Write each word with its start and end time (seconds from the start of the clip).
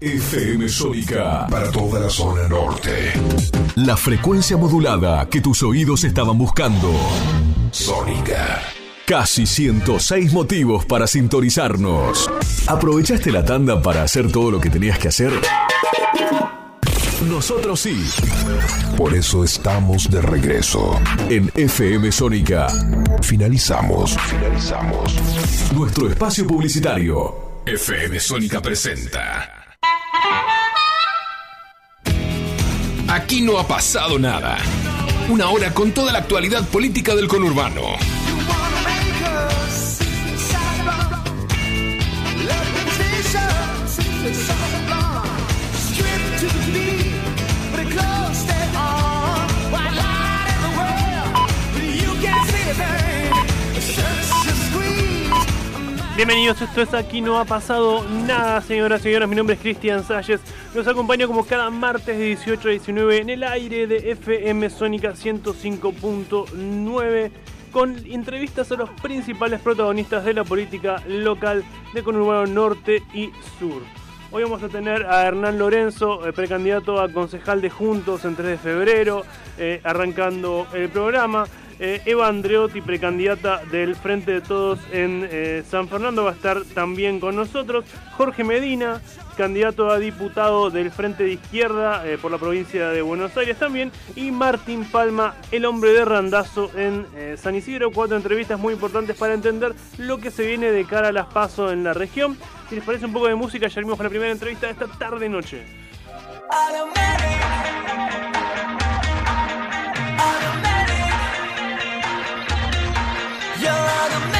FM 0.00 0.68
Sónica 0.68 1.48
para 1.50 1.72
toda 1.72 1.98
la 1.98 2.08
zona 2.08 2.46
norte. 2.46 3.12
La 3.74 3.96
frecuencia 3.96 4.56
modulada 4.56 5.28
que 5.28 5.40
tus 5.40 5.64
oídos 5.64 6.04
estaban 6.04 6.38
buscando. 6.38 6.88
Sónica. 7.72 8.62
Casi 9.04 9.44
106 9.44 10.32
motivos 10.32 10.84
para 10.86 11.08
sintonizarnos. 11.08 12.30
¿Aprovechaste 12.68 13.32
la 13.32 13.44
tanda 13.44 13.82
para 13.82 14.04
hacer 14.04 14.30
todo 14.30 14.52
lo 14.52 14.60
que 14.60 14.70
tenías 14.70 15.00
que 15.00 15.08
hacer? 15.08 15.32
Nosotros 17.28 17.80
sí. 17.80 18.00
Por 18.96 19.12
eso 19.14 19.42
estamos 19.42 20.08
de 20.08 20.22
regreso. 20.22 20.96
En 21.28 21.50
FM 21.56 22.12
Sónica. 22.12 22.68
Finalizamos. 23.22 24.16
Finalizamos. 24.16 25.72
Nuestro 25.74 26.08
espacio 26.08 26.46
publicitario. 26.46 27.62
FM 27.66 28.20
Sónica 28.20 28.62
presenta. 28.62 29.57
Aquí 33.18 33.42
no 33.42 33.58
ha 33.58 33.66
pasado 33.66 34.16
nada. 34.16 34.58
Una 35.28 35.48
hora 35.50 35.74
con 35.74 35.90
toda 35.90 36.12
la 36.12 36.20
actualidad 36.20 36.64
política 36.68 37.16
del 37.16 37.26
conurbano. 37.26 38.17
Bienvenidos, 56.18 56.60
esto 56.60 56.82
es 56.82 56.92
Aquí 56.94 57.20
no 57.20 57.38
ha 57.38 57.44
pasado 57.44 58.02
nada, 58.26 58.60
señoras 58.60 59.02
y 59.02 59.04
señores. 59.04 59.28
Mi 59.28 59.36
nombre 59.36 59.54
es 59.54 59.60
Cristian 59.60 60.02
Salles. 60.02 60.40
Los 60.74 60.88
acompaño 60.88 61.28
como 61.28 61.46
cada 61.46 61.70
martes 61.70 62.18
de 62.18 62.24
18 62.24 62.66
a 62.66 62.72
19 62.72 63.18
en 63.18 63.30
el 63.30 63.44
aire 63.44 63.86
de 63.86 64.10
FM 64.10 64.68
Sónica 64.68 65.12
105.9 65.12 67.30
con 67.70 67.96
entrevistas 68.04 68.72
a 68.72 68.74
los 68.74 68.90
principales 69.00 69.60
protagonistas 69.60 70.24
de 70.24 70.34
la 70.34 70.42
política 70.42 71.00
local 71.06 71.62
de 71.94 72.02
Conurbano 72.02 72.48
Norte 72.48 73.00
y 73.14 73.30
Sur. 73.60 73.82
Hoy 74.32 74.42
vamos 74.42 74.64
a 74.64 74.68
tener 74.68 75.06
a 75.06 75.24
Hernán 75.24 75.56
Lorenzo, 75.56 76.26
eh, 76.26 76.32
precandidato 76.32 77.00
a 77.00 77.12
concejal 77.12 77.60
de 77.60 77.70
Juntos 77.70 78.24
en 78.24 78.34
3 78.34 78.48
de 78.48 78.58
febrero, 78.58 79.22
eh, 79.56 79.80
arrancando 79.84 80.66
el 80.74 80.88
programa. 80.88 81.44
Eh, 81.80 82.02
Eva 82.06 82.26
Andreotti, 82.26 82.80
precandidata 82.80 83.62
del 83.70 83.94
Frente 83.94 84.32
de 84.32 84.40
Todos 84.40 84.80
en 84.90 85.28
eh, 85.30 85.62
San 85.68 85.88
Fernando, 85.88 86.24
va 86.24 86.30
a 86.30 86.34
estar 86.34 86.64
también 86.74 87.20
con 87.20 87.36
nosotros. 87.36 87.84
Jorge 88.16 88.42
Medina, 88.42 89.00
candidato 89.36 89.88
a 89.88 89.98
diputado 89.98 90.70
del 90.70 90.90
Frente 90.90 91.22
de 91.22 91.32
Izquierda 91.34 92.04
eh, 92.04 92.18
por 92.18 92.32
la 92.32 92.38
provincia 92.38 92.88
de 92.88 93.00
Buenos 93.00 93.36
Aires 93.36 93.58
también. 93.58 93.92
Y 94.16 94.32
Martín 94.32 94.84
Palma, 94.90 95.36
el 95.52 95.64
hombre 95.66 95.92
de 95.92 96.04
Randazo 96.04 96.70
en 96.76 97.06
San 97.36 97.54
Isidro. 97.54 97.92
Cuatro 97.92 98.16
entrevistas 98.16 98.58
muy 98.58 98.74
importantes 98.74 99.16
para 99.16 99.34
entender 99.34 99.74
lo 99.98 100.18
que 100.18 100.32
se 100.32 100.46
viene 100.46 100.72
de 100.72 100.84
cara 100.84 101.08
a 101.08 101.12
las 101.12 101.26
pasos 101.26 101.72
en 101.72 101.84
la 101.84 101.94
región. 101.94 102.36
Si 102.68 102.74
les 102.74 102.84
parece 102.84 103.06
un 103.06 103.12
poco 103.12 103.28
de 103.28 103.36
música, 103.36 103.68
ya 103.68 103.76
venimos 103.76 103.96
con 103.96 104.04
la 104.04 104.10
primera 104.10 104.32
entrevista 104.32 104.66
de 104.66 104.72
esta 104.72 104.86
tarde-noche. 104.86 105.64
Tenemos 114.06 114.37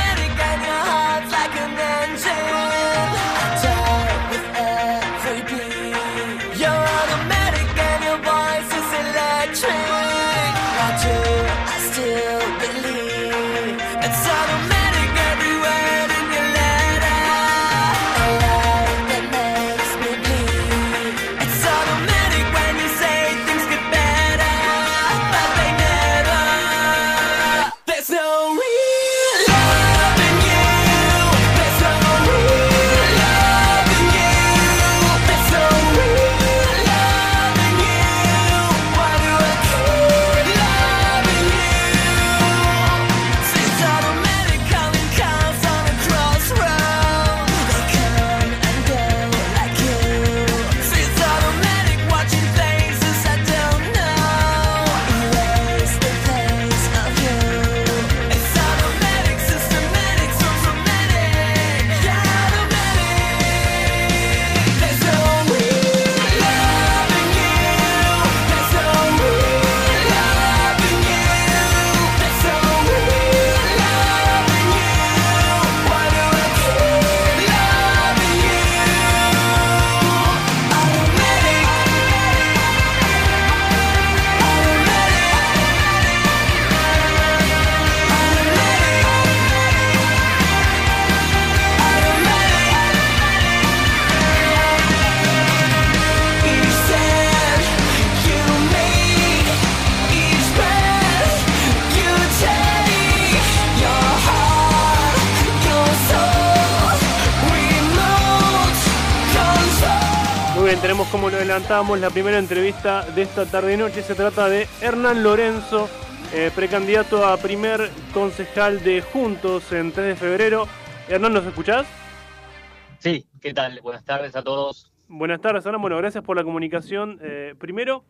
adelantábamos 111.68 112.00
la 112.00 112.08
primera 112.08 112.38
entrevista 112.38 113.02
de 113.10 113.20
esta 113.20 113.44
tarde 113.44 113.76
noche. 113.76 114.00
Se 114.00 114.14
trata 114.14 114.48
de 114.48 114.66
Hernán 114.80 115.22
Lorenzo, 115.22 115.90
eh, 116.32 116.50
precandidato 116.54 117.26
a 117.26 117.36
primer 117.36 117.90
concejal 118.14 118.82
de 118.82 119.02
Juntos 119.02 119.70
en 119.72 119.92
3 119.92 120.06
de 120.06 120.16
febrero. 120.16 120.66
Hernán, 121.10 121.34
¿nos 121.34 121.44
escuchás? 121.44 121.86
Sí, 123.00 123.26
¿qué 123.42 123.52
tal? 123.52 123.80
Buenas 123.82 124.02
tardes 124.02 124.34
a 124.34 124.42
todos. 124.42 124.90
Buenas 125.08 125.42
tardes, 125.42 125.66
Hernán. 125.66 125.82
Bueno, 125.82 125.98
gracias 125.98 126.24
por 126.24 126.38
la 126.38 126.42
comunicación. 126.44 127.18
Eh, 127.20 127.54
primero, 127.58 128.02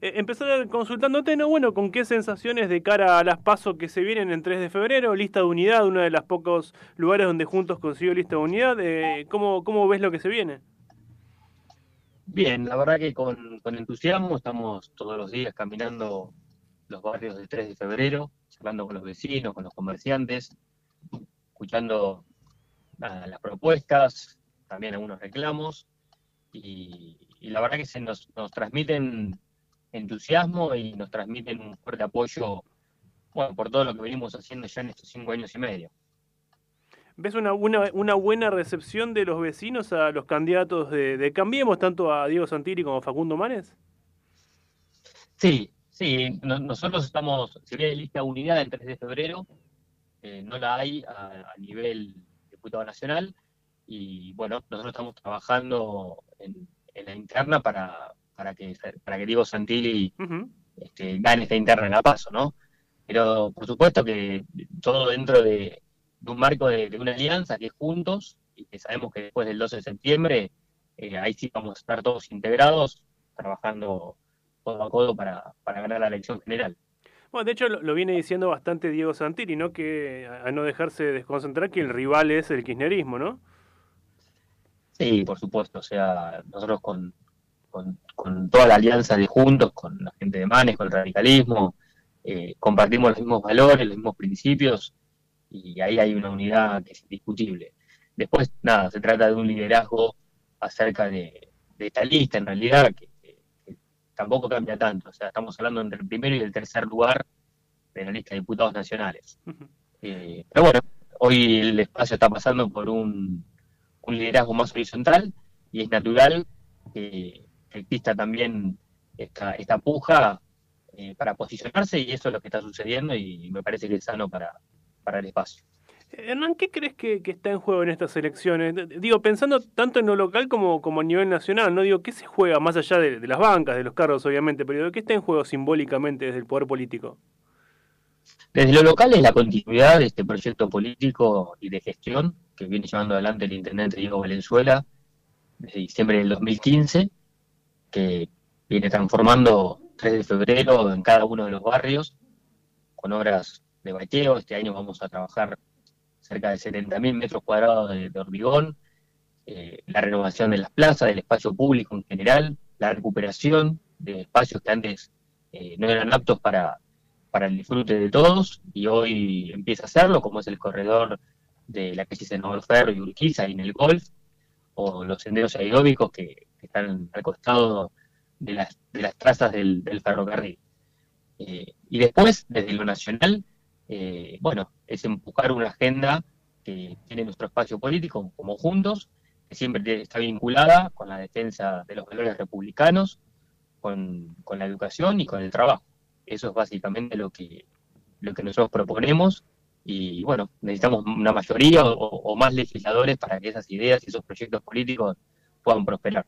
eh, 0.00 0.14
empezar 0.14 0.66
consultándote, 0.68 1.36
¿no? 1.36 1.48
Bueno, 1.48 1.74
¿con 1.74 1.92
qué 1.92 2.06
sensaciones 2.06 2.70
de 2.70 2.82
cara 2.82 3.18
a 3.18 3.24
las 3.24 3.36
pasos 3.36 3.76
que 3.76 3.90
se 3.90 4.00
vienen 4.00 4.32
en 4.32 4.42
3 4.42 4.58
de 4.58 4.70
febrero? 4.70 5.14
Lista 5.14 5.40
de 5.40 5.44
unidad, 5.44 5.86
uno 5.86 6.00
de 6.00 6.08
los 6.08 6.22
pocos 6.22 6.74
lugares 6.96 7.26
donde 7.26 7.44
Juntos 7.44 7.78
consiguió 7.78 8.14
lista 8.14 8.36
de 8.36 8.42
unidad. 8.42 8.78
¿cómo, 9.28 9.64
¿Cómo 9.64 9.86
ves 9.86 10.00
lo 10.00 10.10
que 10.10 10.18
se 10.18 10.30
viene? 10.30 10.60
Bien, 12.26 12.64
la 12.66 12.76
verdad 12.76 12.98
que 12.98 13.12
con, 13.12 13.60
entusiasmo 13.64 14.36
estamos 14.36 14.92
todos 14.94 15.16
los 15.16 15.30
días 15.30 15.52
caminando 15.54 16.32
los 16.88 17.02
barrios 17.02 17.36
del 17.36 17.48
3 17.48 17.68
de 17.68 17.76
febrero, 17.76 18.30
hablando 18.60 18.86
con 18.86 18.94
los 18.94 19.02
vecinos, 19.02 19.54
con 19.54 19.64
los 19.64 19.74
comerciantes, 19.74 20.56
escuchando 21.52 22.24
las 22.98 23.40
propuestas, 23.40 24.38
también 24.68 24.94
algunos 24.94 25.18
reclamos, 25.20 25.86
y, 26.52 27.18
la 27.40 27.60
verdad 27.60 27.78
que 27.78 27.86
se 27.86 28.00
nos, 28.00 28.28
nos, 28.36 28.52
transmiten 28.52 29.38
entusiasmo 29.90 30.74
y 30.74 30.92
nos 30.92 31.10
transmiten 31.10 31.60
un 31.60 31.76
fuerte 31.78 32.04
apoyo 32.04 32.62
bueno, 33.34 33.54
por 33.54 33.70
todo 33.70 33.84
lo 33.84 33.94
que 33.94 34.02
venimos 34.02 34.34
haciendo 34.34 34.66
ya 34.66 34.82
en 34.82 34.90
estos 34.90 35.08
cinco 35.08 35.32
años 35.32 35.54
y 35.54 35.58
medio. 35.58 35.90
¿Ves 37.16 37.34
una, 37.34 37.52
una, 37.52 38.14
buena 38.14 38.50
recepción 38.50 39.12
de 39.14 39.24
los 39.24 39.40
vecinos 39.40 39.92
a 39.92 40.10
los 40.12 40.24
candidatos 40.24 40.90
de, 40.90 41.32
Cambiemos, 41.34 41.78
tanto 41.78 42.12
a 42.12 42.26
Diego 42.26 42.46
Santilli 42.46 42.82
como 42.82 42.98
a 42.98 43.02
Facundo 43.02 43.36
Manes? 43.36 43.74
Sí, 45.36 45.70
sí. 45.90 46.40
nosotros 46.42 47.04
estamos, 47.04 47.60
si 47.64 47.76
bien 47.76 47.98
lista 47.98 48.22
unidad 48.22 48.60
el 48.60 48.70
3 48.70 48.86
de 48.86 48.96
febrero, 48.96 49.46
eh, 50.22 50.42
no 50.42 50.58
la 50.58 50.76
hay 50.76 51.02
a, 51.02 51.52
nivel 51.58 52.14
diputado 52.50 52.84
nacional. 52.84 53.34
Y 53.86 54.32
bueno, 54.34 54.62
nosotros 54.70 54.92
estamos 54.92 55.14
trabajando 55.16 56.22
en, 56.38 56.68
interna 57.14 57.60
para, 57.60 58.14
para, 58.34 58.54
que, 58.54 58.74
para 59.04 59.18
que 59.18 59.26
Diego 59.26 59.44
Santilli 59.44 60.14
este, 60.76 61.18
gane 61.18 61.42
esta 61.42 61.56
interna 61.56 61.86
en 61.86 61.92
la 61.92 62.02
paso, 62.02 62.30
¿no? 62.30 62.54
Pero 63.06 63.52
por 63.52 63.66
supuesto 63.66 64.04
que 64.04 64.44
todo 64.80 65.10
dentro 65.10 65.42
de, 65.42 65.82
un 66.26 66.38
marco 66.38 66.68
de, 66.68 66.96
una 66.98 67.12
alianza 67.12 67.58
que 67.58 67.66
es 67.66 67.72
juntos 67.72 68.36
y 68.56 68.64
que 68.66 68.78
sabemos 68.78 69.12
que 69.12 69.22
después 69.22 69.46
del 69.46 69.58
12 69.58 69.76
de 69.76 69.82
septiembre 69.82 70.50
eh, 70.96 71.18
ahí 71.18 71.32
sí 71.32 71.50
vamos 71.52 71.70
a 71.70 71.80
estar 71.80 72.02
todos 72.02 72.30
integrados, 72.30 73.02
trabajando 73.36 74.16
codo 74.62 74.82
a 74.84 74.90
codo 74.90 75.16
para, 75.16 75.54
ganar 75.64 76.00
la 76.00 76.06
elección 76.06 76.40
general. 76.40 76.76
Bueno, 77.30 77.46
de 77.46 77.52
hecho 77.52 77.68
lo, 77.68 77.94
viene 77.94 78.12
diciendo 78.12 78.48
bastante 78.48 78.90
Diego 78.90 79.14
Santilli, 79.14 79.56
¿no? 79.56 79.72
Que 79.72 80.28
a, 80.28 80.50
no 80.52 80.62
dejarse 80.62 81.04
desconcentrar 81.04 81.70
que 81.70 81.80
el 81.80 81.88
rival 81.88 82.30
es 82.30 82.50
el 82.50 82.62
kirchnerismo, 82.62 83.18
¿no? 83.18 83.40
Sí, 84.92 85.24
por 85.24 85.38
supuesto. 85.38 85.78
O 85.78 85.82
sea, 85.82 86.42
nosotros 86.52 86.80
con, 86.80 87.14
con, 88.14 88.50
toda 88.50 88.66
la 88.66 88.74
alianza 88.74 89.16
de 89.16 89.26
Juntos, 89.26 89.72
con 89.72 89.98
la 89.98 90.12
gente 90.18 90.40
de 90.40 90.46
Manes, 90.46 90.76
con 90.76 90.86
el 90.86 90.92
radicalismo, 90.92 91.74
eh, 92.22 92.54
compartimos 92.58 93.10
los 93.10 93.18
mismos 93.18 93.42
valores, 93.42 93.86
los 93.86 93.96
mismos 93.96 94.14
principios, 94.14 94.94
y 95.52 95.80
ahí 95.80 95.98
hay 95.98 96.14
una 96.14 96.30
unidad 96.30 96.82
que 96.82 96.92
es 96.92 97.02
indiscutible. 97.02 97.74
Después, 98.16 98.52
nada, 98.62 98.90
se 98.90 99.00
trata 99.00 99.28
de 99.28 99.34
un 99.34 99.46
liderazgo 99.46 100.16
acerca 100.60 101.08
de, 101.08 101.50
esta 101.78 102.04
lista, 102.04 102.38
en 102.38 102.46
realidad, 102.46 102.92
que, 102.94 103.08
tampoco 104.14 104.48
cambia 104.48 104.76
tanto. 104.76 105.10
O 105.10 105.12
sea, 105.12 105.28
estamos 105.28 105.58
hablando 105.58 105.80
entre 105.80 106.00
el 106.00 106.06
primero 106.06 106.36
y 106.36 106.40
el 106.40 106.52
tercer 106.52 106.84
lugar 106.84 107.26
de 107.94 108.04
la 108.04 108.12
lista 108.12 108.34
de 108.34 108.40
diputados 108.40 108.72
nacionales. 108.72 109.38
Eh, 110.00 110.44
pero 110.50 110.64
bueno, 110.64 110.80
hoy 111.18 111.60
el 111.60 111.80
espacio 111.80 112.14
está 112.14 112.28
pasando 112.28 112.68
por 112.68 112.88
un, 112.88 113.44
un 114.02 114.18
liderazgo 114.18 114.54
más 114.54 114.72
horizontal 114.72 115.32
y 115.70 115.82
es 115.82 115.90
natural 115.90 116.46
que, 116.94 117.46
exista 117.70 118.14
también 118.14 118.78
esta, 119.16 119.52
esta 119.52 119.78
puja 119.78 120.40
eh, 120.92 121.14
para 121.16 121.34
posicionarse 121.34 121.98
y 121.98 122.12
eso 122.12 122.28
es 122.28 122.34
lo 122.34 122.40
que 122.40 122.48
está 122.48 122.60
sucediendo 122.60 123.14
y 123.14 123.50
me 123.50 123.62
parece 123.62 123.88
que 123.88 123.94
es 123.94 124.04
sano 124.04 124.28
para, 124.28 124.52
para 125.02 125.18
el 125.18 125.26
espacio. 125.26 125.64
Hernán, 126.14 126.54
¿qué 126.56 126.70
crees 126.70 126.94
que, 126.94 127.22
está 127.24 127.50
en 127.50 127.58
juego 127.58 127.82
en 127.82 127.88
estas 127.88 128.14
elecciones? 128.16 128.74
Digo, 129.00 129.22
pensando 129.22 129.60
tanto 129.60 129.98
en 129.98 130.06
lo 130.06 130.14
local 130.14 130.46
como, 130.48 130.82
como 130.82 131.00
a 131.00 131.04
nivel 131.04 131.28
nacional, 131.30 131.74
¿no? 131.74 131.82
Digo, 131.82 132.02
¿qué 132.02 132.12
se 132.12 132.26
juega 132.26 132.60
más 132.60 132.76
allá 132.76 132.98
de, 132.98 133.26
las 133.26 133.38
bancas, 133.38 133.76
de 133.76 133.84
los 133.84 133.94
cargos, 133.94 134.26
obviamente, 134.26 134.66
pero 134.66 134.92
¿qué 134.92 135.00
está 135.00 135.14
en 135.14 135.22
juego 135.22 135.44
simbólicamente 135.44 136.26
desde 136.26 136.38
el 136.38 136.46
poder 136.46 136.66
político? 136.66 137.16
Desde 138.52 138.72
lo 138.72 138.82
local 138.82 139.14
es 139.14 139.22
la 139.22 139.32
continuidad 139.32 139.98
de 139.98 140.06
este 140.06 140.24
proyecto 140.24 140.68
político 140.68 141.56
y 141.60 141.70
de 141.70 141.80
gestión 141.80 142.36
que 142.54 142.66
viene 142.66 142.86
llevando 142.86 143.14
adelante 143.14 143.46
el 143.46 143.54
intendente 143.54 143.96
Diego 143.96 144.20
Valenzuela 144.20 144.84
desde 145.58 145.80
diciembre 145.80 146.18
del 146.18 146.28
2015, 146.28 147.10
que 147.90 148.28
viene 148.68 148.90
transformando 148.90 149.80
3 149.96 150.12
de 150.12 150.24
febrero 150.24 150.92
en 150.92 151.02
cada 151.02 151.24
uno 151.24 151.46
de 151.46 151.52
los 151.52 151.62
barrios 151.62 152.16
con 152.94 153.12
obras 153.12 153.62
de 153.82 153.92
bacheo. 153.92 154.38
Este 154.38 154.54
año 154.54 154.72
vamos 154.72 155.02
a 155.02 155.08
trabajar 155.08 155.58
cerca 156.20 156.50
de 156.50 156.56
70.000 156.56 157.14
metros 157.14 157.42
cuadrados 157.44 157.90
de, 157.90 158.10
hormigón, 158.18 158.76
eh, 159.46 159.82
la 159.86 160.00
renovación 160.00 160.50
de 160.50 160.58
las 160.58 160.70
plazas, 160.70 161.08
del 161.08 161.18
espacio 161.18 161.52
público 161.52 161.96
en 161.96 162.04
general, 162.04 162.56
la 162.78 162.92
recuperación 162.92 163.80
de 163.98 164.22
espacios 164.22 164.62
que 164.62 164.70
antes 164.70 165.10
eh, 165.52 165.76
no 165.78 165.88
eran 165.88 166.12
aptos 166.12 166.40
para, 166.40 166.78
para 167.30 167.46
el 167.46 167.56
disfrute 167.56 167.98
de 167.98 168.10
todos 168.10 168.62
y 168.72 168.86
hoy 168.86 169.50
empieza 169.52 169.84
a 169.84 169.86
hacerlo, 169.86 170.20
como 170.20 170.40
es 170.40 170.46
el 170.46 170.58
corredor 170.58 171.18
de 171.66 171.94
la 171.94 172.04
calle 172.04 172.26
Senador 172.26 172.62
Ferro 172.62 172.92
y 172.92 173.00
Urquiza 173.00 173.48
y 173.48 173.52
en 173.52 173.60
el 173.60 173.72
golf, 173.72 174.04
o 174.74 175.04
los 175.04 175.22
senderos 175.22 175.56
aeróbicos 175.56 176.10
que, 176.12 176.46
están 176.60 177.10
al 177.12 177.22
costado 177.22 177.90
de 178.38 178.52
las, 178.52 178.78
de 178.92 179.02
las 179.02 179.16
trazas 179.16 179.50
del, 179.50 179.82
ferrocarril. 180.00 180.56
Eh, 181.40 181.74
y 181.90 181.98
después, 181.98 182.46
desde 182.48 182.72
lo 182.72 182.84
nacional, 182.84 183.44
eh, 183.94 184.38
bueno, 184.40 184.70
es 184.86 185.04
empujar 185.04 185.52
una 185.52 185.68
agenda 185.68 186.24
que 186.64 186.96
tiene 187.06 187.24
nuestro 187.24 187.48
espacio 187.48 187.78
político 187.78 188.32
como 188.36 188.56
juntos, 188.56 189.10
que 189.50 189.54
siempre 189.54 190.00
está 190.00 190.18
vinculada 190.18 190.88
con 190.94 191.10
la 191.10 191.18
defensa 191.18 191.84
de 191.86 191.96
los 191.96 192.06
valores 192.06 192.38
republicanos, 192.38 193.20
con, 193.80 194.34
la 194.50 194.64
educación 194.64 195.20
y 195.20 195.26
con 195.26 195.42
el 195.42 195.50
trabajo. 195.50 195.84
Eso 196.24 196.48
es 196.48 196.54
básicamente 196.54 197.18
lo 197.18 197.28
que, 197.28 197.66
lo 198.20 198.32
que 198.32 198.42
nosotros 198.42 198.70
proponemos 198.70 199.44
y 199.84 200.24
bueno, 200.24 200.48
necesitamos 200.62 201.04
una 201.04 201.32
mayoría 201.32 201.84
o, 201.84 202.34
más 202.34 202.54
legisladores 202.54 203.18
para 203.18 203.40
que 203.40 203.48
esas 203.48 203.70
ideas 203.70 204.02
y 204.04 204.08
esos 204.08 204.24
proyectos 204.24 204.62
políticos 204.62 205.18
puedan 205.62 205.84
prosperar. 205.84 206.24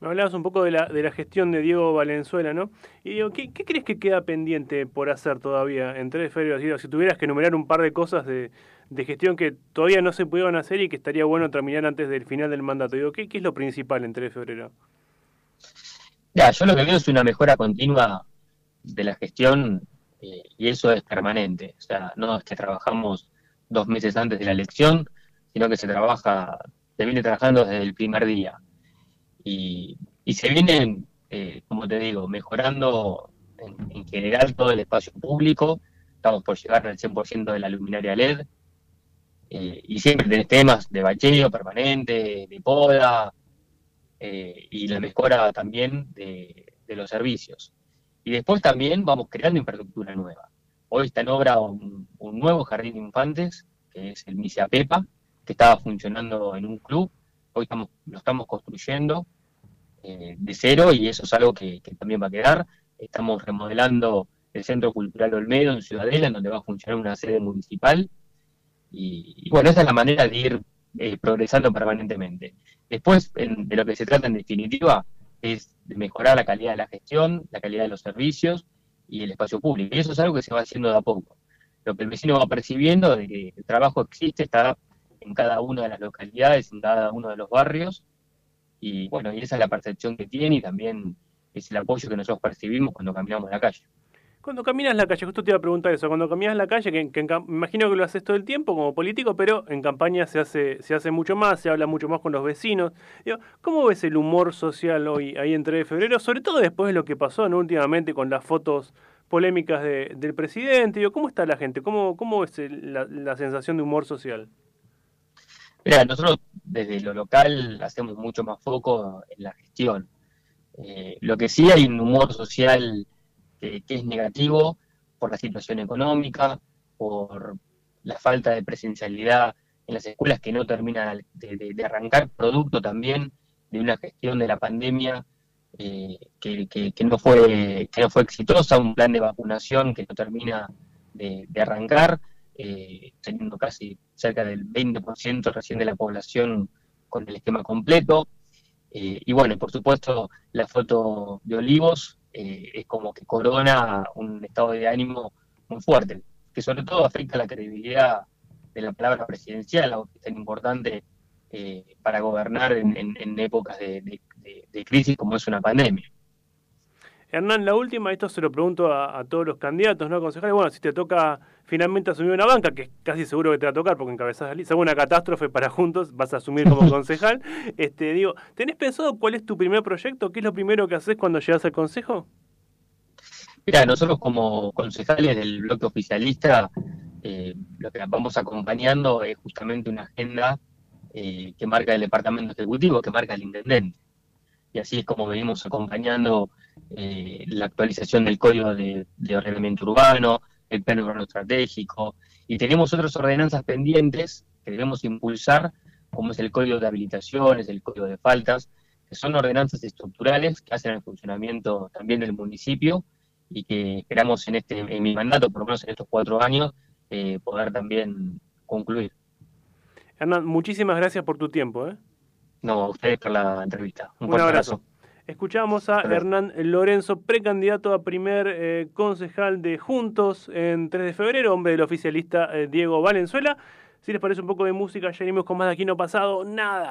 Me 0.00 0.08
hablabas 0.08 0.34
un 0.34 0.42
poco 0.42 0.62
de 0.62 0.70
la, 0.70 0.86
de 0.86 1.02
la 1.02 1.10
gestión 1.10 1.50
de 1.50 1.62
Diego 1.62 1.94
Valenzuela, 1.94 2.52
¿no? 2.52 2.70
Y 3.02 3.14
digo, 3.14 3.30
¿qué, 3.30 3.50
crees 3.50 3.84
que 3.84 3.98
queda 3.98 4.22
pendiente 4.22 4.86
por 4.86 5.08
hacer 5.08 5.40
todavía 5.40 5.96
en 5.98 6.10
tres 6.10 6.32
febrero? 6.32 6.78
Si 6.78 6.88
tuvieras 6.88 7.16
que 7.16 7.24
enumerar 7.24 7.54
un 7.54 7.66
par 7.66 7.80
de 7.80 7.92
cosas 7.92 8.26
de, 8.26 8.50
gestión 8.94 9.36
que 9.36 9.54
todavía 9.72 10.02
no 10.02 10.12
se 10.12 10.26
pudieron 10.26 10.54
hacer 10.56 10.82
y 10.82 10.88
que 10.88 10.96
estaría 10.96 11.24
bueno 11.24 11.50
terminar 11.50 11.86
antes 11.86 12.10
del 12.10 12.26
final 12.26 12.50
del 12.50 12.62
mandato. 12.62 12.96
Digo, 12.96 13.10
¿qué, 13.10 13.26
qué 13.28 13.38
es 13.38 13.42
lo 13.42 13.54
principal 13.54 14.04
en 14.04 14.12
3 14.12 14.28
de 14.28 14.30
febrero? 14.30 14.72
Ya, 16.34 16.50
yo 16.50 16.66
lo 16.66 16.76
que 16.76 16.84
veo 16.84 16.96
es 16.96 17.08
una 17.08 17.24
mejora 17.24 17.56
continua 17.56 18.26
de 18.82 19.04
la 19.04 19.14
gestión 19.14 19.80
eh, 20.20 20.42
y 20.58 20.68
eso 20.68 20.92
es 20.92 21.02
permanente. 21.02 21.74
O 21.78 21.80
sea, 21.80 22.12
no 22.16 22.36
es 22.36 22.44
que 22.44 22.54
trabajamos 22.54 23.30
dos 23.70 23.86
meses 23.88 24.16
antes 24.16 24.38
de 24.38 24.44
la 24.44 24.52
elección, 24.52 25.08
sino 25.54 25.70
que 25.70 25.78
se 25.78 25.86
trabaja, 25.86 26.58
se 26.98 27.04
viene 27.06 27.22
trabajando 27.22 27.64
desde 27.64 27.82
el 27.82 27.94
primer 27.94 28.26
día. 28.26 28.58
Y, 29.46 29.96
se 30.34 30.48
viene, 30.48 31.04
eh, 31.30 31.62
como 31.68 31.86
te 31.86 32.00
digo, 32.00 32.26
mejorando 32.26 33.30
en, 33.58 34.04
general 34.08 34.54
todo 34.56 34.72
el 34.72 34.80
espacio 34.80 35.12
público. 35.12 35.80
Estamos 36.16 36.42
por 36.42 36.58
llegar 36.58 36.86
al 36.86 36.98
100% 36.98 37.52
de 37.52 37.58
la 37.60 37.68
luminaria 37.68 38.16
LED. 38.16 38.44
Eh, 39.48 39.80
y 39.86 40.00
siempre 40.00 40.28
tenés 40.28 40.48
temas 40.48 40.90
de 40.90 41.02
bacheo 41.02 41.48
permanente, 41.48 42.48
de 42.50 42.60
poda, 42.60 43.32
y 44.18 44.88
la 44.88 44.98
mejora 44.98 45.52
también 45.52 46.12
de 46.14 46.96
los 46.96 47.08
servicios. 47.08 47.72
Y 48.24 48.32
después 48.32 48.60
también 48.60 49.04
vamos 49.04 49.28
creando 49.30 49.60
infraestructura 49.60 50.16
nueva. 50.16 50.50
Hoy 50.88 51.06
está 51.06 51.20
en 51.20 51.28
obra 51.28 51.60
un, 51.60 52.08
nuevo 52.18 52.64
jardín 52.64 52.94
de 52.94 53.00
infantes, 53.00 53.64
que 53.90 54.10
es 54.10 54.26
el 54.26 54.34
Misia 54.34 54.66
Pepa, 54.66 55.06
que 55.44 55.52
estaba 55.52 55.76
funcionando 55.76 56.56
en 56.56 56.66
un 56.66 56.78
club. 56.78 57.08
Hoy 57.52 57.64
estamos, 57.64 57.88
lo 58.06 58.18
estamos 58.18 58.46
construyendo 58.48 59.26
eh, 60.08 60.36
de 60.38 60.54
cero 60.54 60.92
y 60.92 61.08
eso 61.08 61.24
es 61.24 61.32
algo 61.32 61.52
que, 61.52 61.82
también 61.98 62.22
va 62.22 62.28
a 62.28 62.30
quedar. 62.30 62.64
Estamos 62.96 63.44
remodelando 63.44 64.28
el 64.52 64.62
Centro 64.62 64.92
Cultural 64.92 65.34
Olmedo 65.34 65.72
en 65.72 65.82
Ciudadela, 65.82 66.28
en 66.28 66.32
donde 66.32 66.48
va 66.48 66.58
a 66.58 66.62
funcionar 66.62 67.00
una 67.00 67.16
sede 67.16 67.40
municipal. 67.40 68.08
Y, 68.92 69.50
bueno, 69.50 69.68
esa 69.68 69.80
es 69.80 69.86
la 69.86 69.92
manera 69.92 70.28
de 70.28 70.36
ir 70.36 70.62
eh, 70.96 71.18
progresando 71.18 71.72
permanentemente. 71.72 72.54
Después, 72.88 73.32
de 73.34 73.76
lo 73.76 73.84
que 73.84 73.96
se 73.96 74.06
trata 74.06 74.28
en 74.28 74.34
definitiva, 74.34 75.04
es 75.42 75.74
mejorar 75.86 76.36
la 76.36 76.44
calidad 76.44 76.70
de 76.70 76.76
la 76.76 76.86
gestión, 76.86 77.48
la 77.50 77.60
calidad 77.60 77.82
de 77.82 77.88
los 77.88 78.00
servicios 78.00 78.64
y 79.08 79.24
el 79.24 79.32
espacio 79.32 79.60
público. 79.60 79.96
Y 79.96 79.98
eso 79.98 80.12
es 80.12 80.20
algo 80.20 80.36
que 80.36 80.42
se 80.42 80.54
va 80.54 80.60
haciendo 80.60 80.88
de 80.88 80.98
a 80.98 81.02
poco. 81.02 81.36
Lo 81.84 81.96
que 81.96 82.04
el 82.04 82.10
vecino 82.10 82.38
va 82.38 82.46
percibiendo 82.46 83.16
de 83.16 83.26
que 83.26 83.54
el 83.56 83.64
trabajo 83.64 84.02
existe, 84.02 84.44
está 84.44 84.78
en 85.18 85.34
cada 85.34 85.60
una 85.60 85.82
de 85.82 85.88
las 85.88 86.00
localidades, 86.00 86.70
en 86.70 86.80
cada 86.80 87.10
uno 87.10 87.28
de 87.28 87.36
los 87.36 87.50
barrios, 87.50 88.04
y 88.88 89.08
bueno, 89.08 89.32
y 89.32 89.40
esa 89.40 89.56
es 89.56 89.60
la 89.60 89.66
percepción 89.66 90.16
que 90.16 90.26
tiene 90.26 90.56
y 90.56 90.60
también 90.60 91.16
es 91.52 91.70
el 91.72 91.78
apoyo 91.78 92.08
que 92.08 92.16
nosotros 92.16 92.38
percibimos 92.40 92.94
cuando 92.94 93.12
caminamos 93.12 93.50
la 93.50 93.58
calle. 93.58 93.82
Cuando 94.40 94.62
caminas 94.62 94.94
la 94.94 95.08
calle, 95.08 95.26
justo 95.26 95.42
te 95.42 95.50
iba 95.50 95.58
a 95.58 95.60
preguntar 95.60 95.92
eso, 95.92 96.06
cuando 96.06 96.28
caminas 96.28 96.56
la 96.56 96.68
calle, 96.68 96.92
que, 96.92 97.22
me 97.22 97.44
imagino 97.48 97.90
que 97.90 97.96
lo 97.96 98.04
haces 98.04 98.22
todo 98.22 98.36
el 98.36 98.44
tiempo 98.44 98.76
como 98.76 98.94
político, 98.94 99.34
pero 99.34 99.64
en 99.68 99.82
campaña 99.82 100.24
se 100.28 100.38
hace, 100.38 100.80
se 100.84 100.94
hace 100.94 101.10
mucho 101.10 101.34
más, 101.34 101.58
se 101.58 101.68
habla 101.68 101.88
mucho 101.88 102.08
más 102.08 102.20
con 102.20 102.30
los 102.30 102.44
vecinos. 102.44 102.92
¿Cómo 103.60 103.86
ves 103.86 104.04
el 104.04 104.16
humor 104.16 104.54
social 104.54 105.08
hoy, 105.08 105.36
ahí 105.36 105.52
en 105.52 105.64
3 105.64 105.80
de 105.80 105.84
febrero, 105.84 106.20
sobre 106.20 106.42
todo 106.42 106.60
después 106.60 106.86
de 106.86 106.92
lo 106.92 107.04
que 107.04 107.16
pasó 107.16 107.42
últimamente 107.46 108.14
con 108.14 108.30
las 108.30 108.44
fotos 108.44 108.94
polémicas 109.28 109.82
del 109.82 110.34
presidente? 110.34 111.10
¿Cómo 111.10 111.26
está 111.26 111.44
la 111.44 111.56
gente? 111.56 111.82
¿Cómo, 111.82 112.16
cómo 112.16 112.38
ves 112.38 112.56
la, 112.70 113.36
sensación 113.36 113.78
de 113.78 113.82
humor 113.82 114.04
social? 114.04 114.48
Mira, 115.86 116.04
nosotros 116.04 116.38
desde 116.64 117.00
lo 117.00 117.14
local 117.14 117.80
hacemos 117.80 118.16
mucho 118.16 118.42
más 118.42 118.60
foco 118.60 119.22
en 119.28 119.44
la 119.44 119.52
gestión. 119.52 120.08
Eh, 120.78 121.16
lo 121.20 121.36
que 121.36 121.48
sí 121.48 121.70
hay 121.70 121.86
un 121.86 122.00
humor 122.00 122.32
social 122.32 123.06
que, 123.60 123.84
es 123.88 124.04
negativo 124.04 124.78
por 125.16 125.30
la 125.30 125.38
situación 125.38 125.78
económica, 125.78 126.58
por 126.96 127.56
la 128.02 128.18
falta 128.18 128.50
de 128.50 128.64
presencialidad 128.64 129.54
en 129.86 129.94
las 129.94 130.04
escuelas 130.06 130.40
que 130.40 130.50
no 130.50 130.66
termina 130.66 131.16
de, 131.34 131.84
arrancar, 131.84 132.30
producto 132.30 132.82
también 132.82 133.32
de 133.70 133.78
una 133.78 133.96
gestión 133.96 134.40
de 134.40 134.48
la 134.48 134.58
pandemia 134.58 135.24
eh, 135.78 136.18
que, 136.40 137.04
no 137.04 137.16
fue, 137.16 137.88
que 137.92 138.00
no 138.00 138.10
fue 138.10 138.22
exitosa, 138.22 138.76
un 138.76 138.96
plan 138.96 139.12
de 139.12 139.20
vacunación 139.20 139.94
que 139.94 140.04
no 140.08 140.16
termina 140.16 140.68
de, 141.14 141.46
arrancar, 141.60 142.20
eh, 142.58 143.12
teniendo 143.20 143.58
casi 143.58 143.98
cerca 144.14 144.44
del 144.44 144.66
20% 144.66 145.52
recién 145.52 145.78
de 145.78 145.84
la 145.84 145.96
población 145.96 146.68
con 147.08 147.28
el 147.28 147.36
esquema 147.36 147.62
completo. 147.62 148.28
y 148.90 149.32
bueno, 149.32 149.58
por 149.58 149.70
supuesto, 149.70 150.30
la 150.52 150.66
foto 150.66 151.40
de 151.44 151.56
Olivos 151.56 152.18
es 152.32 152.86
como 152.86 153.12
que 153.12 153.26
corona 153.26 154.04
un 154.14 154.42
estado 154.44 154.70
de 154.72 154.88
ánimo 154.88 155.32
muy 155.68 155.82
fuerte, 155.82 156.22
que 156.52 156.62
sobre 156.62 156.82
todo 156.82 157.04
afecta 157.04 157.36
la 157.36 157.46
credibilidad 157.46 158.22
de 158.72 158.80
la 158.80 158.92
palabra 158.92 159.26
presidencial, 159.26 159.92
algo 159.92 160.06
que 160.06 160.18
es 160.18 160.22
tan 160.22 160.36
importante 160.36 161.04
para 162.02 162.20
gobernar 162.20 162.72
en, 162.72 163.38
épocas 163.38 163.78
de, 163.78 164.20
crisis 164.84 165.16
como 165.16 165.36
es 165.36 165.46
una 165.46 165.60
pandemia. 165.60 166.10
Hernán, 167.30 167.64
la 167.64 167.74
última, 167.74 168.12
esto 168.12 168.28
se 168.28 168.40
lo 168.40 168.52
pregunto 168.52 168.92
a, 168.92 169.24
todos 169.24 169.44
los 169.44 169.58
candidatos, 169.58 170.08
¿no? 170.08 170.20
Concejales, 170.20 170.54
bueno, 170.54 170.70
si 170.70 170.80
te 170.80 170.92
toca 170.92 171.40
finalmente 171.64 172.10
asumir 172.10 172.32
una 172.32 172.46
banca, 172.46 172.70
que 172.70 172.82
es 172.82 172.90
casi 173.02 173.26
seguro 173.26 173.50
que 173.50 173.58
te 173.58 173.66
va 173.66 173.70
a 173.70 173.74
tocar 173.74 173.96
porque 173.96 174.12
encabezás 174.12 174.48
la 174.48 174.54
lista, 174.54 174.76
una 174.76 174.94
catástrofe 174.94 175.48
para 175.48 175.68
juntos, 175.68 176.14
vas 176.14 176.32
a 176.34 176.36
asumir 176.36 176.68
como 176.68 176.88
concejal. 176.90 177.42
este, 177.76 178.12
digo, 178.12 178.34
¿tenés 178.54 178.76
pensado 178.76 179.18
cuál 179.18 179.34
es 179.34 179.44
tu 179.44 179.56
primer 179.56 179.82
proyecto? 179.82 180.30
¿Qué 180.30 180.40
es 180.40 180.44
lo 180.44 180.52
primero 180.52 180.86
que 180.86 180.94
haces 180.94 181.16
cuando 181.16 181.40
llegas 181.40 181.64
al 181.64 181.72
consejo? 181.72 182.28
Mira, 183.66 183.84
nosotros 183.84 184.20
como 184.20 184.70
concejales 184.72 185.34
del 185.34 185.62
bloque 185.62 185.86
oficialista, 185.86 186.70
eh, 187.24 187.56
lo 187.78 187.90
que 187.90 187.98
vamos 188.06 188.36
acompañando 188.36 189.24
es 189.24 189.36
justamente 189.38 189.90
una 189.90 190.02
agenda 190.02 190.60
eh, 191.12 191.54
que 191.58 191.66
marca 191.66 191.92
el 191.92 192.02
departamento 192.02 192.52
ejecutivo, 192.52 193.02
que 193.02 193.10
marca 193.10 193.34
el 193.34 193.42
intendente. 193.42 193.98
Y 194.72 194.78
así 194.78 195.00
es 195.00 195.04
como 195.04 195.26
venimos 195.26 195.66
acompañando 195.66 196.50
eh, 196.90 197.44
la 197.48 197.66
actualización 197.66 198.24
del 198.24 198.38
código 198.38 198.74
de, 198.74 199.06
ordenamiento 199.36 199.84
urbano, 199.84 200.40
el 200.68 200.82
plan 200.82 201.00
urbano 201.00 201.22
estratégico, 201.22 202.14
y 202.46 202.58
tenemos 202.58 202.92
otras 202.92 203.14
ordenanzas 203.16 203.62
pendientes 203.64 204.44
que 204.64 204.70
debemos 204.70 205.04
impulsar, 205.04 205.72
como 206.10 206.32
es 206.32 206.38
el 206.38 206.50
código 206.50 206.78
de 206.78 206.86
habilitaciones, 206.86 207.68
el 207.68 207.82
código 207.82 208.06
de 208.06 208.18
faltas, 208.18 208.68
que 209.08 209.14
son 209.14 209.34
ordenanzas 209.34 209.84
estructurales 209.84 210.60
que 210.60 210.74
hacen 210.74 210.92
el 210.92 211.02
funcionamiento 211.02 211.90
también 211.92 212.20
del 212.20 212.32
municipio 212.32 213.04
y 213.50 213.64
que 213.64 213.98
esperamos 213.98 214.46
en 214.48 214.56
este 214.56 214.80
en 214.80 215.02
mi 215.02 215.14
mandato, 215.14 215.50
por 215.50 215.60
lo 215.60 215.66
menos 215.66 215.84
en 215.84 215.90
estos 215.90 216.06
cuatro 216.10 216.42
años, 216.42 216.72
eh, 217.10 217.38
poder 217.42 217.72
también 217.72 218.40
concluir. 218.64 219.12
Hernán, 220.18 220.44
muchísimas 220.44 220.96
gracias 220.96 221.24
por 221.24 221.38
tu 221.38 221.48
tiempo. 221.48 221.88
¿eh? 221.88 221.96
No, 222.62 222.84
a 222.84 222.88
ustedes 222.88 223.18
por 223.18 223.30
la 223.30 223.62
entrevista. 223.62 224.12
Un, 224.18 224.40
abrazo. 224.40 224.80
Escuchamos 225.26 225.88
a 225.88 226.02
Hernán 226.02 226.52
Lorenzo, 226.56 227.20
precandidato 227.20 227.92
a 227.92 228.04
primer 228.04 228.46
eh, 228.48 228.86
concejal 228.94 229.60
de 229.60 229.76
Juntos 229.76 230.48
en 230.54 230.88
3 230.88 231.04
de 231.04 231.12
febrero, 231.14 231.52
hombre 231.52 231.72
del 231.72 231.82
oficialista 231.82 232.48
eh, 232.56 232.68
Diego 232.70 233.02
Valenzuela. 233.02 233.56
Si 234.02 234.12
les 234.12 234.20
parece 234.20 234.40
un 234.40 234.46
poco 234.46 234.64
de 234.64 234.72
música, 234.72 235.10
ya 235.10 235.18
venimos 235.18 235.44
con 235.44 235.56
más 235.58 235.66
de 235.66 235.72
aquí 235.72 235.84
no 235.84 235.96
pasado, 235.96 236.44
nada. 236.44 236.90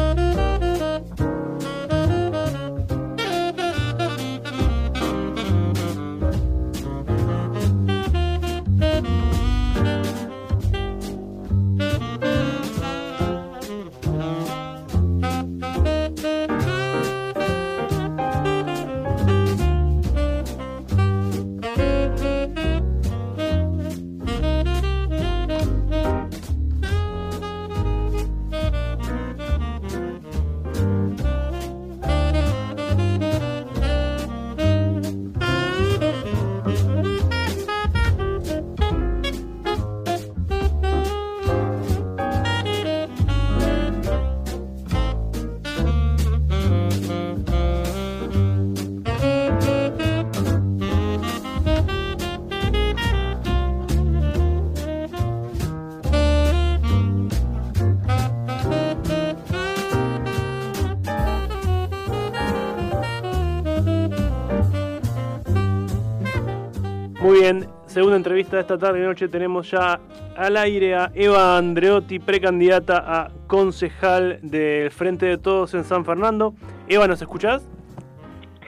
Entrevista 68.51 68.59
esta 68.59 68.77
tarde 68.77 68.99
y 68.99 69.03
noche 69.03 69.27
tenemos 69.29 69.71
ya 69.71 69.99
al 70.35 70.57
aire 70.57 70.95
a 70.95 71.11
Eva 71.13 71.57
Andreotti, 71.57 72.19
precandidata 72.19 72.97
a 72.97 73.31
concejal 73.47 74.39
del 74.41 74.91
Frente 74.91 75.25
de 75.25 75.37
Todos 75.37 75.73
en 75.73 75.83
San 75.83 76.03
Fernando. 76.03 76.53
Eva, 76.87 77.07
¿nos 77.07 77.21
escuchás? 77.21 77.65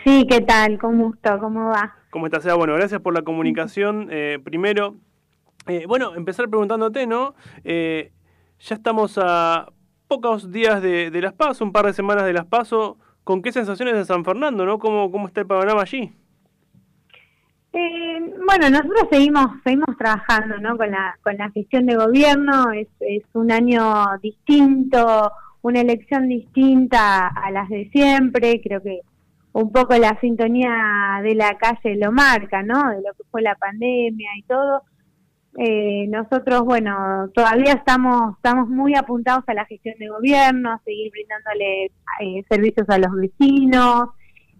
Sí, 0.03 0.25
¿qué 0.29 0.41
tal? 0.41 0.79
¿Con 0.79 0.99
gusto? 0.99 1.37
¿Cómo 1.39 1.69
va? 1.69 1.95
¿Cómo 2.11 2.27
estás, 2.27 2.45
Eva? 2.45 2.55
Bueno, 2.55 2.75
gracias 2.75 3.01
por 3.01 3.13
la 3.13 3.23
comunicación. 3.23 4.07
Eh, 4.09 4.39
primero, 4.43 4.95
eh, 5.67 5.85
bueno, 5.87 6.15
empezar 6.15 6.47
preguntándote, 6.49 7.05
¿no? 7.05 7.35
Eh, 7.63 8.11
ya 8.59 8.75
estamos 8.75 9.19
a 9.21 9.67
pocos 10.07 10.51
días 10.51 10.81
de, 10.81 11.11
de, 11.11 11.21
las 11.21 11.33
PASO, 11.33 11.65
un 11.65 11.73
par 11.73 11.85
de 11.85 11.93
semanas 11.93 12.25
de 12.25 12.33
las 12.33 12.45
PASO. 12.45 12.97
¿Con 13.23 13.41
qué 13.41 13.51
sensaciones 13.51 13.95
de 13.95 14.05
San 14.05 14.23
Fernando, 14.23 14.65
no? 14.65 14.79
¿Cómo, 14.79 15.11
cómo 15.11 15.27
está 15.27 15.41
el 15.41 15.47
panorama 15.47 15.81
allí? 15.81 16.13
Eh, 17.75 18.33
bueno, 18.45 18.69
nosotros 18.69 19.07
seguimos 19.09 19.47
seguimos 19.63 19.97
trabajando 19.97 20.59
¿no? 20.59 20.77
con, 20.77 20.91
la, 20.91 21.17
con 21.23 21.35
la 21.37 21.49
gestión 21.49 21.87
de 21.87 21.95
gobierno, 21.95 22.71
es, 22.71 22.87
un 23.33 23.51
año 23.51 24.05
distinto, 24.21 25.31
una 25.63 25.81
elección 25.81 26.29
distinta 26.29 27.29
a 27.29 27.49
las 27.49 27.67
de 27.69 27.89
siempre, 27.91 28.61
creo 28.61 28.81
que 28.83 28.99
un 29.53 29.71
poco 29.71 29.97
la 29.97 30.19
sintonía 30.21 31.19
de 31.23 31.33
la 31.33 31.57
calle 31.57 31.95
lo 31.95 32.11
marca, 32.11 32.61
¿no? 32.61 32.89
De 32.91 32.97
lo 32.97 33.13
que 33.13 33.23
fue 33.31 33.41
la 33.41 33.55
pandemia 33.55 34.29
y 34.37 34.43
todo. 34.43 34.83
Eh, 35.57 36.07
nosotros, 36.09 36.63
bueno, 36.65 37.29
todavía 37.33 37.73
estamos 37.73 38.35
estamos 38.35 38.69
muy 38.69 38.95
apuntados 38.95 39.43
a 39.47 39.53
la 39.53 39.65
gestión 39.65 39.95
de 39.99 40.09
gobierno, 40.09 40.71
a 40.71 40.81
seguir 40.85 41.11
brindándole 41.11 41.85
eh, 42.21 42.43
servicios 42.49 42.87
a 42.89 42.97
los 42.99 43.11
vecinos, 43.13 44.09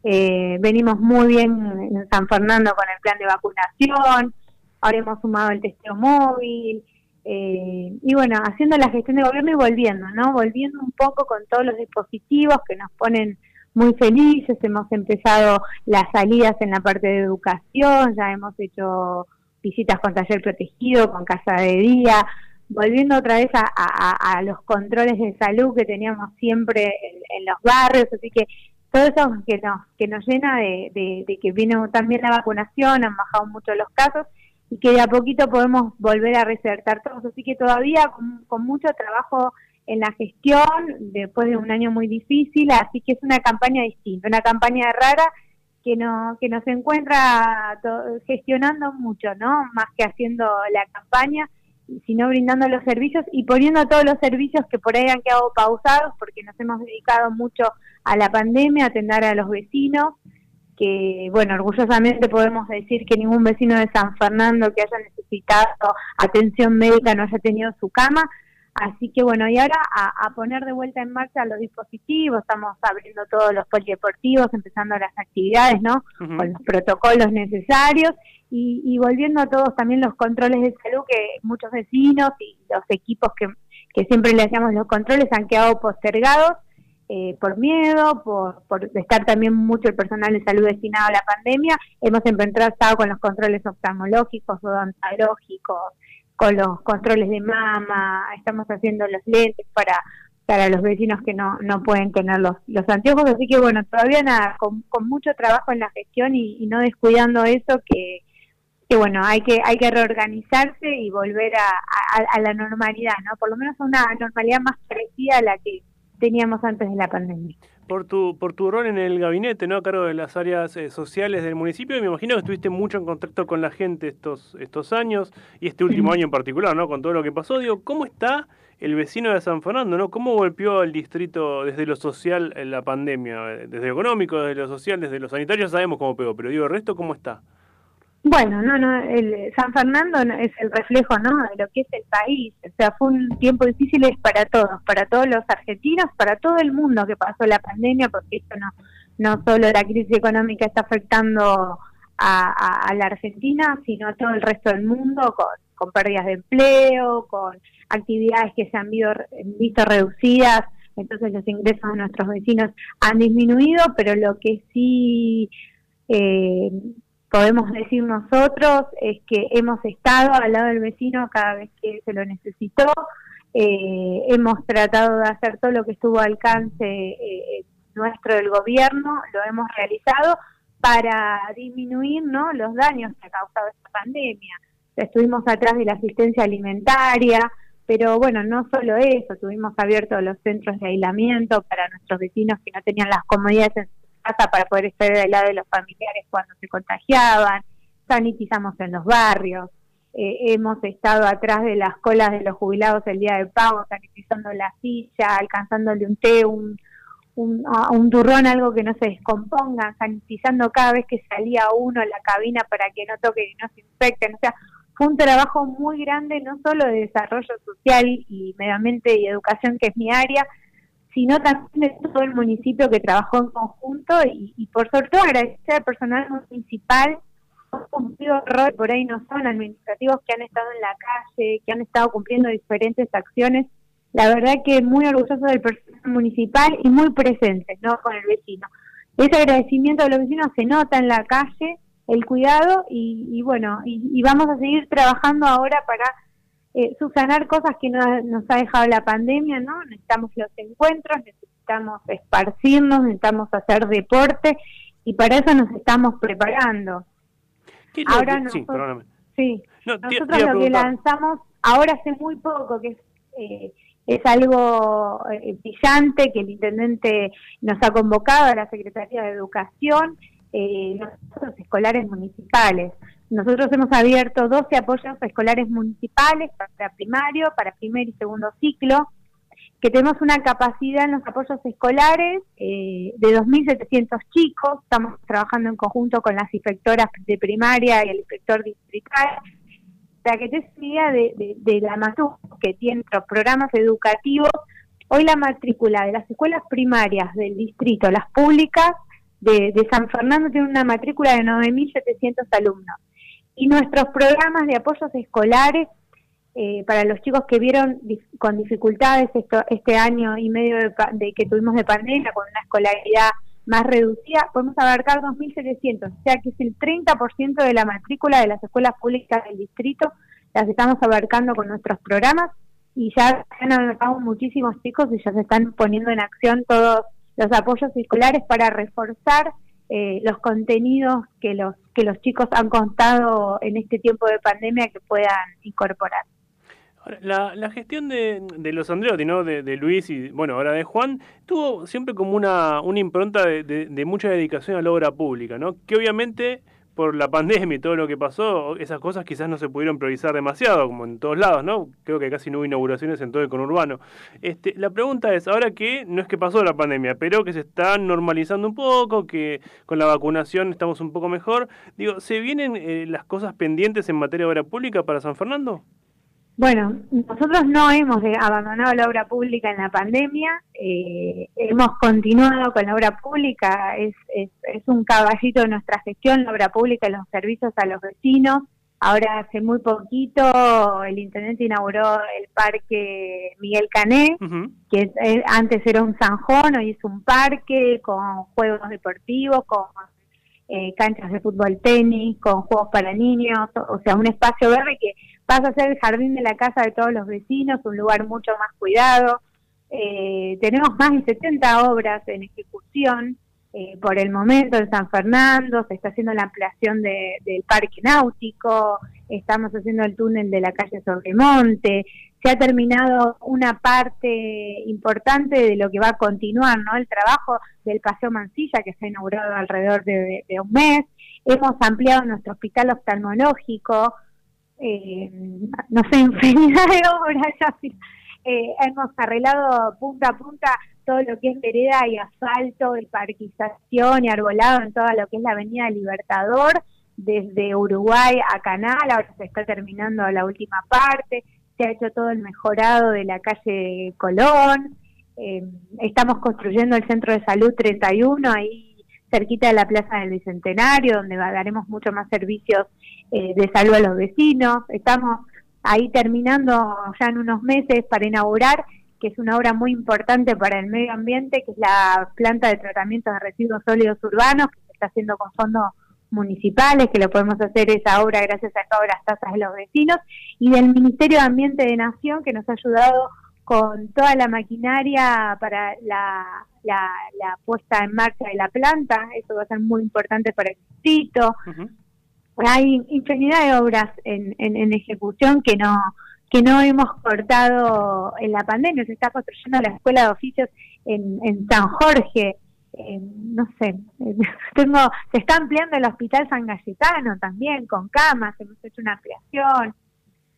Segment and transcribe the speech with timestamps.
[0.03, 4.33] eh, venimos muy bien en San Fernando con el plan de vacunación,
[4.81, 6.83] ahora hemos sumado el testeo móvil,
[7.25, 10.34] eh, y bueno, haciendo la gestión de gobierno y volviendo, ¿no?
[10.34, 13.38] Volviendo un poco con todos los dispositivos que nos ponen
[13.73, 19.27] muy felices, hemos empezado las salidas en la parte de educación, ya hemos hecho
[19.63, 22.25] visitas con taller protegido, con casa de día,
[22.67, 28.30] volviendo otra vez a, los controles de salud que teníamos siempre en, los barrios, así
[28.30, 28.45] que
[28.93, 33.47] todo eso que nos, que nos llena de, que vino también la vacunación, han bajado
[33.47, 34.27] mucho los casos
[34.69, 37.25] y que de a poquito podemos volver a resertar todos.
[37.25, 38.12] Así que todavía
[38.47, 39.51] con, mucho trabajo
[39.88, 40.62] en la gestión,
[40.99, 45.25] después de un año muy difícil, así que es una campaña distinta, una campaña rara
[45.84, 47.79] que, no, que nos encuentra
[48.27, 49.63] gestionando mucho, ¿no?
[49.73, 51.49] Más que haciendo la campaña,
[52.06, 56.13] sino brindando los servicios y poniendo todos los servicios que por ahí han quedado pausados
[56.19, 57.63] porque nos hemos dedicado mucho
[58.03, 60.15] a la pandemia, atender a los vecinos,
[60.77, 66.77] que bueno, orgullosamente podemos decir que ningún vecino de San Fernando que haya necesitado atención
[66.77, 68.29] médica no haya tenido su cama.
[68.75, 73.21] Así que bueno, y ahora a, poner de vuelta en marcha los dispositivos, estamos abriendo
[73.29, 76.03] todos los polideportivos, empezando las actividades, ¿no?
[76.17, 78.13] Con los protocolos necesarios
[78.49, 82.83] y, y, volviendo a todos también los controles de salud que muchos vecinos y los
[82.89, 83.47] equipos que,
[83.93, 86.53] que siempre le hacíamos los controles han quedado postergados
[87.09, 91.21] eh, por miedo, por, por estar también mucho el personal de salud destinado a la
[91.21, 95.93] pandemia, hemos empezado con los controles oftalmológicos, odontológicos,
[96.36, 100.02] con los controles de mama, estamos haciendo los lentes para
[100.46, 104.22] para los vecinos que no, no pueden tener los, los anteojos, así que bueno, todavía
[104.24, 108.19] nada, con, con mucho trabajo en la gestión y, no descuidando eso que,
[108.89, 113.38] que bueno, hay que hay que reorganizarse y volver a, a, la normalidad, ¿no?
[113.38, 115.82] Por lo menos a una normalidad más parecida a la que
[116.19, 117.56] teníamos antes de la pandemia.
[117.88, 119.76] Por tu, por tu rol en el gabinete, ¿no?
[119.76, 123.06] A cargo de las áreas eh, sociales del municipio, me imagino que estuviste mucho en
[123.06, 126.88] contacto con la gente estos, estos años y este último año en particular, ¿no?
[126.88, 127.60] Con todo lo que pasó.
[127.60, 128.48] Digo, ¿cómo está
[128.80, 130.10] el vecino de San Fernando, ¿no?
[130.10, 133.41] ¿Cómo golpeó al distrito desde lo social en la pandemia?
[133.67, 136.69] Desde lo económico, desde lo social, desde lo sanitario, sabemos cómo pegó, pero digo, ¿el
[136.69, 137.41] resto cómo está?
[138.25, 141.43] Bueno, no, no, el San Fernando es el reflejo, ¿no?
[141.43, 142.53] De lo que es el país.
[142.63, 146.71] O sea, fue un tiempo difícil para todos, para todos los argentinos, para todo el
[146.71, 148.69] mundo que pasó la pandemia, porque esto no,
[149.17, 151.77] no solo la crisis económica está afectando
[152.17, 157.27] a, la Argentina, sino a todo el resto del mundo, con, con pérdidas de empleo,
[157.29, 157.57] con
[157.89, 159.09] actividades que se han visto,
[159.59, 160.62] visto reducidas,
[160.95, 165.49] entonces los ingresos de nuestros vecinos han disminuido, pero lo que sí
[166.07, 166.71] eh,
[167.34, 172.13] podemos decir nosotros es que hemos estado al lado del vecino cada vez que se
[172.13, 172.86] lo necesitó,
[173.56, 177.65] eh, hemos tratado de hacer todo lo que estuvo al alcance eh,
[177.96, 180.38] nuestro del gobierno, lo hemos realizado
[180.80, 182.54] para disminuir ¿no?
[182.54, 184.56] los daños que ha causado esta pandemia.
[184.96, 187.52] Estuvimos atrás de la asistencia alimentaria,
[187.88, 192.72] pero bueno, no solo eso, tuvimos abiertos los centros de aislamiento para nuestros vecinos que
[192.76, 193.89] no tenían las comodidades en
[194.23, 197.62] casa para poder estar al lado de los familiares cuando se contagiaban,
[198.07, 199.69] sanitizamos en los barrios,
[200.15, 204.53] eh, hemos estado atrás de las colas de los jubilados el día de pago, sanitizando
[204.53, 206.77] la silla, alcanzándole un té, un,
[207.36, 212.19] un, un turrón, algo que no se descomponga, sanitizando cada vez que salía uno la
[212.23, 214.36] cabina para que no toque y no se infecten.
[214.36, 214.53] O sea,
[214.95, 219.88] fue un trabajo muy grande, no solo de desarrollo social y medio y educación, que
[219.88, 220.45] es mi área,
[221.13, 221.69] sino también
[222.02, 226.28] de todo el municipio que trabajó en conjunto y, por sobre todo agradecer al personal
[226.49, 227.19] municipal
[227.89, 231.82] cumplido roles por ahí no son administrativos que han estado en la calle, que han
[231.82, 233.65] estado cumpliendo diferentes acciones.
[234.13, 237.99] La verdad que muy orgulloso del personal municipal y muy presentes ¿no?
[238.04, 238.67] con el vecino.
[239.17, 244.21] Ese agradecimiento de los vecinos se nota en la calle el cuidado y, bueno, y,
[244.23, 246.04] vamos a seguir trabajando ahora para
[246.73, 249.83] eh, subsanar cosas que nos ha dejado la pandemia, ¿no?
[249.86, 254.57] Necesitamos los encuentros, necesitamos esparcirnos, necesitamos hacer deporte
[255.05, 257.05] y para eso nos estamos preparando.
[258.07, 259.03] Ahora nosotros,
[259.36, 262.97] sí, nosotros lo que lanzamos ahora hace muy poco, que es,
[263.38, 263.73] eh,
[264.05, 267.31] es algo eh, brillante, que el intendente
[267.62, 270.17] nos ha convocado a la Secretaría de Educación,
[270.51, 272.91] eh, los escolares municipales.
[273.34, 279.10] Nosotros hemos abierto 12 apoyos escolares municipales para primario, para primer y segundo ciclo,
[279.82, 284.84] que tenemos una capacidad en los apoyos escolares eh, de 2.700 chicos.
[284.84, 289.30] Estamos trabajando en conjunto con las inspectoras de primaria y el inspector distrital
[290.22, 294.52] para que te idea de, de, la MATU, que tiene los programas educativos.
[295.08, 298.91] Hoy la matrícula de las escuelas primarias del distrito, las públicas
[299.41, 302.96] de, de San Fernando, tiene una matrícula de 9.700 alumnos.
[303.55, 305.87] Y nuestros programas de apoyos escolares
[306.55, 307.99] eh, para los chicos que vieron
[308.37, 313.29] con dificultades esto, este año y medio de, que tuvimos de pandemia, con una escolaridad
[313.65, 318.47] más reducida, podemos abarcar 2.700, o sea que es el 30% de la matrícula de
[318.47, 320.11] las escuelas públicas del distrito,
[320.53, 322.51] las estamos abarcando con nuestros programas
[322.95, 327.01] y ya han abarcado muchísimos chicos y ya se están poniendo en acción todos
[327.35, 329.53] los apoyos escolares para reforzar
[329.89, 334.89] eh, los contenidos que los que los chicos han contado en este tiempo de pandemia
[334.89, 336.24] que puedan incorporar.
[337.22, 339.43] La, la gestión de, de los Andreotti, ¿no?
[339.43, 343.63] De, de, Luis y, bueno, ahora de Juan, tuvo siempre como una, una impronta de,
[343.63, 345.76] de, mucha dedicación a la obra pública, ¿no?
[345.86, 346.62] Que obviamente
[346.95, 350.34] por la pandemia y todo lo que pasó, esas cosas quizás no se pudieron priorizar
[350.34, 351.89] demasiado, como en todos lados, ¿no?
[352.03, 353.99] Creo que casi no hubo inauguraciones en todo el conurbano.
[354.41, 357.62] Este, la pregunta es, ahora que no es que pasó la pandemia, pero que se
[357.62, 362.75] está normalizando un poco, que con la vacunación estamos un poco mejor, digo, ¿se vienen
[362.75, 365.84] eh, las cosas pendientes en materia de obra pública para San Fernando?
[366.55, 372.85] Bueno, nosotros no hemos abandonado la obra pública en la pandemia, eh, hemos continuado con
[372.85, 377.27] la obra pública, es, es, un caballito de nuestra gestión, la obra pública y los
[377.31, 378.59] servicios a los vecinos.
[378.99, 384.37] Ahora hace muy poquito el intendente inauguró el parque Miguel Cané,
[384.91, 389.85] que eh, antes era un zanjón, hoy es un parque con juegos deportivos, con
[390.69, 395.13] eh, canchas de fútbol tenis, con juegos para niños, o sea, un espacio verde que
[395.45, 398.51] pasa a ser el jardín de la casa de todos los vecinos, un lugar mucho
[398.60, 399.41] más cuidado.
[399.89, 403.38] Eh, tenemos más de 70 obras en ejecución
[403.75, 408.99] eh, por el momento en San Fernando, se está haciendo la ampliación del parque náutico,
[409.29, 412.06] estamos haciendo el túnel de la calle Sobremonte,
[412.43, 416.95] se ha terminado una parte importante de lo que va a continuar, ¿no?
[416.97, 421.06] El trabajo del Paseo Mansilla, que se ha inaugurado alrededor de un mes.
[421.45, 424.13] Hemos ampliado nuestro hospital oftalmológico,
[424.79, 425.31] eh,
[425.89, 427.75] no sé, infinidad de obras, ya
[428.45, 430.67] eh, hemos arreglado punta a punta
[431.05, 435.38] todo lo que es vereda y asfalto y parquización y arbolado en toda lo que
[435.38, 436.83] es la avenida Libertador,
[437.15, 441.43] desde Uruguay a Canal, ahora se está terminando la última parte,
[441.77, 444.97] se ha hecho todo el mejorado de la calle Colón,
[445.38, 445.63] eh,
[445.99, 448.93] estamos construyendo el centro de salud 31 ahí
[449.31, 452.86] cerquita de la Plaza del Bicentenario, donde daremos mucho más servicios
[453.36, 454.84] eh, de salud a los vecinos.
[454.89, 455.39] Estamos
[455.82, 458.86] ahí terminando ya en unos meses para inaugurar,
[459.19, 462.78] que es una obra muy importante para el medio ambiente, que es la planta de
[462.78, 465.93] tratamiento de residuos sólidos urbanos, que se está haciendo con fondos
[466.30, 470.17] municipales, que lo podemos hacer esa obra gracias a todas las tasas de los vecinos,
[470.60, 473.30] y del Ministerio de Ambiente de Nación, que nos ha ayudado
[473.63, 479.63] con toda la maquinaria para la, la, puesta en marcha de la planta, eso va
[479.63, 481.56] a ser muy importante para el distrito.
[482.57, 485.95] Hay infinidad de obras en, en, ejecución que no
[486.49, 489.05] que no hemos cortado en la pandemia.
[489.05, 490.69] Se está construyendo la escuela de oficios
[491.03, 492.57] en, en San Jorge.
[492.95, 493.95] no sé,
[494.75, 494.99] tengo,
[495.31, 499.95] se está ampliando el hospital San Galletano también con camas, hemos hecho una ampliación.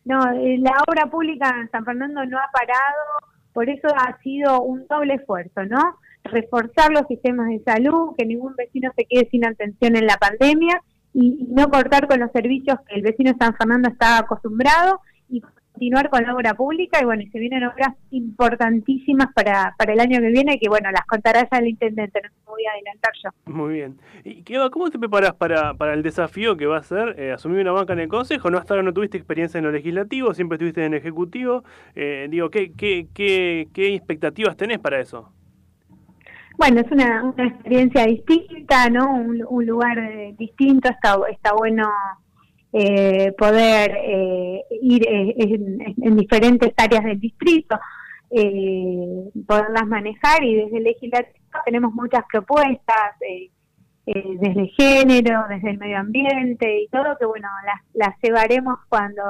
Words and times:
No, 0.04 0.20
eh, 0.34 0.58
la 0.58 0.84
obra 0.86 1.06
pública 1.10 1.48
en 1.60 1.70
San 1.70 1.84
Fernando 1.84 2.26
no 2.26 2.38
ha 2.38 2.50
parado, 2.52 3.32
por 3.54 3.70
eso 3.70 3.88
ha 3.96 4.18
sido 4.18 4.60
un 4.60 4.86
doble 4.86 5.14
esfuerzo, 5.14 5.64
¿no? 5.64 5.80
Reforzar 6.24 6.92
los 6.92 7.06
sistemas 7.08 7.48
de 7.48 7.62
salud, 7.64 8.14
que 8.18 8.26
ningún 8.26 8.54
vecino 8.54 8.92
se 8.94 9.06
quede 9.06 9.28
sin 9.30 9.46
atención 9.46 9.96
en 9.96 10.06
la 10.06 10.16
pandemia 10.18 10.82
y, 11.16 11.46
no 11.48 11.68
cortar 11.70 12.06
con 12.06 12.20
los 12.20 12.30
servicios 12.30 12.78
que 12.86 12.94
el 12.94 13.02
vecino 13.02 13.32
de 13.32 13.38
San 13.38 13.56
Fernando 13.56 13.88
está 13.88 14.18
acostumbrado 14.18 15.00
y 15.30 15.40
continuar 15.40 16.10
con 16.10 16.22
la 16.22 16.34
obra 16.34 16.54
pública 16.54 16.98
y 17.00 17.06
bueno, 17.06 17.22
y 17.22 17.30
se 17.30 17.38
vienen 17.38 17.64
obras 17.64 17.94
importantísimas 18.10 19.32
para, 19.34 19.74
para 19.78 19.94
el 19.94 20.00
año 20.00 20.20
que 20.20 20.28
viene 20.28 20.58
que 20.58 20.68
bueno, 20.68 20.90
las 20.90 21.06
contará 21.06 21.48
ya 21.50 21.58
el 21.58 21.68
intendente, 21.68 22.20
no 22.22 22.28
me 22.28 22.50
voy 22.50 22.66
a 22.66 22.72
adelantar 22.72 23.12
yo. 23.22 23.30
Muy 23.50 23.74
bien. 23.74 23.98
¿Y 24.24 24.42
qué 24.42 24.58
cómo 24.70 24.90
te 24.90 24.98
preparas 24.98 25.34
para, 25.34 25.72
para 25.74 25.94
el 25.94 26.02
desafío 26.02 26.56
que 26.56 26.66
va 26.66 26.78
a 26.78 26.82
ser 26.82 27.18
eh, 27.18 27.32
asumir 27.32 27.60
una 27.60 27.72
banca 27.72 27.94
en 27.94 28.00
el 28.00 28.08
Consejo? 28.08 28.50
No 28.50 28.58
hasta 28.58 28.74
ahora 28.74 28.82
no 28.82 28.92
tuviste 28.92 29.16
experiencia 29.16 29.56
en 29.56 29.64
lo 29.64 29.72
legislativo, 29.72 30.34
siempre 30.34 30.56
estuviste 30.56 30.84
en 30.84 30.92
el 30.92 30.98
Ejecutivo. 30.98 31.64
Eh, 31.94 32.26
digo, 32.28 32.50
¿qué, 32.50 32.72
qué, 32.72 33.06
qué, 33.14 33.68
¿qué 33.72 33.94
expectativas 33.94 34.56
tenés 34.56 34.80
para 34.80 35.00
eso? 35.00 35.32
Bueno, 36.56 36.80
es 36.80 36.90
una, 36.90 37.34
experiencia 37.38 38.06
distinta, 38.06 38.88
¿no? 38.90 39.12
Un, 39.12 39.66
lugar 39.66 39.98
eh, 39.98 40.34
distinto, 40.38 40.88
está, 40.88 41.18
está 41.30 41.52
bueno 41.52 41.88
eh, 42.72 43.32
poder 43.38 43.96
eh, 43.96 44.62
ir 44.82 45.02
en, 45.08 46.16
diferentes 46.16 46.72
áreas 46.76 47.04
del 47.04 47.20
distrito, 47.20 47.78
poderlas 49.46 49.86
manejar 49.86 50.42
y 50.42 50.56
desde 50.56 50.78
el 50.78 50.84
legislativo 50.84 51.36
tenemos 51.64 51.94
muchas 51.94 52.22
propuestas, 52.30 53.14
desde 54.06 54.68
género, 54.76 55.44
desde 55.48 55.70
el 55.70 55.78
medio 55.78 55.98
ambiente 55.98 56.82
y 56.82 56.88
todo, 56.88 57.16
que 57.18 57.24
bueno, 57.24 57.48
las, 57.64 57.80
las 57.94 58.20
llevaremos 58.22 58.78
cuando 58.88 59.22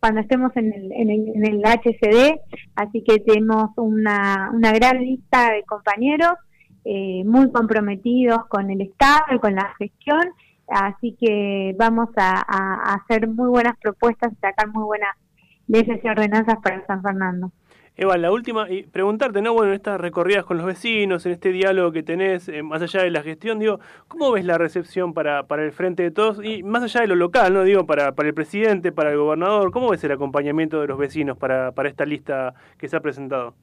cuando 0.00 0.20
estemos 0.20 0.54
en 0.56 0.70
el, 0.70 0.92
en 0.92 1.08
el, 1.08 1.28
en 1.34 1.46
el 1.46 1.62
HCD, 1.64 2.38
así 2.76 3.02
que 3.04 3.20
tenemos 3.20 3.70
una, 3.76 4.50
una 4.52 4.70
gran 4.72 4.98
lista 4.98 5.50
de 5.50 5.62
compañeros 5.62 6.34
eh, 6.84 7.24
muy 7.24 7.50
comprometidos 7.50 8.46
con 8.48 8.70
el 8.70 8.82
Estado 8.82 9.34
y 9.34 9.38
con 9.38 9.54
la 9.54 9.74
gestión, 9.78 10.20
así 10.68 11.16
que 11.18 11.74
vamos 11.78 12.10
a, 12.16 12.94
hacer 12.94 13.26
muy 13.26 13.48
buenas 13.48 13.78
propuestas 13.78 14.32
y 14.32 14.36
sacar 14.36 14.68
muy 14.68 14.84
buenas 14.84 15.16
leyes 15.66 15.98
y 16.04 16.08
ordenanzas 16.08 16.58
para 16.62 16.84
San 16.86 17.02
Fernando. 17.02 17.52
Eva, 17.96 18.18
la 18.18 18.32
última, 18.32 18.68
y 18.68 18.82
preguntarte, 18.82 19.40
¿no? 19.40 19.54
Bueno, 19.54 19.70
en 19.70 19.76
estas 19.76 20.00
recorridas 20.00 20.44
con 20.44 20.56
los 20.56 20.66
vecinos, 20.66 21.24
en 21.26 21.32
este 21.32 21.52
diálogo 21.52 21.92
que 21.92 22.02
tenés, 22.02 22.48
eh, 22.48 22.62
más 22.64 22.82
allá 22.82 23.02
de 23.02 23.10
la 23.10 23.22
gestión, 23.22 23.60
digo, 23.60 23.78
¿cómo 24.08 24.32
ves 24.32 24.44
la 24.44 24.58
recepción 24.58 25.14
para, 25.14 25.44
para 25.44 25.64
el 25.64 25.70
frente 25.70 26.02
de 26.02 26.10
todos? 26.10 26.44
Y 26.44 26.64
más 26.64 26.82
allá 26.82 27.02
de 27.02 27.06
lo 27.06 27.14
local, 27.14 27.54
¿no? 27.54 27.62
Digo, 27.62 27.86
para, 27.86 28.12
para 28.16 28.28
el 28.28 28.34
presidente, 28.34 28.90
para 28.90 29.10
el 29.12 29.16
gobernador, 29.16 29.70
¿cómo 29.70 29.90
ves 29.90 30.02
el 30.02 30.10
acompañamiento 30.10 30.80
de 30.80 30.88
los 30.88 30.98
vecinos 30.98 31.38
para, 31.38 31.70
para 31.70 31.88
esta 31.88 32.04
lista 32.04 32.54
que 32.78 32.88
se 32.88 32.96
ha 32.96 33.00
presentado? 33.00 33.54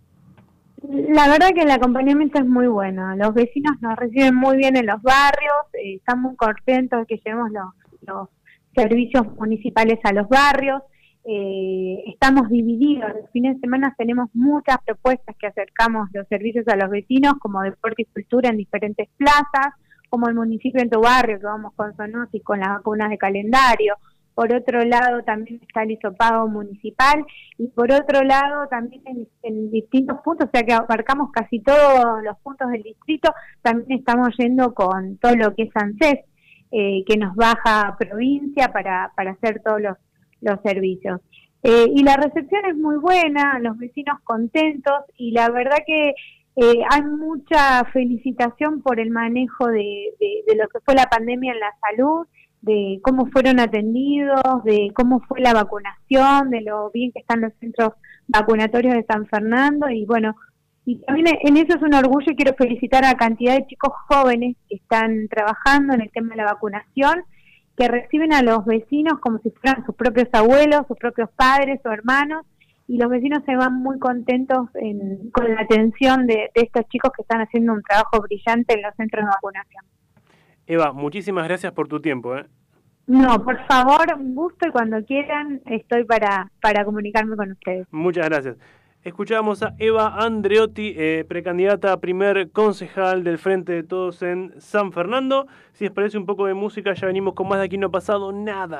La 0.84 1.28
verdad 1.28 1.52
que 1.54 1.62
el 1.62 1.70
acompañamiento 1.70 2.40
es 2.40 2.46
muy 2.46 2.68
bueno. 2.68 3.16
Los 3.16 3.34
vecinos 3.34 3.74
nos 3.82 3.96
reciben 3.96 4.36
muy 4.36 4.58
bien 4.58 4.76
en 4.76 4.88
los 4.88 5.02
barrios, 5.02 5.54
eh, 5.74 5.96
están 5.96 6.22
muy 6.22 6.36
contentos 6.36 7.02
de 7.02 7.06
que 7.06 7.22
llevemos 7.24 7.52
los, 7.52 8.30
servicios 8.74 9.28
municipales 9.38 10.00
a 10.04 10.14
los 10.14 10.28
barrios. 10.28 10.82
Eh, 11.24 12.04
estamos 12.08 12.50
divididos. 12.50 13.12
Los 13.14 13.30
fines 13.32 13.56
de 13.56 13.62
semana 13.62 13.94
tenemos 13.98 14.30
muchas 14.34 14.78
propuestas 14.84 15.36
que 15.38 15.48
acercamos 15.48 16.10
los 16.14 16.28
servicios 16.28 16.68
a 16.68 16.76
los 16.76 16.90
vecinos, 16.90 17.34
como 17.40 17.62
deporte 17.62 18.04
y 18.04 18.06
cultura 18.06 18.50
en 18.50 18.58
diferentes 18.58 19.08
plazas, 19.18 19.76
como 20.10 20.30
el 20.30 20.36
municipio 20.36 20.82
en 20.82 20.90
tu 20.90 21.02
barrio, 21.02 21.40
que 21.40 21.46
vamos 21.46 21.74
con 21.76 21.96
Sonos 21.96 22.30
y 22.32 22.40
con 22.40 22.60
las 22.60 22.70
vacunas 22.70 23.10
de 23.10 23.18
calendario, 23.18 23.98
por 24.42 24.52
otro 24.56 24.84
lado 24.84 25.22
también 25.22 25.60
está 25.62 25.84
el 25.84 25.92
hisopado 25.92 26.48
municipal 26.48 27.24
y 27.60 27.68
por 27.68 27.92
otro 27.92 28.24
lado 28.24 28.66
también 28.72 29.04
en, 29.44 29.70
distintos 29.70 30.20
puntos, 30.24 30.48
o 30.48 30.52
sea 30.52 30.66
que 30.66 30.74
abarcamos 30.74 31.32
casi 31.32 31.60
todos 31.60 32.24
los 32.24 32.36
puntos 32.40 32.72
del 32.72 32.82
distrito, 32.82 33.32
también 33.62 34.00
estamos 34.00 34.30
yendo 34.40 34.74
con 34.74 35.18
todo 35.18 35.36
lo 35.36 35.54
que 35.54 35.64
es 35.64 35.70
ANSES, 35.76 36.26
eh, 36.72 37.04
que 37.06 37.18
nos 37.18 37.36
baja 37.36 37.96
provincia 38.00 38.70
para, 38.70 39.12
para 39.16 39.34
hacer 39.34 39.62
todos 39.64 39.80
los, 39.80 39.98
los 40.42 40.60
servicios. 40.64 41.22
Eh, 41.62 41.86
y 41.94 42.02
la 42.02 42.16
recepción 42.16 42.66
es 42.66 42.76
muy 42.76 42.96
buena, 42.96 43.60
los 43.60 43.78
vecinos 43.78 44.22
contentos 44.24 45.04
y 45.18 45.34
la 45.34 45.52
verdad 45.52 45.78
que 45.86 46.16
eh, 46.56 46.84
hay 46.90 47.04
mucha 47.04 47.86
felicitación 47.94 48.82
por 48.82 49.00
el 49.00 49.12
manejo 49.12 49.68
de, 49.68 50.16
de 50.20 50.56
lo 50.56 50.68
que 50.70 50.80
fue 50.84 50.96
la 50.96 51.06
pandemia 51.06 51.54
en 51.54 51.60
la 51.60 51.76
salud 51.80 52.26
de 52.62 53.00
cómo 53.04 53.26
fueron 53.28 53.60
atendidos, 53.60 54.64
de 54.64 54.92
cómo 54.96 55.22
fue 55.22 55.42
la 55.42 55.54
vacunación, 55.54 56.50
de 56.52 56.62
lo 56.62 56.92
bien 56.92 57.12
que 57.12 57.20
están 57.20 57.42
los 57.42 57.54
centros 57.60 57.94
vacunatorios 58.28 58.94
de 58.94 59.06
San 59.06 59.26
Fernando 59.28 59.90
y 59.90 60.06
bueno, 60.06 60.36
y 60.86 61.00
también 61.02 61.28
en 61.42 61.58
eso 61.58 61.76
es 61.76 61.82
un 61.82 61.94
orgullo 61.94 62.32
y 62.32 62.36
quiero 62.36 62.56
felicitar 62.56 63.04
a 63.06 63.10
la 63.10 63.18
cantidad 63.18 63.56
de 63.56 63.68
chicos 63.68 63.94
jóvenes 64.08 64.56
que 64.68 64.76
están 64.76 65.28
trabajando 65.28 65.94
en 65.94 66.02
el 66.02 66.12
tema 66.12 66.30
de 66.30 66.38
la 66.38 66.54
vacunación, 66.54 67.24
que 67.78 67.88
reciben 67.88 68.34
a 68.34 68.42
los 68.42 68.66
vecinos 68.66 69.20
como 69.20 69.40
si 69.40 69.52
fueran 69.52 69.86
sus 69.86 69.96
propios 69.96 70.28
abuelos, 70.34 70.88
sus 70.88 70.98
propios 70.98 71.30
padres 71.36 71.80
o 71.86 71.92
hermanos, 71.92 72.46
y 72.88 72.98
los 72.98 73.10
vecinos 73.10 73.44
se 73.46 73.56
van 73.56 73.76
muy 73.76 74.00
contentos 74.00 74.70
con 75.32 75.54
la 75.54 75.62
atención 75.62 76.26
de, 76.28 76.50
de 76.54 76.62
estos 76.62 76.88
chicos 76.90 77.12
que 77.16 77.22
están 77.22 77.42
haciendo 77.42 77.74
un 77.74 77.84
trabajo 77.84 78.22
brillante 78.22 78.74
en 78.74 78.82
los 78.82 78.96
centros 78.96 79.24
de 79.24 79.30
vacunación. 79.30 79.86
Eva, 80.68 80.94
muchísimas 80.94 81.48
gracias 81.48 81.74
por 81.74 81.88
tu 81.88 82.00
tiempo. 82.00 82.36
¿eh? 82.38 82.46
No, 83.08 83.44
por 83.44 83.66
favor, 83.68 84.06
un 84.18 84.36
gusto 84.36 84.68
y 84.68 84.72
cuando 84.72 85.04
quieran 85.06 85.62
estoy 85.66 86.06
para, 86.06 86.52
para 86.62 86.86
comunicarme 86.86 87.36
con 87.36 87.52
ustedes. 87.52 87.88
Muchas 87.92 88.30
gracias. 88.30 88.58
Escuchábamos 89.04 89.64
a 89.64 89.74
Eva 89.80 90.16
Andreotti, 90.24 90.94
eh, 90.96 91.26
precandidata 91.28 91.92
a 91.92 92.00
primer 92.00 92.52
concejal 92.52 93.24
del 93.24 93.40
Frente 93.40 93.74
de 93.74 93.82
Todos 93.82 94.22
en 94.22 94.54
San 94.62 94.92
Fernando. 94.92 95.48
Si 95.74 95.86
les 95.86 95.92
parece 95.92 96.20
un 96.20 96.28
poco 96.28 96.46
de 96.46 96.54
música, 96.54 96.94
ya 96.94 97.08
venimos 97.08 97.34
con 97.34 97.48
más 97.48 97.58
de 97.58 97.66
aquí 97.66 97.80
no 97.80 97.88
ha 97.88 97.92
pasado 97.92 98.32
nada. 98.32 98.80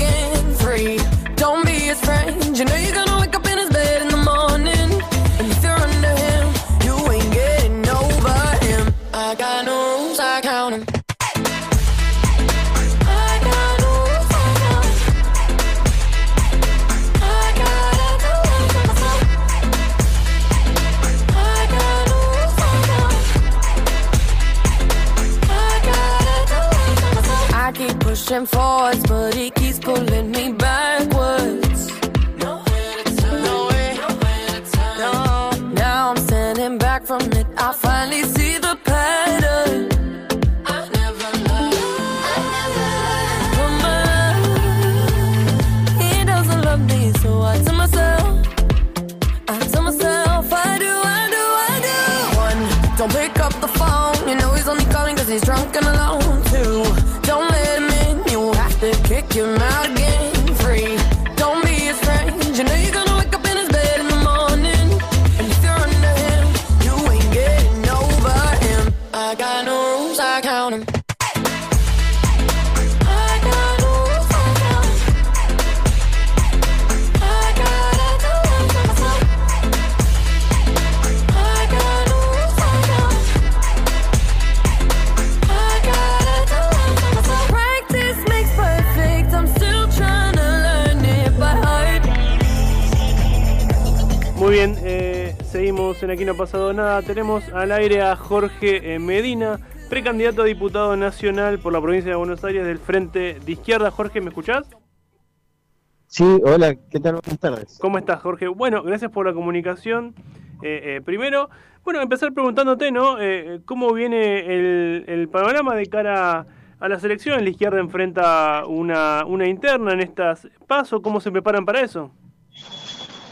Forwards, 28.45 29.03
Muy 94.51 94.57
bien, 94.57 94.75
eh, 94.83 95.33
seguimos 95.45 96.03
en 96.03 96.11
Aquí 96.11 96.25
no 96.25 96.33
ha 96.33 96.35
pasado 96.35 96.73
nada. 96.73 97.01
Tenemos 97.03 97.47
al 97.53 97.71
aire 97.71 98.01
a 98.01 98.17
Jorge 98.17 98.95
eh, 98.95 98.99
Medina, 98.99 99.61
precandidato 99.89 100.41
a 100.41 100.45
diputado 100.45 100.97
nacional 100.97 101.59
por 101.59 101.71
la 101.71 101.79
provincia 101.79 102.11
de 102.11 102.17
Buenos 102.17 102.43
Aires 102.43 102.65
del 102.65 102.77
Frente 102.77 103.39
de 103.39 103.51
Izquierda. 103.53 103.91
Jorge, 103.91 104.19
¿me 104.19 104.27
escuchás? 104.27 104.69
Sí, 106.07 106.25
hola, 106.43 106.75
¿qué 106.75 106.99
tal? 106.99 107.13
Buenas 107.13 107.39
tardes. 107.39 107.79
¿Cómo 107.79 107.97
estás, 107.97 108.19
Jorge? 108.19 108.49
Bueno, 108.49 108.83
gracias 108.83 109.09
por 109.09 109.25
la 109.25 109.33
comunicación. 109.33 110.15
Eh, 110.61 110.99
primero, 111.05 111.49
bueno, 111.85 112.01
empezar 112.01 112.33
preguntándote, 112.33 112.91
¿no? 112.91 113.15
¿Cómo 113.63 113.93
viene 113.93 114.53
el, 114.53 115.05
el, 115.07 115.29
panorama 115.29 115.75
de 115.75 115.85
cara 115.85 116.45
a 116.77 116.89
las 116.89 117.01
elecciones? 117.05 117.41
La 117.43 117.51
izquierda 117.51 117.79
enfrenta 117.79 118.65
una, 118.67 119.23
una 119.25 119.47
interna 119.47 119.93
en 119.93 120.01
estas 120.01 120.45
pasos. 120.67 120.99
¿Cómo 121.01 121.21
se 121.21 121.31
preparan 121.31 121.63
para 121.63 121.79
eso? 121.79 122.11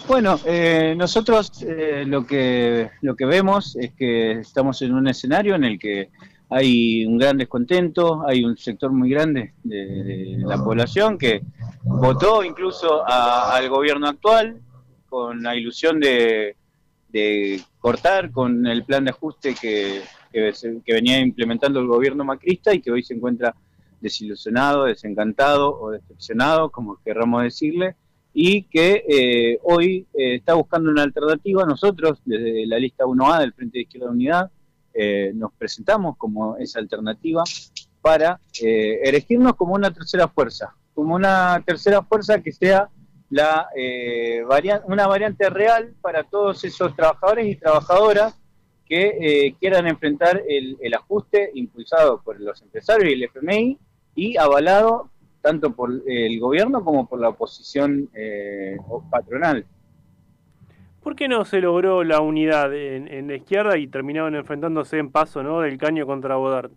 Bueno, 0.10 0.40
eh, 0.44 0.96
nosotros 0.98 1.52
eh, 1.62 2.04
lo 2.04 2.26
que 2.26 2.90
lo 3.02 3.16
que 3.16 3.26
vemos 3.26 3.76
es 3.76 3.94
que 3.94 4.40
estamos 4.40 4.82
en 4.82 4.96
un 4.96 5.08
escenario 5.08 5.54
en 5.54 5.64
el 5.64 5.78
que 5.78 6.10
hay 6.50 7.06
un 7.06 7.20
gran 7.20 7.38
descontento, 7.38 8.28
hay 8.28 8.44
un 8.44 8.58
sector 8.58 8.92
muy 8.92 9.12
grande 9.12 9.54
de, 9.64 10.38
la 10.40 10.58
población 10.64 11.20
que 11.20 11.44
votó 11.84 12.44
incluso 12.44 13.08
al 13.08 13.70
gobierno 13.70 14.08
actual 14.08 14.60
con 15.08 15.44
la 15.44 15.56
ilusión 15.56 16.00
de, 16.00 16.56
cortar 17.78 18.32
con 18.32 18.66
el 18.66 18.84
plan 18.86 19.04
de 19.06 19.12
ajuste 19.12 19.54
que, 19.54 20.02
que 20.34 20.94
venía 20.94 21.20
implementando 21.20 21.80
el 21.80 21.86
gobierno 21.86 22.24
macrista 22.24 22.74
y 22.74 22.82
que 22.82 22.92
hoy 22.92 23.04
se 23.04 23.14
encuentra 23.14 23.54
desilusionado, 24.02 24.86
desencantado 24.86 25.80
o 25.80 25.92
decepcionado, 25.92 26.72
como 26.72 26.98
querramos 27.06 27.44
decirle, 27.44 27.96
y 28.34 28.64
que 28.64 29.04
eh, 29.08 29.60
hoy 29.64 30.08
eh, 30.14 30.36
está 30.36 30.54
buscando 30.54 30.90
una 30.90 31.04
alternativa. 31.04 31.66
Nosotros, 31.66 32.20
desde 32.26 32.66
la 32.68 32.78
lista 32.78 33.06
1A 33.06 33.40
del 33.40 33.54
Frente 33.54 33.80
de 33.80 33.84
Izquierda 33.84 34.10
Unidad, 34.10 34.52
eh, 34.94 35.32
nos 35.36 35.54
presentamos 35.54 36.18
como 36.18 36.58
esa 36.58 36.80
alternativa 36.80 37.44
para 38.02 38.40
elegirnos 38.62 39.56
como 39.56 39.74
una 39.74 39.92
tercera 39.92 40.28
fuerza, 40.30 40.74
como 40.94 41.16
una 41.16 41.62
tercera 41.66 42.02
fuerza 42.02 42.42
que 42.42 42.54
sea 42.54 42.90
la 43.30 43.68
una 44.86 45.06
variante 45.06 45.50
real 45.50 45.94
para 46.02 46.24
todos 46.24 46.64
esos 46.64 46.96
trabajadores 46.96 47.46
y 47.46 47.56
trabajadoras 47.58 48.40
que 48.86 49.54
quieran 49.60 49.86
enfrentar 49.88 50.42
el, 50.48 50.78
el 50.82 50.94
ajuste 50.94 51.52
impulsado 51.54 52.22
por 52.24 52.40
los 52.40 52.62
empresarios 52.62 53.10
y 53.10 53.14
el 53.14 53.24
FMI 53.24 53.78
y 54.16 54.38
avalado 54.38 55.12
tanto 55.42 55.74
por 55.74 55.92
el 56.06 56.40
gobierno 56.40 56.84
como 56.84 57.08
por 57.08 57.20
la 57.20 57.30
oposición 57.30 58.10
eh, 58.14 58.78
patronal. 59.10 59.66
¿Por 61.02 61.16
qué 61.16 61.28
no 61.28 61.46
se 61.46 61.62
logró 61.62 62.04
la 62.04 62.20
unidad 62.20 62.74
en, 62.74 63.28
la 63.28 63.36
izquierda 63.36 63.78
y 63.78 63.88
terminaron 63.88 64.36
enfrentándose 64.36 64.98
en 64.98 65.12
paso 65.12 65.42
¿no? 65.42 65.62
del 65.62 65.78
caño 65.78 66.06
contra 66.06 66.36
Bodart? 66.36 66.72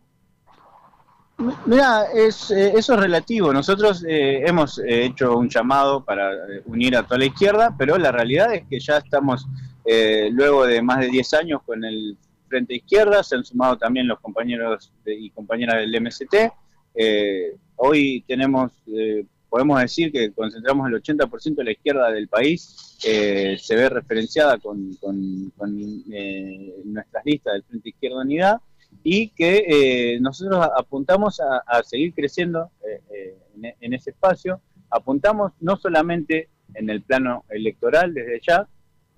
Mira, 1.66 2.04
es, 2.14 2.52
eh, 2.52 2.72
eso 2.76 2.94
es 2.94 3.00
relativo. 3.00 3.52
Nosotros 3.52 4.04
eh, 4.08 4.44
hemos 4.46 4.80
hecho 4.86 5.36
un 5.36 5.48
llamado 5.48 6.04
para 6.04 6.30
unir 6.66 6.96
a 6.96 7.02
toda 7.02 7.18
la 7.18 7.24
izquierda, 7.24 7.74
pero 7.76 7.98
la 7.98 8.12
realidad 8.12 8.54
es 8.54 8.64
que 8.68 8.78
ya 8.78 8.98
estamos, 8.98 9.48
luego 10.30 10.66
de 10.66 10.80
más 10.82 11.00
de 11.00 11.08
10 11.08 11.34
años 11.34 11.62
con 11.66 11.84
el 11.84 12.16
Frente 12.48 12.76
Izquierda, 12.76 13.24
se 13.24 13.34
han 13.34 13.44
sumado 13.44 13.76
también 13.76 14.06
los 14.06 14.20
compañeros 14.20 14.92
y 15.04 15.30
compañeras 15.30 15.78
del 15.78 16.00
MST. 16.00 16.52
Eh, 17.82 17.86
hoy 17.86 18.24
tenemos, 18.26 18.72
eh, 18.86 19.24
podemos 19.48 19.80
decir 19.80 20.12
que 20.12 20.32
concentramos 20.32 20.88
el 20.88 20.94
80% 20.94 21.56
de 21.56 21.64
la 21.64 21.72
izquierda 21.72 22.10
del 22.10 22.28
país, 22.28 22.98
eh, 23.04 23.56
se 23.60 23.74
ve 23.76 23.88
referenciada 23.88 24.58
con, 24.58 24.90
nuestras 26.84 27.24
listas 27.24 27.54
del 27.54 27.62
Frente 27.64 27.88
Izquierda 27.88 28.20
Unidad 28.20 28.60
y 29.02 29.28
que 29.30 30.18
nosotros 30.20 30.68
apuntamos 30.76 31.40
a, 31.40 31.82
seguir 31.82 32.12
creciendo 32.14 32.70
en, 33.80 33.94
ese 33.94 34.10
espacio, 34.10 34.60
apuntamos 34.90 35.52
no 35.60 35.76
solamente 35.76 36.48
en 36.74 36.90
el 36.90 37.02
plano 37.02 37.44
electoral 37.48 38.12
desde 38.14 38.40
ya, 38.46 38.68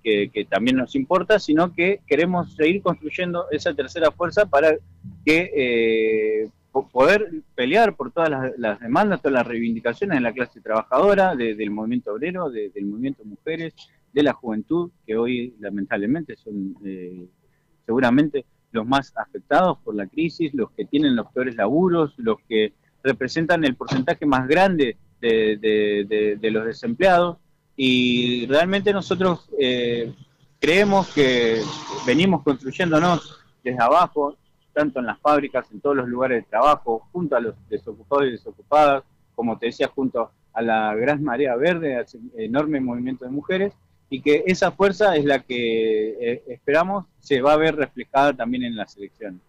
que, 0.03 0.47
también 0.49 0.77
nos 0.77 0.95
importa, 0.95 1.39
sino 1.39 1.73
que 1.73 1.99
queremos 2.07 2.55
seguir 2.55 2.81
construyendo 2.81 3.47
esa 3.51 3.73
tercera 3.73 4.11
fuerza 4.11 4.45
para 4.45 4.77
que 5.25 6.49
poder 6.83 7.31
pelear 7.55 7.95
por 7.95 8.11
todas 8.11 8.53
las, 8.57 8.79
demandas, 8.79 9.21
todas 9.21 9.33
las 9.33 9.47
reivindicaciones 9.47 10.17
de 10.17 10.21
la 10.21 10.33
clase 10.33 10.59
trabajadora, 10.61 11.35
del 11.35 11.71
movimiento 11.71 12.13
obrero, 12.13 12.49
del 12.49 12.85
movimiento 12.85 13.23
mujeres, 13.23 13.73
de 14.11 14.23
la 14.23 14.33
juventud, 14.33 14.91
que 15.05 15.17
hoy 15.17 15.55
lamentablemente 15.59 16.35
son 16.37 16.75
eh, 16.85 17.27
seguramente 17.85 18.45
los 18.71 18.85
más 18.85 19.13
afectados 19.15 19.77
por 19.83 19.95
la 19.95 20.07
crisis, 20.07 20.53
los 20.53 20.71
que 20.71 20.85
tienen 20.85 21.15
los 21.15 21.31
peores 21.31 21.55
laburos, 21.55 22.13
los 22.17 22.37
que 22.47 22.73
representan 23.03 23.63
el 23.63 23.75
porcentaje 23.75 24.25
más 24.25 24.47
grande 24.47 24.97
de, 25.21 26.49
los 26.51 26.65
desempleados. 26.65 27.37
Y 27.77 28.45
realmente 28.47 28.93
nosotros 28.93 29.49
eh, 29.59 30.13
creemos 30.59 31.13
que 31.13 31.61
venimos 32.05 32.43
construyéndonos 32.43 33.39
desde 33.63 33.81
abajo, 33.81 34.37
tanto 34.75 34.99
en 34.99 35.05
las 35.05 35.19
fábricas, 35.19 35.71
en 35.71 35.79
todos 35.79 35.95
los 35.95 36.07
lugares 36.07 36.43
de 36.43 36.49
trabajo, 36.49 37.07
junto 37.11 37.35
a 37.35 37.39
los 37.39 37.55
desocupados 37.69 38.27
y 38.27 38.31
desocupadas, 38.31 39.03
como 39.33 39.57
te 39.57 39.67
decía, 39.67 39.87
junto 39.87 40.29
a 40.53 40.61
la 40.61 40.93
gran 40.95 41.23
marea 41.23 41.55
verde, 41.55 42.05
enorme 42.37 42.81
movimiento 42.81 43.25
de 43.25 43.31
mujeres, 43.31 43.73
y 44.09 44.21
que 44.21 44.43
esa 44.45 44.71
fuerza 44.71 45.15
es 45.15 45.25
la 45.25 45.39
que 45.39 46.09
eh, 46.19 46.43
esperamos 46.47 47.05
se 47.19 47.41
va 47.41 47.53
a 47.53 47.57
ver 47.57 47.75
reflejada 47.75 48.33
también 48.33 48.63
en 48.63 48.75
las 48.75 48.95
elecciones. 48.97 49.41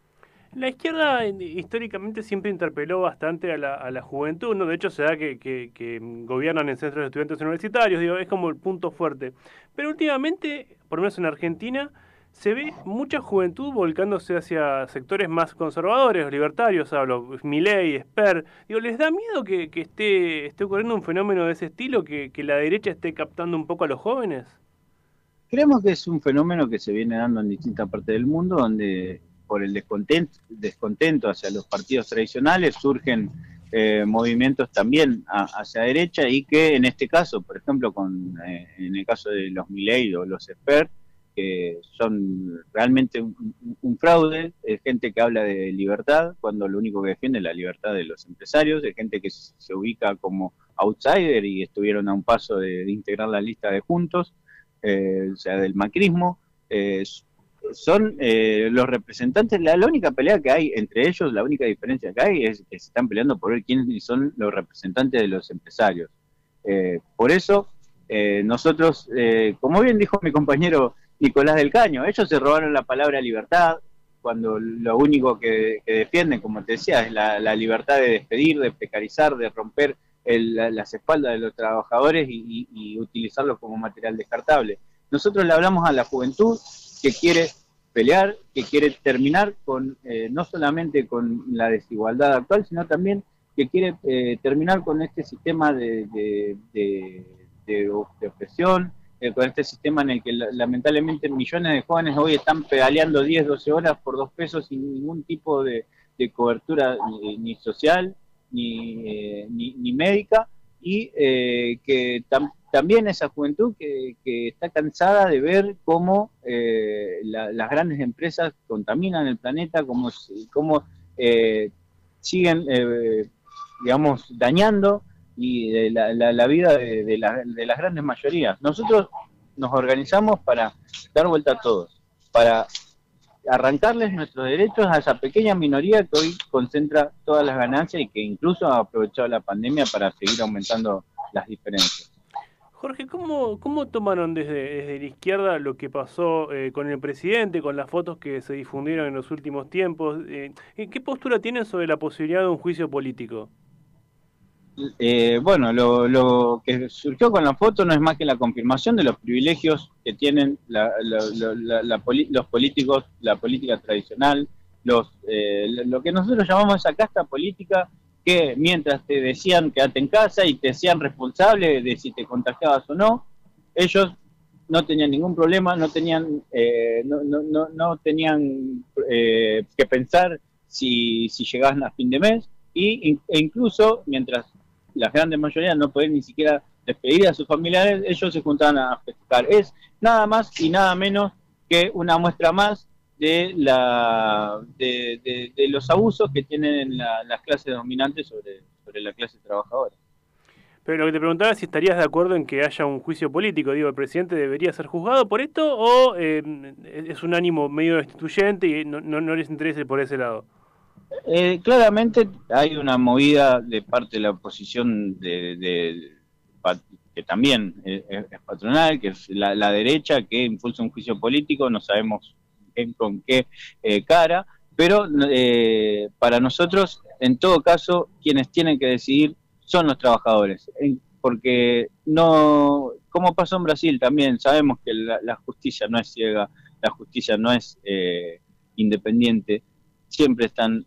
La 0.54 0.68
izquierda 0.68 1.26
históricamente 1.26 2.22
siempre 2.22 2.50
interpeló 2.50 3.02
bastante 3.02 3.52
a 3.52 3.58
la, 3.58 4.00
juventud, 4.00 4.54
¿no? 4.56 4.64
De 4.64 4.76
hecho 4.76 4.88
se 4.88 5.02
da 5.02 5.16
que, 5.18 5.38
que, 5.38 5.98
gobiernan 6.24 6.70
en 6.70 6.78
centros 6.78 7.02
de 7.02 7.06
estudiantes 7.08 7.40
universitarios, 7.42 8.00
digo, 8.00 8.16
es 8.16 8.26
como 8.26 8.48
el 8.48 8.56
punto 8.56 8.90
fuerte. 8.90 9.34
Pero 9.74 9.90
últimamente, 9.90 10.78
por 10.88 10.98
lo 10.98 11.02
menos 11.02 11.18
en 11.18 11.26
Argentina, 11.26 11.90
se 12.38 12.53
ve 12.53 12.75
mucha 12.85 13.21
juventud 13.21 13.73
volcándose 13.73 14.37
hacia 14.37 14.87
sectores 14.88 15.29
más 15.29 15.54
conservadores, 15.54 16.31
libertarios, 16.31 16.92
hablo, 16.92 17.38
Milei, 17.42 17.96
Esper. 17.96 18.44
Digo, 18.69 18.79
¿les 18.81 18.98
da 18.98 19.10
miedo 19.10 19.42
que, 19.42 19.71
esté, 19.75 20.46
esté 20.46 20.65
ocurriendo 20.65 20.94
un 20.94 21.02
fenómeno 21.02 21.46
de 21.46 21.52
ese 21.52 21.67
estilo, 21.67 22.04
que, 22.04 22.31
la 22.37 22.56
derecha 22.56 22.90
esté 22.90 23.15
captando 23.15 23.56
un 23.56 23.67
poco 23.67 23.85
a 23.85 23.88
los 23.88 24.00
jóvenes? 24.00 24.46
Creemos 25.48 25.83
que 25.83 25.92
es 25.92 26.06
un 26.06 26.21
fenómeno 26.21 26.69
que 26.69 26.79
se 26.79 26.92
viene 26.92 27.17
dando 27.17 27.40
en 27.40 27.48
distintas 27.48 27.88
partes 27.88 28.13
del 28.13 28.27
mundo, 28.27 28.56
donde 28.56 29.23
por 29.46 29.63
el 29.63 29.73
descontento, 29.73 31.31
hacia 31.31 31.50
los 31.50 31.67
partidos 31.67 32.08
tradicionales 32.08 32.75
surgen 32.75 33.31
eh, 33.73 34.04
movimientos 34.06 34.71
también 34.71 35.25
hacia 35.27 35.81
la 35.81 35.87
derecha 35.87 36.29
y 36.29 36.44
que 36.44 36.77
en 36.77 36.85
este 36.85 37.08
caso, 37.08 37.40
por 37.40 37.56
ejemplo, 37.56 37.92
con 37.92 38.35
eh, 38.46 38.69
en 38.79 38.94
el 38.94 39.06
caso 39.06 39.31
de 39.31 39.50
los 39.50 39.71
Milei 39.71 40.15
o 40.15 40.25
los 40.25 40.48
Esper, 40.48 40.90
que 41.37 41.78
son 41.98 42.64
realmente 42.72 43.20
un, 43.20 43.98
fraude, 43.98 44.54
es 44.62 44.80
gente 44.82 45.12
que 45.12 45.20
habla 45.20 45.44
de 45.44 45.70
libertad 45.70 46.34
cuando 46.40 46.66
lo 46.66 46.78
único 46.78 47.02
que 47.02 47.10
defiende 47.10 47.38
es 47.38 47.44
la 47.44 47.52
libertad 47.52 47.92
de 47.92 48.04
los 48.04 48.24
empresarios, 48.24 48.82
es 48.82 48.96
gente 48.96 49.20
que 49.20 49.28
se 49.28 49.74
ubica 49.74 50.16
como 50.16 50.54
outsider 50.76 51.44
y 51.44 51.62
estuvieron 51.62 52.08
a 52.08 52.14
un 52.14 52.22
paso 52.22 52.56
de, 52.56 52.90
integrar 52.90 53.28
la 53.28 53.42
lista 53.42 53.70
de 53.70 53.80
juntos, 53.80 54.34
eh, 54.82 55.28
o 55.30 55.37
sea, 55.37 55.58
del 55.58 55.74
macrismo. 55.74 56.40
Eh, 56.70 57.04
son 57.72 58.16
eh, 58.18 58.68
los 58.70 58.87
representantes, 58.87 59.60
la, 59.60 59.74
única 59.87 60.12
pelea 60.12 60.40
que 60.40 60.50
hay 60.50 60.72
entre 60.74 61.06
ellos, 61.06 61.32
la 61.34 61.42
única 61.42 61.66
diferencia 61.66 62.14
que 62.14 62.22
hay 62.22 62.44
es 62.44 62.64
que 62.70 62.78
se 62.78 62.87
están 62.87 63.08
peleando 63.08 63.37
por 63.37 63.52
ver 63.52 63.62
quiénes 63.62 64.04
son 64.04 64.32
los 64.38 64.54
representantes 64.54 65.20
de 65.20 65.28
los 65.28 65.50
empresarios. 65.50 66.10
por 67.16 67.30
eso, 67.30 67.68
nosotros, 68.44 69.08
como 69.60 69.80
bien 69.80 69.98
dijo 69.98 70.18
mi 70.22 70.30
compañero 70.30 70.94
Nicolás 71.19 71.56
del 71.56 71.71
Caño. 71.71 72.04
Ellos 72.04 72.29
se 72.29 72.38
robaron 72.38 72.73
la 72.73 72.83
palabra 72.83 73.21
libertad, 73.21 73.77
cuando 74.21 74.58
lo 74.58 74.96
único 74.96 75.38
que, 75.38 75.83
defienden, 75.87 76.40
como 76.40 76.64
te 76.64 76.73
decía, 76.73 77.02
es 77.02 77.12
la, 77.12 77.54
libertad 77.54 77.98
de 77.98 78.10
despedir, 78.10 78.58
de 78.58 78.73
precarizar, 78.73 79.37
de 79.37 79.50
romper 79.50 79.96
las 80.25 80.92
espaldas 80.94 81.35
de 81.35 81.38
los 81.38 81.54
trabajadores 81.54 82.27
y, 82.29 82.98
utilizarlos 82.98 83.58
como 83.58 83.77
material 83.77 84.17
descartable. 84.17 84.79
Nosotros 85.10 85.44
le 85.44 85.52
hablamos 85.52 85.88
a 85.88 85.92
la 85.92 86.04
juventud 86.04 86.58
que 87.00 87.12
quiere 87.12 87.50
pelear, 87.92 88.37
que 88.52 88.64
quiere 88.64 88.96
terminar 89.00 89.54
con 89.64 89.96
eh, 90.02 90.29
no 90.29 90.44
solamente 90.44 91.06
con 91.06 91.44
la 91.52 91.69
desigualdad 91.69 92.33
actual, 92.35 92.67
sino 92.67 92.85
también 92.85 93.23
que 93.54 93.69
quiere 93.69 93.96
eh, 94.02 94.38
terminar 94.42 94.83
con 94.83 95.02
este 95.02 95.23
sistema 95.23 95.73
de, 95.73 96.06
de 96.73 97.90
opresión, 97.90 98.92
eh, 99.27 99.33
con 99.33 99.44
este 99.46 99.64
sistema 99.64 100.02
en 100.02 100.10
el 100.10 100.22
que 100.22 100.33
lamentablemente 100.33 101.29
millones 101.29 101.72
de 101.72 101.83
jóvenes 101.83 102.16
hoy 102.16 102.35
están 102.35 102.64
pedaleando 102.64 103.22
10, 103.22 103.46
12 103.46 103.72
horas 103.72 103.98
por 104.02 104.16
dos 104.16 104.31
pesos 104.33 104.66
sin 104.66 104.94
ningún 104.94 105.22
tipo 105.24 105.62
de, 105.62 105.87
cobertura 106.33 106.96
ni, 107.38 107.54
social 107.56 108.14
ni, 108.50 109.02
eh, 109.06 109.46
ni, 109.50 109.92
médica 109.92 110.48
y 110.81 111.10
eh, 111.14 111.79
que 111.85 112.24
también 112.77 113.08
esa 113.08 113.29
juventud 113.29 113.74
que, 113.79 114.16
está 114.48 114.68
cansada 114.68 115.27
de 115.27 115.40
ver 115.40 115.77
cómo 115.85 116.31
eh, 116.42 117.20
las 117.24 117.70
grandes 117.70 118.00
empresas 118.00 118.52
contaminan 118.66 119.27
el 119.27 119.38
planeta, 119.38 119.83
cómo, 119.83 120.10
cómo 120.52 120.85
eh, 121.16 121.70
siguen, 122.20 122.66
eh, 122.68 123.31
digamos, 123.83 124.27
dañando 124.29 125.02
y 125.37 125.90
la, 125.90 126.46
vida 126.46 126.76
de, 126.76 127.04
de, 127.04 127.18
las 127.18 127.78
grandes 127.78 128.02
mayorías. 128.02 128.60
Nosotros 128.62 129.08
nos 129.56 129.72
organizamos 129.72 130.40
para 130.40 130.72
dar 131.14 131.26
vuelta 131.26 131.52
a 131.52 131.60
todos, 131.60 132.00
para 132.32 132.66
arrancarles 133.48 134.12
nuestros 134.12 134.46
derechos 134.46 134.87
a 134.87 134.98
esa 134.98 135.18
pequeña 135.18 135.54
minoría 135.54 136.04
que 136.04 136.18
hoy 136.18 136.37
concentra 136.50 137.12
todas 137.24 137.44
las 137.44 137.56
ganancias 137.56 138.02
y 138.02 138.08
que 138.08 138.20
incluso 138.20 138.66
ha 138.66 138.78
aprovechado 138.78 139.28
la 139.28 139.40
pandemia 139.40 139.84
para 139.90 140.10
seguir 140.12 140.40
aumentando 140.42 141.04
las 141.32 141.46
diferencias. 141.46 142.10
Jorge, 142.72 143.06
¿cómo, 143.06 143.58
cómo 143.58 143.87
tomaron 143.87 144.34
desde, 144.34 144.52
desde 144.52 144.98
la 144.98 145.06
izquierda 145.06 145.58
lo 145.58 145.76
que 145.76 145.88
pasó 145.88 146.52
eh, 146.52 146.72
con 146.72 146.90
el 146.90 147.00
presidente, 147.00 147.62
con 147.62 147.74
las 147.74 147.88
fotos 147.88 148.18
que 148.18 148.42
se 148.42 148.52
difundieron 148.52 149.06
en 149.06 149.14
los 149.14 149.30
últimos 149.30 149.70
tiempos? 149.70 150.20
Eh, 150.28 150.52
¿Qué 150.76 151.00
postura 151.00 151.38
tienen 151.38 151.64
sobre 151.64 151.87
la 151.87 151.96
posibilidad 151.96 152.40
de 152.40 152.48
un 152.48 152.58
juicio 152.58 152.90
político? 152.90 153.48
Eh, 154.98 155.40
bueno, 155.42 155.72
lo, 155.72 156.06
lo, 156.06 156.62
que 156.64 156.88
surgió 156.90 157.31
con 157.31 157.44
la 157.44 157.54
foto 157.54 157.85
no 157.85 157.94
es 157.94 158.00
más 158.00 158.16
que 158.18 158.27
la 158.27 158.37
confirmación 158.37 158.96
de 158.96 159.04
los 159.04 159.16
privilegios 159.16 159.90
que 160.04 160.12
tienen 160.12 160.58
los 160.68 162.46
políticos, 162.50 163.04
la 163.20 163.37
política 163.37 163.79
tradicional, 163.79 164.46
los, 164.85 165.12
lo 165.87 166.02
que 166.02 166.12
nosotros 166.12 166.46
llamamos 166.46 166.77
esa 166.77 166.94
casta 166.94 167.24
política 167.24 167.88
que 168.27 168.54
mientras 168.56 169.06
te 169.06 169.20
decían 169.20 169.70
quédate 169.70 170.00
en 170.00 170.08
casa 170.08 170.44
y 170.44 170.54
te 170.54 170.70
hacían 170.70 171.00
responsable 171.00 171.81
de 171.81 171.96
si 171.96 172.10
te 172.12 172.24
contagiabas 172.24 172.88
o 172.90 172.94
no, 172.94 173.24
ellos 173.74 174.12
no 174.68 174.85
tenían 174.85 175.12
ningún 175.12 175.35
problema, 175.35 175.77
no 175.77 175.88
tenían, 175.88 176.42
eh, 176.50 177.02
no, 177.04 177.22
no, 177.22 177.68
no, 177.72 177.96
tenían 177.98 178.85
eh, 179.08 179.64
que 179.77 179.87
pensar 179.87 180.40
si, 180.66 181.29
si 181.29 181.44
llegaban 181.44 181.85
a 181.85 181.92
fin 181.92 182.10
de 182.10 182.18
mes 182.18 182.48
y, 182.74 183.16
e 183.29 183.38
incluso 183.38 184.02
mientras 184.06 184.46
la 184.97 185.11
gran 185.11 185.29
mayoría 185.40 185.75
no 185.75 185.90
podían 185.90 186.15
ni 186.15 186.23
siquiera 186.23 186.63
despedir 186.85 187.29
a 187.29 187.35
sus 187.35 187.47
familiares, 187.47 188.03
ellos 188.07 188.33
se 188.33 188.40
juntaban 188.40 188.79
a 188.79 188.99
festejar. 189.05 189.47
Es 189.49 189.75
nada 190.01 190.27
más 190.27 190.59
y 190.61 190.71
nada 190.71 190.94
menos 190.94 191.33
que 191.69 191.90
una 191.94 192.19
muestra 192.19 192.53
más 192.53 192.88
de, 193.19 193.53
la, 193.57 194.61
de, 194.77 195.53
los 195.69 195.88
abusos 195.90 196.31
que 196.33 196.42
tienen 196.42 196.97
las 196.97 197.40
clases 197.42 197.75
dominantes 197.75 198.29
sobre, 198.29 198.63
sobre 198.85 199.01
la 199.01 199.13
clase 199.13 199.38
trabajadora. 199.38 199.94
Pero 200.87 200.99
lo 200.99 201.07
que 201.07 201.13
te 201.13 201.19
preguntaba 201.19 201.51
es 201.51 201.59
si 201.59 201.65
estarías 201.65 201.99
de 201.99 202.05
acuerdo 202.05 202.37
en 202.37 202.47
que 202.47 202.63
haya 202.63 202.87
un 202.87 203.01
juicio 203.01 203.31
político. 203.31 203.73
Digo, 203.73 203.88
¿el 203.88 203.94
presidente 203.94 204.37
debería 204.37 204.73
ser 204.73 204.87
juzgado 204.87 205.27
por 205.29 205.40
esto 205.40 205.77
o 205.77 206.15
eh, 206.17 206.42
es 206.85 207.25
un 207.25 207.35
ánimo 207.35 207.69
medio 207.69 207.97
destituyente 207.97 208.69
y 208.69 208.85
no, 208.85 209.01
no, 209.01 209.35
les 209.35 209.51
interesa 209.51 209.85
por 209.85 209.99
ese 209.99 210.17
lado? 210.17 210.44
Eh, 211.27 211.61
claramente 211.63 212.29
hay 212.50 212.77
una 212.77 212.98
movida 212.98 213.61
de 213.61 213.83
parte 213.83 214.17
de 214.17 214.23
la 214.23 214.31
oposición 214.31 215.19
de, 215.19 216.13
que 217.15 217.23
también 217.23 217.75
es, 217.85 218.25
patronal, 218.44 219.00
que 219.00 219.09
es 219.09 219.29
la, 219.29 219.54
la, 219.54 219.73
derecha, 219.73 220.23
que 220.23 220.44
impulsa 220.44 220.83
un 220.83 220.90
juicio 220.90 221.19
político. 221.19 221.71
No 221.71 221.81
sabemos 221.81 222.37
con 222.96 223.23
qué 223.27 223.46
eh, 223.83 224.04
cara, 224.04 224.46
pero 224.75 225.07
eh, 225.31 226.09
para 226.19 226.40
nosotros, 226.40 227.02
en 227.21 227.38
todo 227.38 227.63
caso, 227.63 228.11
quienes 228.23 228.50
tienen 228.50 228.79
que 228.79 228.87
decidir 228.87 229.37
son 229.61 229.87
los 229.87 229.98
trabajadores, 229.98 230.71
porque 231.21 231.88
no, 232.04 232.92
como 233.09 233.35
pasó 233.35 233.57
en 233.57 233.65
Brasil 233.65 233.98
también, 233.98 234.38
sabemos 234.38 234.79
que 234.85 234.92
la, 234.94 235.37
justicia 235.44 235.88
no 235.88 235.98
es 235.98 236.13
ciega, 236.13 236.48
la 236.83 236.90
justicia 236.90 237.37
no 237.37 237.50
es 237.50 237.79
eh, 237.83 238.40
independiente, 238.77 239.63
siempre 240.17 240.46
están 240.46 240.85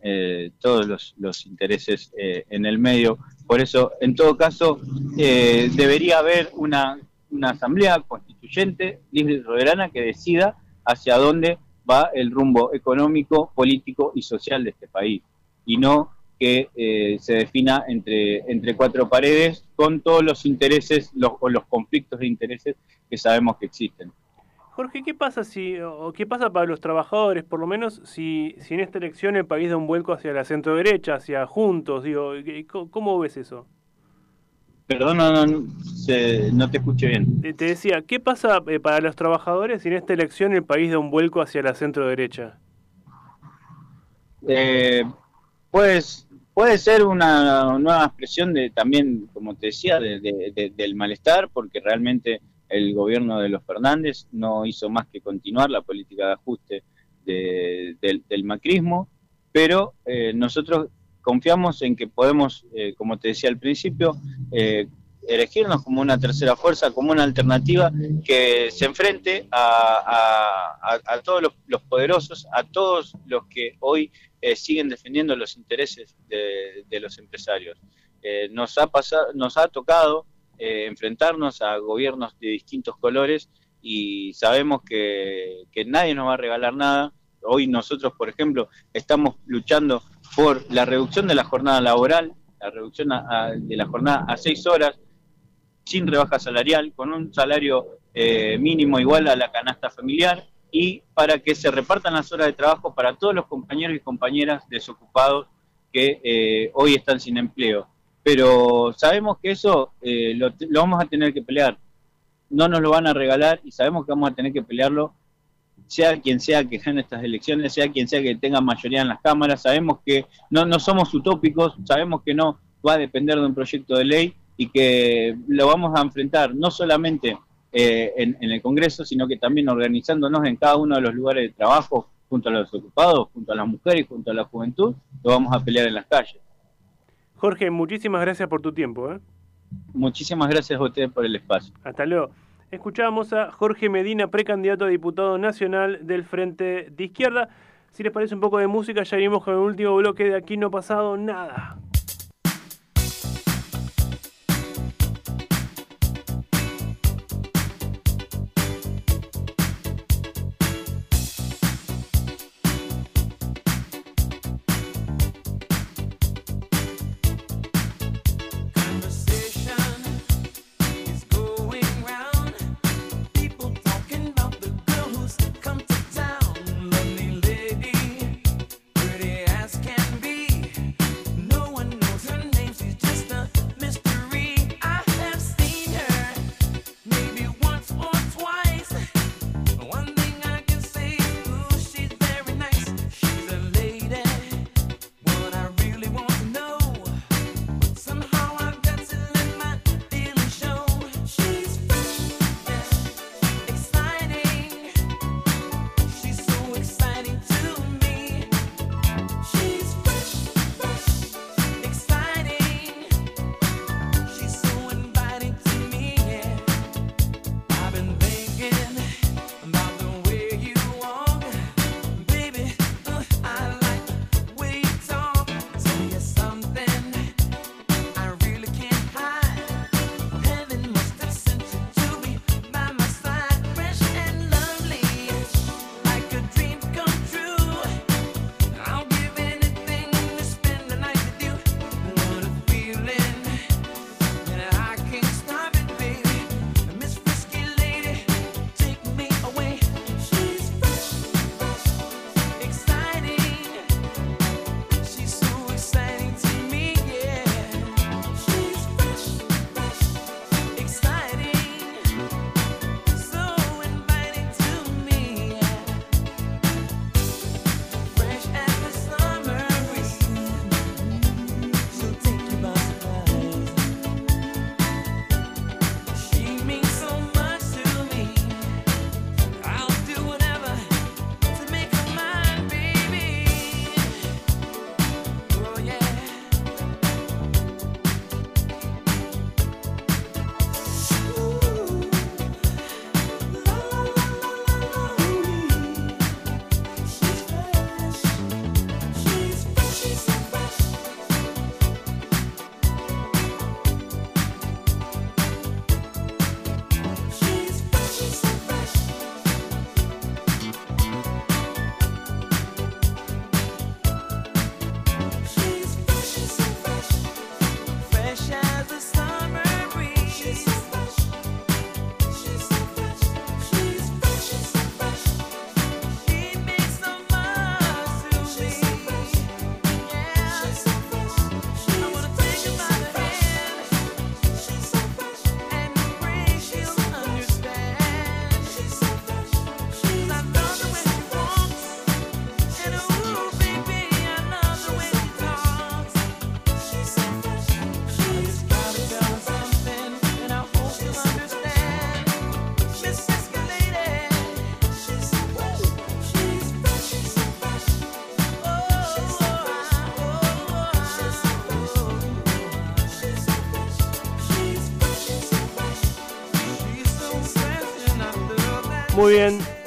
todos 0.60 1.14
los, 1.18 1.46
intereses 1.46 2.12
en 2.18 2.66
el 2.66 2.80
medio, 2.80 3.20
por 3.48 3.62
eso, 3.62 3.92
en 4.02 4.16
todo 4.16 4.36
caso, 4.36 4.80
debería 5.16 6.20
haber 6.20 6.50
una, 6.54 7.00
una 7.32 7.52
asamblea 7.52 8.00
constituyente, 8.08 9.00
libre 9.12 9.36
y 9.36 9.44
soberana, 9.44 9.90
que 9.90 10.02
decida 10.02 10.58
hacia 10.86 11.18
dónde 11.18 11.58
va 11.90 12.10
el 12.14 12.32
rumbo 12.32 12.74
económico, 12.74 13.52
político 13.56 14.12
y 14.16 14.22
social 14.22 14.64
de 14.64 14.72
este 14.72 14.88
país, 14.88 15.22
y 15.66 15.78
no 15.78 16.12
que 16.40 16.70
eh, 16.76 17.18
se 17.20 17.34
defina 17.34 17.84
entre, 17.88 18.38
entre 18.50 18.76
cuatro 18.76 19.10
paredes 19.10 19.66
con 19.76 20.00
todos 20.00 20.24
los 20.24 20.46
intereses 20.46 21.12
los, 21.14 21.34
o 21.42 21.50
los 21.50 21.66
conflictos 21.66 22.20
de 22.20 22.28
intereses 22.28 22.76
que 23.10 23.18
sabemos 23.18 23.58
que 23.58 23.66
existen. 23.66 24.12
Jorge, 24.72 25.04
¿qué 25.04 25.14
pasa 25.14 25.44
si 25.44 25.80
o 25.80 26.14
qué 26.14 26.26
pasa 26.26 26.50
para 26.52 26.66
los 26.66 26.80
trabajadores, 26.80 27.44
por 27.44 27.60
lo 27.60 27.68
menos 27.68 28.02
si, 28.06 28.56
si 28.60 28.76
en 28.76 28.80
esta 28.80 28.98
elección 28.98 29.36
el 29.36 29.46
país 29.46 29.70
da 29.70 29.78
un 29.78 29.88
vuelco 29.88 30.14
hacia 30.14 30.32
la 30.32 30.46
centro 30.46 30.76
derecha, 30.76 31.16
hacia 31.16 31.46
Juntos, 31.46 32.04
digo, 32.04 32.34
¿cómo 32.90 33.20
ves 33.20 33.38
eso? 33.38 33.68
Perdón, 34.90 35.18
no, 35.18 35.46
no, 35.46 36.70
te 36.72 36.78
escuché 36.78 37.08
bien. 37.08 37.42
Te 37.42 37.54
decía, 37.54 38.02
¿qué 38.02 38.20
pasa 38.20 38.64
eh, 38.66 38.80
para 38.80 39.02
los 39.02 39.16
trabajadores 39.16 39.84
si 39.84 39.90
en 39.90 39.94
esta 39.94 40.14
elección 40.14 40.52
el 40.54 40.64
país 40.64 40.90
da 40.90 40.98
un 40.98 41.12
vuelco 41.12 41.42
hacia 41.42 41.62
la 41.62 41.76
centro 41.76 42.08
derecha? 42.08 42.58
Eh, 44.48 45.04
pues 45.70 46.28
puede 46.56 46.80
ser 46.80 47.04
una 47.04 47.78
nueva 47.78 48.06
expresión 48.06 48.52
de 48.54 48.72
también, 48.72 49.30
como 49.32 49.56
te 49.56 49.68
decía, 49.68 50.00
del 50.00 50.96
malestar, 50.96 51.50
porque 51.54 51.80
realmente 51.82 52.42
el 52.70 52.94
gobierno 52.94 53.40
de 53.40 53.50
los 53.50 53.64
Fernández 53.64 54.28
no 54.32 54.66
hizo 54.66 54.90
más 54.90 55.08
que 55.08 55.22
continuar 55.22 55.70
la 55.70 55.82
política 55.82 56.28
de 56.28 56.34
ajuste 56.34 56.84
del, 57.26 58.44
macrismo, 58.44 59.08
pero 59.52 59.94
eh, 60.06 60.34
nosotros 60.34 60.90
confiamos 61.22 61.82
en 61.82 61.96
que 61.96 62.08
podemos, 62.08 62.66
eh, 62.74 62.94
como 62.96 63.20
te 63.20 63.30
decía 63.30 63.50
al 63.50 63.60
principio, 63.60 64.18
eh, 64.52 64.88
elegirnos 65.28 65.84
como 65.84 66.02
una 66.02 66.18
tercera 66.18 66.56
fuerza, 66.56 66.90
como 66.92 67.12
una 67.12 67.24
alternativa 67.24 67.92
que 68.24 68.72
se 68.72 68.86
enfrente 68.86 69.48
a, 69.52 71.22
todos 71.24 71.44
los, 71.68 71.82
poderosos, 71.84 72.48
a 72.52 72.64
todos 72.64 73.14
los 73.28 73.46
que 73.48 73.76
hoy 73.80 74.12
eh, 74.42 74.56
siguen 74.56 74.90
defendiendo 74.90 75.36
los 75.36 75.56
intereses 75.56 76.16
de, 76.28 77.00
los 77.00 77.20
empresarios. 77.20 77.80
nos, 78.50 78.78
ha 78.80 78.88
pasado, 78.88 79.28
nos 79.36 79.56
ha 79.58 79.68
tocado 79.68 80.26
enfrentarnos 80.60 81.62
a 81.62 81.78
gobiernos 81.78 82.38
de 82.40 82.50
distintos 82.50 82.98
colores 82.98 83.50
y 83.82 84.34
sabemos 84.34 84.82
que, 84.84 85.64
que 85.72 85.86
nadie 85.86 86.14
nos 86.14 86.28
va 86.28 86.34
a 86.34 86.38
regalar 86.38 86.74
nada. 86.76 87.14
Hoy 87.42 87.68
nosotros, 87.68 88.14
por 88.18 88.30
ejemplo, 88.30 88.70
estamos 88.94 89.36
luchando 89.46 90.04
por 90.36 90.70
la 90.72 90.86
reducción 90.86 91.28
de 91.28 91.36
la 91.36 91.44
jornada 91.46 91.82
laboral, 91.82 92.34
la 92.60 92.70
reducción 92.70 93.10
de 93.10 93.78
la 93.78 93.86
jornada 93.86 94.26
a 94.28 94.38
seis 94.38 94.66
horas, 94.68 95.00
sin 95.86 96.08
rebaja 96.08 96.40
salarial, 96.40 96.94
con 96.94 97.14
un 97.14 97.34
salario 97.34 98.00
eh, 98.14 98.58
mínimo 98.58 99.00
igual 99.00 99.28
a 99.28 99.36
la 99.36 99.52
canasta 99.52 99.90
familiar 99.90 100.46
y 100.72 101.02
para 101.14 101.40
que 101.40 101.56
se 101.56 101.72
repartan 101.72 102.14
las 102.14 102.32
horas 102.32 102.48
de 102.48 102.54
trabajo 102.54 102.94
para 102.94 103.16
todos 103.16 103.34
los 103.34 103.48
compañeros 103.48 103.96
y 103.96 104.00
compañeras 104.00 104.64
desocupados 104.70 105.48
que 105.92 106.20
eh, 106.24 106.72
hoy 106.74 106.96
están 106.96 107.20
sin 107.20 107.38
empleo. 107.38 107.88
Pero 108.24 108.94
sabemos 108.96 109.38
que 109.42 109.52
eso 109.52 109.94
eh, 110.02 110.34
lo 110.36 110.82
vamos 110.82 111.02
a 111.02 111.08
tener 111.08 111.34
que 111.34 111.42
pelear. 111.42 111.78
No 112.50 112.68
nos 112.68 112.82
lo 112.82 112.92
van 112.92 113.08
a 113.08 113.14
regalar 113.14 113.62
y 113.64 113.72
sabemos 113.72 114.06
que 114.06 114.12
vamos 114.12 114.32
a 114.32 114.36
tener 114.36 114.52
que 114.52 114.64
pelearlo 114.64 115.14
sea 115.88 116.20
quien 116.20 116.40
sea 116.40 116.64
que 116.64 116.78
gane 116.78 117.02
estas 117.02 117.24
elecciones, 117.24 117.74
sea 117.74 117.92
quien 117.92 118.08
sea 118.08 118.22
que 118.22 118.36
tenga 118.36 118.62
mayoría 118.62 119.02
en 119.02 119.08
las 119.08 119.22
cámaras, 119.22 119.64
sabemos 119.64 120.00
que 120.06 120.26
no, 120.50 120.66
no 120.66 120.80
somos 120.80 121.14
utópicos, 121.14 121.76
sabemos 121.84 122.22
que 122.24 122.34
no 122.34 122.60
va 122.88 122.94
a 122.94 122.98
depender 122.98 123.40
de 123.40 123.46
un 123.46 123.56
proyecto 123.56 123.98
de 123.98 124.06
ley 124.06 124.34
y 124.56 124.70
que 124.70 125.36
lo 125.48 125.68
vamos 125.68 125.98
a 125.98 126.02
enfrentar 126.02 126.54
no 126.54 126.70
solamente 126.70 127.38
eh, 127.72 128.14
en, 128.18 128.38
el 128.40 128.62
Congreso, 128.62 129.06
sino 129.06 129.28
que 129.28 129.38
también 129.38 129.70
organizándonos 129.70 130.46
en 130.46 130.58
cada 130.58 130.76
uno 130.76 130.96
de 130.96 131.02
los 131.02 131.14
lugares 131.14 131.50
de 131.50 131.56
trabajo, 131.56 132.08
junto 132.30 132.50
a 132.50 132.52
los 132.52 132.74
ocupados, 132.74 133.30
junto 133.34 133.54
a 133.54 133.56
las 133.56 133.68
mujeres, 133.68 134.06
junto 134.08 134.30
a 134.30 134.34
la 134.34 134.44
juventud, 134.44 134.94
lo 135.24 135.32
vamos 135.32 135.56
a 135.56 135.64
pelear 135.64 135.88
en 135.88 135.96
las 135.96 136.06
calles. 136.06 136.38
Jorge, 137.40 137.72
muchísimas 137.72 138.22
gracias 138.22 138.50
por 138.50 138.62
tu 138.62 138.74
tiempo. 138.74 139.12
¿eh? 139.14 139.20
Muchísimas 139.94 140.50
gracias 140.50 140.80
a 140.80 140.84
ustedes 140.84 141.10
por 141.10 141.26
el 141.26 141.36
espacio. 141.36 141.74
Hasta 141.84 142.06
luego. 142.06 142.32
Escuchábamos 142.70 143.34
a 143.34 143.52
Jorge 143.52 143.90
Medina, 143.90 144.28
precandidato 144.28 144.86
a 144.86 144.90
diputado 144.90 145.38
nacional 145.38 146.00
del 146.06 146.24
Frente 146.24 146.90
de 146.92 147.04
Izquierda. 147.06 147.50
Si 147.92 148.04
les 148.04 148.12
parece 148.12 148.36
un 148.36 148.42
poco 148.42 148.60
de 148.60 148.68
música, 148.68 149.04
ya 149.04 149.18
vimos 149.18 149.44
con 149.44 149.56
el 149.56 149.62
último 149.62 149.96
bloque 149.96 150.26
de 150.26 150.36
Aquí 150.36 150.58
no 150.58 150.68
ha 150.68 150.72
pasado 150.72 151.18
nada. 151.18 151.78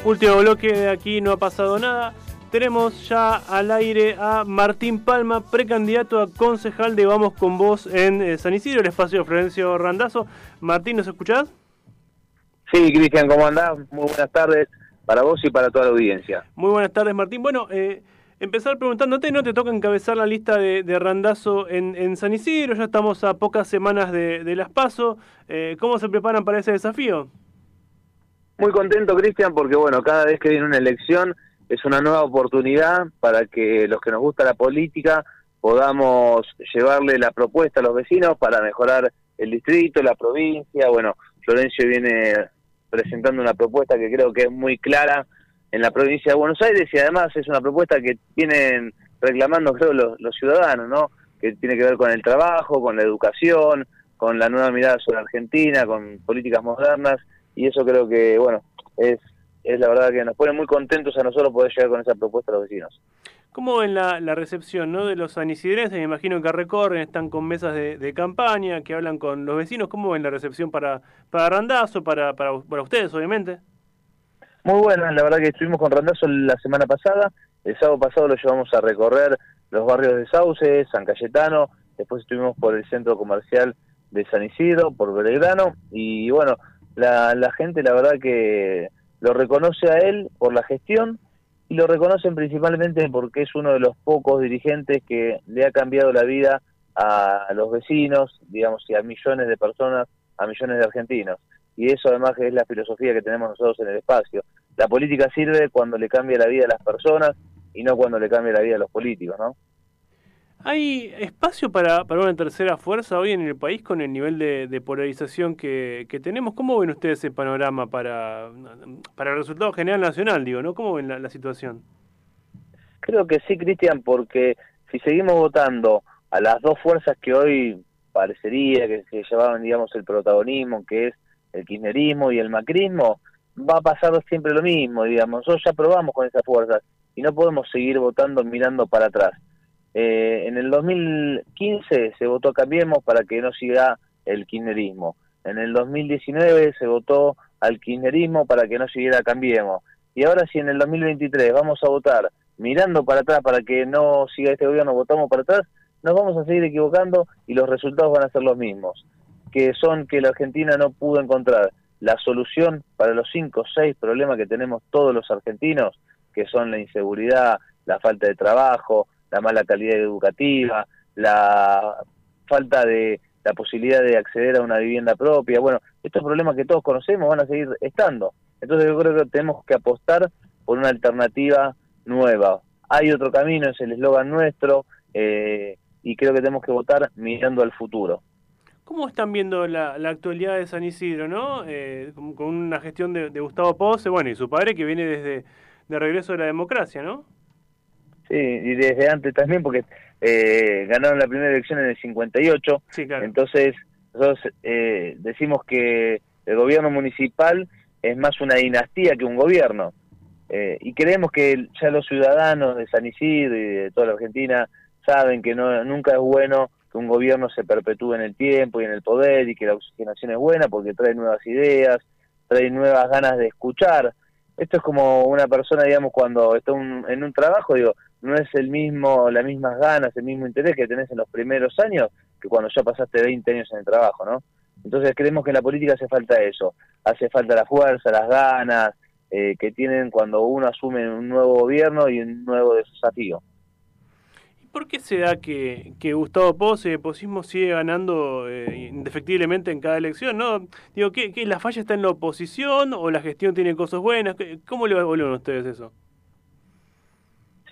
Último 0.05 0.36
bloque 0.38 0.72
de 0.72 0.88
aquí, 0.88 1.20
no 1.20 1.32
ha 1.32 1.36
pasado 1.36 1.78
nada. 1.78 2.14
Tenemos 2.50 3.09
ya 3.09 3.36
al 3.36 3.70
aire 3.70 4.16
a 4.18 4.44
Martín 4.44 4.98
Palma, 4.98 5.40
precandidato 5.40 6.20
a 6.20 6.28
concejal 6.28 6.96
de 6.96 7.07
Vamos 7.07 7.32
con 7.34 7.57
Vos 7.57 7.86
en 7.86 8.20
eh, 8.20 8.36
San 8.36 8.53
Isidro, 8.53 8.80
el 8.80 8.88
espacio 8.88 9.20
de 9.20 9.24
Florencio 9.24 9.78
Randazo. 9.78 10.26
Martín, 10.61 10.98
¿nos 10.98 11.07
escuchás? 11.07 11.53
Sí, 12.70 12.92
Cristian, 12.92 13.28
¿cómo 13.28 13.46
andás? 13.46 13.78
Muy 13.90 14.07
buenas 14.07 14.30
tardes 14.30 14.68
para 15.07 15.22
vos 15.22 15.40
y 15.44 15.50
para 15.50 15.70
toda 15.70 15.86
la 15.86 15.90
audiencia. 15.92 16.44
Muy 16.55 16.70
buenas 16.70 16.92
tardes, 16.92 17.14
Martín. 17.14 17.42
Bueno, 17.42 17.68
eh, 17.70 18.03
empezar 18.38 18.78
preguntándote, 18.78 19.32
¿no 19.32 19.42
te 19.42 19.55
toca 19.55 19.70
encabezar 19.70 20.16
la 20.16 20.26
lista 20.26 20.59
de, 20.59 20.82
de 20.82 20.98
Randazo 20.98 21.68
en, 21.68 22.16
San 22.16 22.34
Isidro? 22.34 22.74
Ya 22.74 22.84
estamos 22.84 23.24
a 23.24 23.34
pocas 23.34 23.66
semanas 23.68 24.12
de, 24.12 24.55
las 24.57 24.68
PASO. 24.68 25.16
Eh, 25.48 25.76
¿Cómo 25.80 25.98
se 25.98 26.09
preparan 26.09 26.44
para 26.44 26.59
ese 26.59 26.72
desafío? 26.72 27.28
Muy 28.59 28.70
contento, 28.70 29.16
Cristian, 29.16 29.55
porque 29.55 29.76
bueno, 29.76 30.03
cada 30.03 30.24
vez 30.26 30.38
que 30.38 30.50
viene 30.50 30.66
una 30.66 30.78
elección 30.78 31.34
es 31.68 31.84
una 31.84 32.00
nueva 32.00 32.22
oportunidad 32.22 33.07
para 33.18 33.46
que 33.46 33.88
los 33.88 34.00
que 34.00 34.11
nos 34.11 34.20
gusta 34.20 34.44
la 34.44 34.55
política 34.55 35.24
podamos 35.61 36.46
llevarle 36.74 37.18
la 37.18 37.30
propuesta 37.30 37.80
a 37.80 37.82
los 37.82 37.94
vecinos 37.94 38.36
para 38.36 38.61
mejorar 38.61 39.12
el 39.38 39.50
distrito, 39.50 40.03
la 40.03 40.14
provincia. 40.14 40.88
Bueno, 40.90 41.14
Florencio 41.44 41.88
viene 41.88 42.34
presentando 42.90 43.40
una 43.40 43.55
propuesta 43.55 43.96
que 43.96 44.12
creo 44.12 44.32
que 44.32 44.42
es 44.42 44.50
muy 44.50 44.76
clara 44.76 45.26
en 45.70 45.80
la 45.80 45.90
provincia 45.90 46.32
de 46.32 46.38
Buenos 46.38 46.61
Aires 46.61 46.88
y 46.92 46.98
además 46.98 47.34
es 47.34 47.48
una 47.48 47.61
propuesta 47.61 48.00
que 48.00 48.18
tienen 48.34 48.92
reclamando, 49.20 49.72
creo, 49.72 49.92
los, 49.94 50.36
ciudadanos, 50.38 50.88
¿no? 50.88 51.11
Que 51.40 51.53
tiene 51.55 51.76
que 51.78 51.84
ver 51.84 51.96
con 51.96 52.11
el 52.11 52.22
trabajo, 52.22 52.82
con 52.82 52.96
la 52.96 53.03
educación, 53.03 53.86
con 54.16 54.38
la 54.38 54.48
nueva 54.48 54.70
mirada 54.70 54.98
sobre 54.98 55.20
Argentina, 55.20 55.86
con 55.86 56.18
políticas 56.26 56.62
modernas 56.62 57.16
y 57.55 57.66
eso 57.66 57.84
creo 57.84 58.09
que, 58.09 58.38
bueno, 58.38 58.62
es, 58.96 59.18
es 59.64 59.80
la 59.80 59.88
verdad 59.88 60.11
que 60.11 60.24
nos 60.24 60.36
pone 60.36 60.53
muy 60.53 60.66
contentos 60.66 61.16
a 61.16 61.22
nosotros 61.22 61.53
poder 61.53 61.72
llegar 61.76 61.90
con 61.90 62.00
esa 62.00 62.14
propuesta 62.14 62.53
a 62.53 62.55
los 62.57 62.62
vecinos. 62.62 63.00
¿Cómo 63.53 63.78
ven 63.78 63.94
la, 63.94 64.18
la 64.18 64.34
recepción 64.34 64.92
¿no? 64.92 65.07
de 65.07 65.14
los 65.14 65.36
anisidrenses? 65.36 65.98
Me 65.98 66.05
imagino 66.05 66.40
que 66.40 66.50
recorren, 66.50 67.03
están 67.03 67.28
con 67.28 67.46
mesas 67.46 67.74
de, 67.74 68.14
campaña, 68.14 68.80
que 68.80 68.94
hablan 68.94 69.18
con 69.18 69.44
los 69.44 69.59
vecinos. 69.59 69.88
¿Cómo 69.88 70.11
ven 70.11 70.22
la 70.22 70.30
recepción 70.30 70.70
para, 70.70 71.03
para 71.28 71.50
Randazo, 71.50 72.03
para, 72.03 72.32
para, 72.32 72.59
para 72.61 72.82
ustedes, 72.82 73.12
obviamente? 73.12 73.59
Muy 74.64 74.80
buena, 74.80 75.12
la 75.12 75.22
verdad 75.22 75.38
que 75.38 75.48
estuvimos 75.48 75.78
con 75.78 75.90
Randazo 75.90 76.26
la 76.28 76.57
semana 76.62 76.86
pasada. 76.86 77.30
El 77.64 77.78
sábado 77.78 77.98
pasado 77.98 78.28
lo 78.28 78.36
llevamos 78.36 78.72
a 78.72 78.80
recorrer 78.80 79.38
los 79.70 79.86
barrios 79.86 80.16
de 80.16 80.26
Sauce, 80.26 80.86
San 80.90 81.05
Cayetano, 81.05 81.70
después 81.98 82.22
estuvimos 82.22 82.57
por 82.59 82.74
el 82.74 82.88
centro 82.88 83.16
comercial 83.16 83.74
de 84.11 84.24
San 84.26 84.44
Isidro, 84.44 84.92
por 84.92 85.12
Belgrano, 85.14 85.74
y 85.90 86.30
bueno, 86.30 86.57
la, 86.95 87.34
la 87.34 87.53
gente 87.53 87.82
la 87.82 87.95
verdad 87.95 88.18
que 88.20 88.88
lo 89.20 89.32
reconoce 89.32 89.90
a 89.90 89.99
él 89.99 90.28
por 90.38 90.53
la 90.53 90.62
gestión 90.62 91.18
y 91.68 91.74
lo 91.74 91.86
reconocen 91.86 92.34
principalmente 92.34 93.09
porque 93.09 93.43
es 93.43 93.55
uno 93.55 93.72
de 93.72 93.80
los 93.80 93.97
pocos 94.05 94.40
dirigentes 94.43 95.03
que 95.09 95.40
le 95.47 95.64
ha 95.64 95.70
cambiado 95.70 96.12
la 96.12 96.24
vida 96.24 96.61
a 96.95 97.49
los 97.55 97.70
vecinos, 97.70 98.40
digamos, 98.49 98.84
y 98.88 98.95
a 98.95 99.03
millones 99.03 99.49
de 99.49 99.57
personas, 99.57 100.07
a 100.36 100.47
millones 100.47 100.78
de 100.78 100.84
argentinos. 100.84 101.38
Y 101.76 101.90
eso 101.90 102.09
además 102.09 102.32
es 102.38 102.53
la 102.53 102.66
filosofía 102.66 103.14
que 103.14 103.22
tenemos 103.22 103.51
nosotros 103.51 103.80
en 103.80 103.88
el 103.88 103.97
espacio. 103.97 104.45
La 104.76 104.88
política 104.88 105.28
sirve 105.34 105.70
cuando 105.70 105.97
le 105.97 106.09
cambia 106.09 106.38
la 106.38 106.47
vida 106.47 106.64
a 106.64 106.74
las 106.74 106.82
personas 106.82 107.30
y 107.72 107.82
no 107.82 107.97
cuando 107.97 108.18
le 108.18 108.28
cambia 108.28 108.53
la 108.53 108.61
vida 108.61 108.76
a 108.76 108.80
los 108.80 108.90
políticos, 108.90 109.36
¿no? 109.38 109.57
¿Hay 110.64 111.12
espacio 111.18 111.72
para, 111.72 112.04
para 112.04 112.20
una 112.20 112.36
tercera 112.36 112.76
fuerza 112.76 113.18
hoy 113.18 113.32
en 113.32 113.40
el 113.40 113.56
país 113.56 113.82
con 113.82 114.00
el 114.00 114.12
nivel 114.12 114.38
de, 114.38 114.80
polarización 114.80 115.56
que, 115.56 116.06
tenemos? 116.22 116.54
¿Cómo 116.54 116.78
ven 116.78 116.90
ustedes 116.90 117.18
ese 117.18 117.32
panorama 117.32 117.88
para, 117.88 118.48
para 119.16 119.32
el 119.32 119.38
resultado 119.38 119.72
general 119.72 120.00
nacional, 120.00 120.44
digo, 120.44 120.62
¿no? 120.62 120.74
¿Cómo 120.74 120.94
ven 120.94 121.08
la, 121.08 121.28
situación? 121.30 121.82
Creo 123.00 123.26
que 123.26 123.40
sí, 123.48 123.58
Cristian, 123.58 124.02
porque 124.02 124.56
si 124.92 125.00
seguimos 125.00 125.34
votando 125.34 126.04
a 126.30 126.40
las 126.40 126.60
dos 126.62 126.78
fuerzas 126.80 127.16
que 127.20 127.34
hoy 127.34 127.84
parecería 128.12 128.86
que, 128.86 129.02
que 129.10 129.24
llevaban, 129.28 129.62
digamos, 129.62 129.92
el 129.96 130.04
protagonismo, 130.04 130.84
que 130.86 131.08
es 131.08 131.14
el 131.52 131.64
kirchnerismo 131.64 132.30
y 132.30 132.38
el 132.38 132.50
macrismo, 132.50 133.20
va 133.58 133.78
a 133.78 133.82
pasar 133.82 134.12
siempre 134.28 134.54
lo 134.54 134.62
mismo, 134.62 135.02
digamos. 135.04 135.40
Nosotros 135.40 135.62
ya 135.64 135.72
probamos 135.72 136.14
con 136.14 136.26
esas 136.26 136.42
fuerzas 136.44 136.82
y 137.16 137.22
no 137.22 137.32
podemos 137.34 137.68
seguir 137.70 137.98
votando 137.98 138.44
mirando 138.44 138.86
para 138.86 139.06
atrás. 139.06 139.32
Eh, 139.95 140.45
en 140.47 140.57
el 140.57 140.70
2015 140.70 142.14
se 142.18 142.26
votó 142.26 142.53
Cambiemos 142.53 143.03
para 143.05 143.24
que 143.24 143.40
no 143.40 143.53
siga 143.53 143.99
el 144.24 144.47
kirchnerismo. 144.47 145.16
En 145.45 145.59
el 145.59 145.72
2019 145.72 146.74
se 146.78 146.86
votó 146.86 147.36
al 147.61 147.80
kirchnerismo 147.80 148.47
para 148.47 148.66
que 148.68 148.78
no 148.78 148.88
siguiera 148.88 149.22
Cambiemos. 149.22 149.82
Y 150.14 150.24
ahora 150.24 150.47
si 150.47 150.59
en 150.59 150.68
el 150.68 150.78
2023 150.78 151.53
vamos 151.53 151.80
a 151.82 151.88
votar 151.88 152.30
mirando 152.59 153.05
para 153.05 153.20
atrás 153.20 153.40
para 153.43 153.62
que 153.62 153.86
no 153.86 154.26
siga 154.34 154.53
este 154.53 154.66
gobierno, 154.66 154.93
votamos 154.93 155.28
para 155.28 155.43
atrás, 155.43 155.62
nos 156.03 156.14
vamos 156.14 156.36
a 156.36 156.45
seguir 156.45 156.64
equivocando 156.64 157.26
y 157.47 157.55
los 157.55 157.68
resultados 157.68 158.12
van 158.12 158.24
a 158.24 158.30
ser 158.30 158.43
los 158.43 158.57
mismos, 158.57 159.05
que 159.51 159.72
son 159.74 160.07
que 160.07 160.20
la 160.20 160.30
Argentina 160.30 160.76
no 160.76 160.90
pudo 160.90 161.20
encontrar 161.20 161.70
la 162.01 162.16
solución 162.18 162.82
para 162.97 163.14
los 163.14 163.28
cinco 163.32 163.61
o 163.61 163.64
seis 163.72 163.97
problemas 163.99 164.36
que 164.36 164.47
tenemos 164.47 164.82
todos 164.90 165.14
los 165.14 165.30
argentinos, 165.30 165.99
que 166.34 166.47
son 166.47 166.70
la 166.70 166.78
inseguridad, 166.78 167.59
la 167.86 168.01
falta 168.01 168.26
de 168.26 168.34
trabajo, 168.34 169.07
la 169.33 169.41
mala 169.41 169.64
calidad 169.64 169.97
educativa, 169.97 170.87
la 171.16 171.97
falta 172.47 172.85
de 172.85 173.20
la 173.45 173.55
posibilidad 173.55 174.03
de 174.03 174.16
acceder 174.16 174.59
a 174.59 174.62
una 174.62 174.78
vivienda 174.78 175.16
propia. 175.16 175.59
Bueno, 175.59 175.80
estos 176.03 176.22
problemas 176.22 176.55
que 176.55 176.66
todos 176.66 176.83
conocemos 176.83 177.28
van 177.28 177.41
a 177.41 177.47
seguir 177.47 177.68
estando. 177.80 178.35
Entonces 178.61 178.89
yo 178.89 178.97
creo 178.99 179.16
que 179.16 179.24
tenemos 179.26 179.64
que 179.64 179.74
apostar 179.74 180.30
por 180.64 180.78
una 180.78 180.91
alternativa 180.91 181.74
nueva. 182.05 182.61
Hay 182.89 183.11
otro 183.11 183.33
camino, 183.33 183.70
es 183.70 183.80
el 183.80 183.93
eslogan 183.93 184.28
nuestro, 184.28 184.85
eh, 185.14 185.78
y 186.03 186.14
creo 186.14 186.35
que 186.35 186.41
tenemos 186.41 186.62
que 186.62 186.72
votar 186.72 187.11
mirando 187.16 187.62
al 187.62 187.72
futuro. 187.72 188.22
¿Cómo 188.85 189.09
están 189.09 189.33
viendo 189.33 189.66
la, 189.66 189.95
actualidad 189.95 190.59
de 190.59 190.66
San 190.66 190.85
Isidro, 190.85 191.26
no? 191.26 191.64
Eh, 191.66 192.12
con, 192.14 192.49
una 192.49 192.80
gestión 192.80 193.14
de, 193.14 193.30
de, 193.30 193.41
Gustavo 193.41 193.76
Pose, 193.76 194.11
bueno, 194.11 194.28
y 194.28 194.35
su 194.35 194.51
padre 194.51 194.74
que 194.74 194.85
viene 194.85 195.07
desde 195.07 195.45
de 195.89 195.99
regreso 195.99 196.33
de 196.33 196.39
la 196.39 196.45
democracia, 196.47 197.03
¿no? 197.03 197.24
Sí, 198.33 198.39
y 198.39 198.74
desde 198.76 199.11
antes 199.11 199.35
también, 199.35 199.62
porque 199.62 199.85
eh, 200.22 200.87
ganaron 200.89 201.18
la 201.18 201.26
primera 201.26 201.51
elección 201.51 201.80
en 201.80 201.91
el 201.91 201.99
58. 201.99 202.83
Sí, 202.89 203.07
claro. 203.07 203.26
Entonces, 203.26 203.74
nosotros 204.14 204.55
eh, 204.62 205.16
decimos 205.18 205.62
que 205.66 206.22
el 206.47 206.57
gobierno 206.57 206.91
municipal 206.91 207.68
es 208.01 208.16
más 208.16 208.41
una 208.41 208.55
dinastía 208.55 209.16
que 209.16 209.26
un 209.26 209.37
gobierno. 209.37 209.93
Eh, 210.49 210.78
y 210.80 210.95
creemos 210.95 211.30
que 211.30 211.66
ya 211.78 211.91
los 211.91 212.07
ciudadanos 212.07 212.78
de 212.78 212.87
San 212.87 213.05
Isidro 213.05 213.55
y 213.55 213.66
de 213.66 213.91
toda 213.91 214.07
la 214.07 214.12
Argentina 214.14 214.66
saben 215.05 215.43
que 215.43 215.55
no, 215.55 215.85
nunca 215.85 216.12
es 216.12 216.18
bueno 216.18 216.70
que 216.91 216.97
un 216.97 217.09
gobierno 217.09 217.51
se 217.51 217.64
perpetúe 217.64 218.14
en 218.14 218.22
el 218.22 218.35
tiempo 218.35 218.80
y 218.80 218.87
en 218.87 218.93
el 218.93 219.03
poder 219.03 219.47
y 219.47 219.55
que 219.55 219.66
la 219.66 219.74
oxigenación 219.74 220.30
es 220.30 220.39
buena 220.39 220.68
porque 220.68 220.95
trae 220.95 221.14
nuevas 221.14 221.47
ideas, 221.47 221.99
trae 222.49 222.70
nuevas 222.70 223.11
ganas 223.11 223.37
de 223.37 223.49
escuchar. 223.49 224.14
Esto 224.57 224.78
es 224.78 224.83
como 224.83 225.24
una 225.24 225.49
persona, 225.49 225.85
digamos, 225.85 226.12
cuando 226.12 226.57
está 226.57 226.72
en 226.72 227.24
un 227.24 227.33
trabajo, 227.35 227.74
digo, 227.74 227.95
no 228.23 228.37
es 228.37 228.49
el 228.55 228.68
mismo, 228.68 229.31
las 229.31 229.45
mismas 229.45 229.79
ganas, 229.79 230.16
el 230.16 230.23
mismo 230.23 230.47
interés 230.47 230.75
que 230.77 230.87
tenés 230.87 231.11
en 231.11 231.18
los 231.18 231.29
primeros 231.29 231.79
años 231.81 232.09
que 232.41 232.49
cuando 232.49 232.70
ya 232.75 232.83
pasaste 232.83 233.23
20 233.23 233.51
años 233.51 233.68
en 233.73 233.81
el 233.81 233.85
trabajo, 233.85 234.25
¿no? 234.25 234.43
Entonces 234.85 235.12
creemos 235.14 235.45
que 235.45 235.51
en 235.51 235.57
la 235.57 235.62
política 235.62 235.95
hace 235.95 236.09
falta 236.09 236.43
eso, 236.43 236.75
hace 237.05 237.29
falta 237.29 237.55
la 237.55 237.66
fuerza, 237.66 238.11
las 238.11 238.29
ganas 238.29 238.91
eh, 239.31 239.57
que 239.59 239.73
tienen 239.73 240.11
cuando 240.11 240.43
uno 240.43 240.66
asume 240.66 241.09
un 241.09 241.29
nuevo 241.29 241.55
gobierno 241.61 242.09
y 242.09 242.20
un 242.20 242.45
nuevo 242.45 242.75
desafío. 242.75 243.43
¿Por 244.73 244.89
qué 244.89 245.01
se 245.01 245.18
da 245.18 245.37
que, 245.37 245.93
que 246.01 246.14
Gustavo 246.14 246.57
Pose 246.57 246.89
y 246.89 246.93
el 246.93 247.01
posismo 247.01 247.43
sigue 247.43 247.68
ganando 247.68 248.49
eh, 248.49 248.89
indefectiblemente 248.91 249.70
en 249.70 249.81
cada 249.81 249.99
elección? 249.99 250.39
¿no? 250.39 250.66
Digo, 250.95 251.12
¿qué, 251.12 251.31
¿qué, 251.33 251.45
la 251.45 251.61
falla 251.61 251.83
está 251.83 251.93
en 251.93 252.03
la 252.03 252.09
oposición 252.09 252.95
o 252.95 253.11
la 253.11 253.20
gestión 253.20 253.55
tiene 253.55 253.77
cosas 253.77 254.01
buenas? 254.01 254.35
¿Cómo 254.66 254.87
le 254.87 254.99
evalúan 254.99 255.33
ustedes 255.33 255.66
eso? 255.66 255.93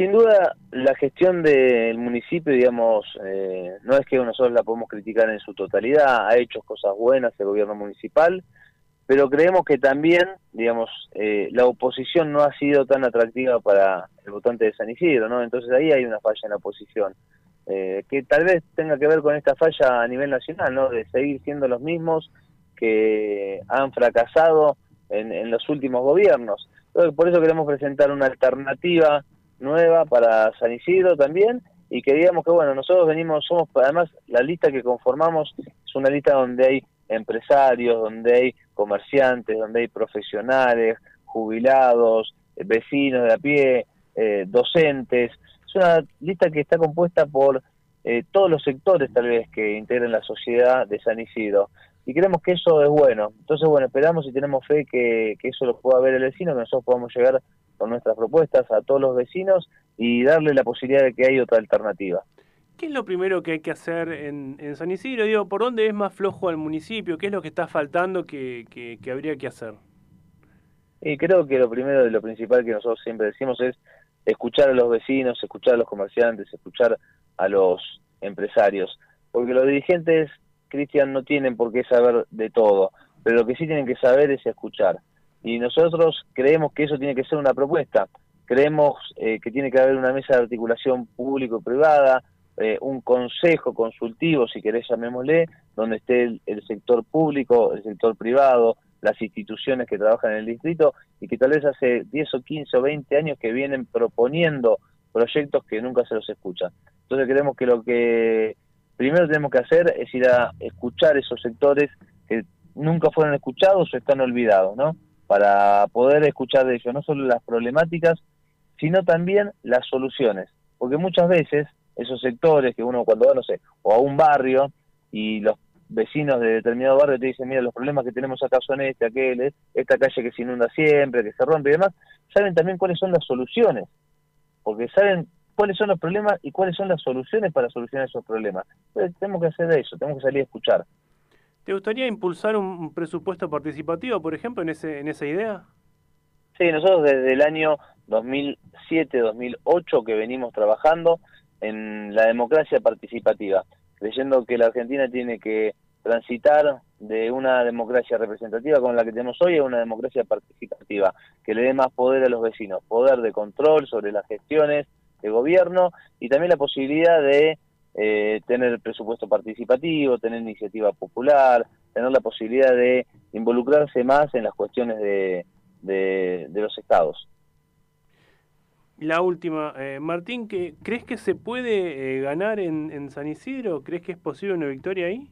Sin 0.01 0.13
duda, 0.13 0.57
la 0.71 0.95
gestión 0.95 1.43
del 1.43 1.99
municipio, 1.99 2.55
digamos, 2.55 3.05
eh, 3.23 3.77
no 3.83 3.99
es 3.99 4.07
que 4.07 4.17
nosotros 4.17 4.51
la 4.51 4.63
podemos 4.63 4.89
criticar 4.89 5.29
en 5.29 5.41
su 5.41 5.53
totalidad, 5.53 6.27
ha 6.27 6.39
hecho 6.39 6.63
cosas 6.63 6.93
buenas 6.97 7.35
el 7.39 7.45
gobierno 7.45 7.75
municipal, 7.75 8.43
pero 9.07 9.29
creemos 9.29 9.63
que 9.63 9.77
también, 9.77 10.27
digamos, 10.55 10.89
eh, 11.13 11.51
la 11.53 11.67
oposición 11.67 12.33
no 12.33 12.41
ha 12.41 12.51
sido 12.57 12.87
tan 12.87 13.05
atractiva 13.05 13.61
para 13.61 14.09
el 14.25 14.33
votante 14.33 14.65
de 14.65 14.73
San 14.73 14.89
Isidro, 14.89 15.29
¿no? 15.29 15.43
Entonces 15.43 15.71
ahí 15.71 15.93
hay 15.93 16.07
una 16.07 16.19
falla 16.21 16.41
en 16.45 16.51
la 16.51 16.57
oposición, 16.57 17.13
eh, 17.67 18.03
que 18.09 18.23
tal 18.23 18.45
vez 18.45 18.63
tenga 18.75 18.99
que 18.99 19.07
ver 19.07 19.21
con 19.21 19.37
esta 19.37 19.55
falla 19.55 20.01
a 20.01 20.09
nivel 20.09 20.31
nacional, 20.31 20.75
¿no? 20.75 20.89
De 20.89 21.05
seguir 21.11 21.43
siendo 21.43 21.69
los 21.69 21.83
mismos 21.83 22.33
que 22.75 23.61
han 23.69 23.93
fracasado 23.93 24.79
en, 25.11 25.31
en 25.31 25.51
los 25.51 25.69
últimos 25.69 26.01
gobiernos. 26.01 26.71
Entonces, 26.87 27.15
por 27.15 27.29
eso 27.29 27.39
queremos 27.43 27.67
presentar 27.67 28.11
una 28.11 28.25
alternativa 28.25 29.27
nueva 29.61 30.05
para 30.05 30.53
San 30.59 30.73
Isidro 30.73 31.17
también 31.17 31.63
y 31.89 32.03
que 32.03 32.15
digamos 32.15 32.45
que 32.45 32.53
bueno, 32.53 32.75
nosotros 32.75 33.07
venimos, 33.07 33.45
somos 33.47 33.69
además 33.75 34.11
la 34.29 34.41
lista 34.41 34.71
que 34.71 34.83
conformamos 34.83 35.55
es 35.59 35.95
una 35.95 36.09
lista 36.09 36.35
donde 36.35 36.67
hay 36.67 36.83
empresarios, 37.09 38.01
donde 38.01 38.35
hay 38.35 38.55
comerciantes, 38.75 39.59
donde 39.59 39.81
hay 39.81 39.89
profesionales, 39.89 40.97
jubilados, 41.25 42.35
eh, 42.57 42.63
vecinos 42.65 43.25
de 43.25 43.33
a 43.33 43.39
pie, 43.39 43.87
eh, 44.15 44.45
docentes. 44.47 45.33
Es 45.67 45.75
una 45.75 46.05
lista 46.21 46.51
que 46.51 46.61
está 46.61 46.79
compuesta 46.79 47.27
por 47.27 47.63
eh, 48.05 48.25
todos 48.31 48.51
los 48.51 48.63
sectores 48.63 49.13
tal 49.13 49.29
vez 49.29 49.49
que 49.51 49.77
integran 49.77 50.13
la 50.13 50.23
sociedad 50.23 50.87
de 50.87 51.01
San 51.01 51.19
Isidro. 51.19 51.71
Y 52.07 52.15
creemos 52.15 52.41
que 52.43 52.53
eso 52.53 52.83
es 52.83 52.89
bueno. 52.89 53.33
Entonces, 53.41 53.69
bueno, 53.69 53.87
esperamos 53.89 54.27
y 54.27 54.33
tenemos 54.33 54.67
fe 54.67 54.87
que, 54.91 55.35
que 55.39 55.49
eso 55.49 55.67
lo 55.67 55.79
pueda 55.79 56.01
ver 56.01 56.15
el 56.15 56.23
vecino, 56.23 56.55
que 56.55 56.61
nosotros 56.61 56.85
podamos 56.85 57.15
llegar 57.15 57.41
con 57.81 57.89
nuestras 57.89 58.15
propuestas 58.15 58.71
a 58.71 58.83
todos 58.83 59.01
los 59.01 59.17
vecinos 59.17 59.71
y 59.97 60.23
darle 60.23 60.53
la 60.53 60.63
posibilidad 60.63 61.03
de 61.03 61.15
que 61.15 61.27
hay 61.27 61.41
otra 61.41 61.57
alternativa. 61.57 62.23
¿Qué 62.77 62.87
es 62.87 62.93
lo 62.93 63.07
primero 63.07 63.43
que 63.43 63.53
hay 63.53 63.61
que 63.61 63.71
hacer 63.71 64.13
en, 64.13 64.77
San 64.77 64.91
Isidro? 64.91 65.25
Digo, 65.25 65.49
¿por 65.49 65.63
dónde 65.63 65.87
es 65.87 65.95
más 65.95 66.13
flojo 66.13 66.51
el 66.51 66.59
municipio? 66.59 67.17
¿Qué 67.17 67.27
es 67.27 67.33
lo 67.33 67.41
que 67.41 67.49
está 67.49 67.67
faltando 67.69 68.27
que, 68.27 68.67
que, 68.71 69.11
habría 69.11 69.35
que 69.37 69.47
hacer? 69.47 69.75
Y 71.01 71.17
creo 71.17 71.47
que 71.47 71.59
lo 71.59 71.71
primero 71.71 72.07
y 72.07 72.11
lo 72.11 72.21
principal 72.21 72.67
que 72.67 72.73
nosotros 72.73 73.01
siempre 73.03 73.29
decimos 73.29 73.59
es 73.63 73.77
escuchar 74.27 74.69
a 74.69 74.75
los 74.75 74.91
vecinos, 74.91 75.43
escuchar 75.43 75.75
a 75.75 75.79
los 75.79 75.89
comerciantes, 75.89 76.53
escuchar 76.53 76.99
a 77.39 77.49
los 77.49 77.81
empresarios. 78.21 78.99
Porque 79.33 79.55
los 79.55 79.67
dirigentes, 79.67 80.31
Cristian, 80.69 81.15
no 81.15 81.23
tienen 81.23 81.57
por 81.57 81.73
qué 81.73 81.83
saber 81.85 82.27
de 82.31 82.51
todo, 82.51 82.91
pero 83.25 83.37
lo 83.37 83.47
que 83.47 83.57
sí 83.57 83.67
tienen 83.67 83.87
que 83.87 83.97
saber 83.97 84.31
es 84.31 84.45
escuchar. 84.45 84.99
Y 85.43 85.59
nosotros 85.59 86.23
creemos 86.33 86.73
que 86.73 86.85
eso 86.85 86.99
tiene 86.99 87.15
que 87.15 87.25
ser 87.25 87.39
una 87.39 87.55
propuesta. 87.55 88.09
Creemos 88.45 88.97
eh, 89.17 89.39
que 89.41 89.51
tiene 89.51 89.71
que 89.71 89.81
haber 89.81 89.97
una 89.97 90.13
mesa 90.13 90.37
de 90.37 90.43
articulación 90.43 91.07
público-privada, 91.07 92.23
eh, 92.57 92.77
un 92.81 93.01
consejo 93.01 93.73
consultivo, 93.73 94.47
si 94.47 94.61
querés 94.61 94.87
llamémosle, 94.89 95.47
donde 95.75 95.97
esté 95.97 96.25
el, 96.25 96.63
sector 96.67 97.05
público, 97.05 97.73
el 97.73 97.83
sector 97.83 98.17
privado, 98.17 98.77
las 99.01 99.21
instituciones 99.23 99.87
que 99.89 99.97
trabajan 99.97 100.33
en 100.33 100.39
el 100.39 100.47
distrito 100.47 100.93
y 101.21 101.29
que 101.29 101.39
tal 101.39 101.51
vez 101.51 101.65
hace 101.65 102.05
10 102.11 102.35
o 102.35 102.43
15 102.43 102.77
o 102.77 102.83
20 102.83 103.17
años 103.17 103.39
que 103.39 103.53
vienen 103.53 103.87
proponiendo 103.87 104.79
proyectos 105.11 105.65
que 105.65 105.81
nunca 105.81 106.05
se 106.05 106.17
los 106.17 106.29
escuchan. 106.29 106.71
Entonces 107.03 107.29
creemos 107.29 107.57
que 107.57 107.67
lo 107.67 107.83
que 107.83 108.57
primero 108.97 109.27
tenemos 109.27 109.51
que 109.51 109.59
hacer 109.59 109.95
es 109.97 110.13
ir 110.15 110.29
a 110.29 110.51
escuchar 110.61 111.17
esos 111.17 111.41
sectores 111.41 111.91
que 112.29 112.43
nunca 112.75 113.11
fueron 113.11 113.35
escuchados 113.35 113.89
o 113.93 113.97
están 113.97 114.21
olvidados, 114.21 114.77
¿no? 114.77 114.97
Para 115.31 115.87
poder 115.87 116.27
escuchar 116.27 116.67
de 116.67 116.75
ellos 116.75 116.93
no 116.93 117.03
solo 117.03 117.25
las 117.25 117.41
problemáticas, 117.45 118.19
sino 118.81 119.05
también 119.05 119.53
las 119.63 119.87
soluciones. 119.87 120.49
Porque 120.77 120.97
muchas 120.97 121.29
veces 121.29 121.69
esos 121.95 122.21
sectores 122.21 122.75
que 122.75 122.83
uno 122.83 123.05
cuando 123.05 123.29
va, 123.29 123.35
no 123.35 123.43
sé, 123.45 123.61
o 123.83 123.95
a 123.95 123.99
un 123.99 124.17
barrio 124.17 124.73
y 125.13 125.39
los 125.39 125.55
vecinos 125.89 126.41
de 126.41 126.55
determinado 126.55 126.99
barrio 126.99 127.21
te 127.21 127.27
dicen, 127.27 127.49
mira, 127.49 127.63
los 127.63 127.73
problemas 127.73 128.05
que 128.05 128.11
tenemos 128.11 128.43
acá 128.43 128.59
son 128.61 128.81
este, 128.81 129.07
aquel, 129.07 129.55
esta 129.73 129.99
calle 129.99 130.21
que 130.21 130.33
se 130.33 130.43
inunda 130.43 130.67
siempre, 130.75 131.23
que 131.23 131.31
se 131.31 131.45
rompe 131.45 131.69
y 131.69 131.73
demás, 131.75 131.95
saben 132.35 132.53
también 132.53 132.77
cuáles 132.77 132.99
son 132.99 133.13
las 133.13 133.25
soluciones, 133.25 133.85
porque 134.65 134.89
saben 134.89 135.29
cuáles 135.55 135.77
son 135.77 135.91
los 135.91 136.01
problemas 136.01 136.41
y 136.43 136.51
cuáles 136.51 136.75
son 136.75 136.89
las 136.89 137.01
soluciones 137.01 137.53
para 137.53 137.69
solucionar 137.69 138.09
esos 138.09 138.27
problemas. 138.27 138.67
Entonces 138.89 139.17
tenemos 139.21 139.43
que 139.43 139.47
hacer 139.47 139.79
eso, 139.79 139.97
tenemos 139.97 140.21
que 140.21 140.27
salir 140.27 140.41
a 140.41 140.45
escuchar. 140.45 140.85
¿Te 141.65 141.73
gustaría 141.73 142.07
impulsar 142.07 142.57
un 142.57 142.93
presupuesto 142.95 143.49
participativo, 143.49 144.21
por 144.21 144.35
ejemplo, 144.35 144.63
en, 144.63 144.71
ese, 144.71 144.99
en 144.99 145.09
esa 145.09 145.27
idea? 145.27 145.65
Sí, 146.59 146.71
nosotros 146.73 147.05
desde 147.05 147.33
el 147.33 147.43
año 147.43 147.77
2007-2008 148.09 150.05
que 150.05 150.15
venimos 150.15 150.53
trabajando, 150.53 151.21
en 151.61 152.15
la 152.15 152.27
democracia 152.27 152.81
participativa, 152.81 153.65
creyendo 153.97 154.45
que 154.45 154.59
la 154.59 154.67
Argentina 154.67 155.09
tiene 155.09 155.39
que 155.39 155.75
transitar 156.03 156.81
de 156.99 157.31
una 157.31 157.63
democracia 157.65 158.17
representativa 158.19 158.81
como 158.81 158.95
la 158.95 159.05
que 159.05 159.13
tenemos 159.13 159.37
hoy 159.43 159.59
a 159.59 159.63
una 159.63 159.79
democracia 159.79 160.25
participativa, 160.25 161.15
que 161.45 161.55
le 161.55 161.63
dé 161.63 161.75
más 161.75 161.89
poder 161.93 162.25
a 162.25 162.29
los 162.29 162.41
vecinos, 162.41 162.83
poder 162.89 163.21
de 163.21 163.33
control 163.33 163.87
sobre 163.87 164.13
las 164.13 164.27
gestiones 164.27 164.87
de 165.23 165.29
gobierno 165.29 165.91
y 166.19 166.29
también 166.29 166.51
la 166.51 166.57
posibilidad 166.57 167.21
de 167.21 167.59
eh, 167.95 168.41
tener 168.47 168.81
presupuesto 168.81 169.29
participativo, 169.29 170.19
tener 170.19 170.41
iniciativa 170.41 170.93
popular, 170.93 171.67
tener 171.93 172.11
la 172.11 172.21
posibilidad 172.21 172.75
de 172.75 173.07
involucrarse 173.33 174.05
más 174.05 174.35
en 174.35 174.45
las 174.45 174.55
cuestiones 174.55 174.99
de, 174.99 175.45
de 175.83 176.61
los 176.61 176.77
estados. 176.79 177.29
La 179.01 179.23
última, 179.23 179.73
eh, 179.79 179.99
Martín, 179.99 180.47
¿que, 180.47 180.75
¿crees 180.83 181.05
que 181.05 181.17
se 181.17 181.35
puede 181.35 182.19
eh, 182.19 182.21
ganar 182.21 182.61
en, 182.61 183.11
San 183.11 183.27
Isidro? 183.27 183.83
¿Crees 183.83 184.03
que 184.03 184.13
es 184.13 184.19
posible 184.19 184.55
una 184.55 184.67
victoria 184.67 185.07
ahí? 185.07 185.27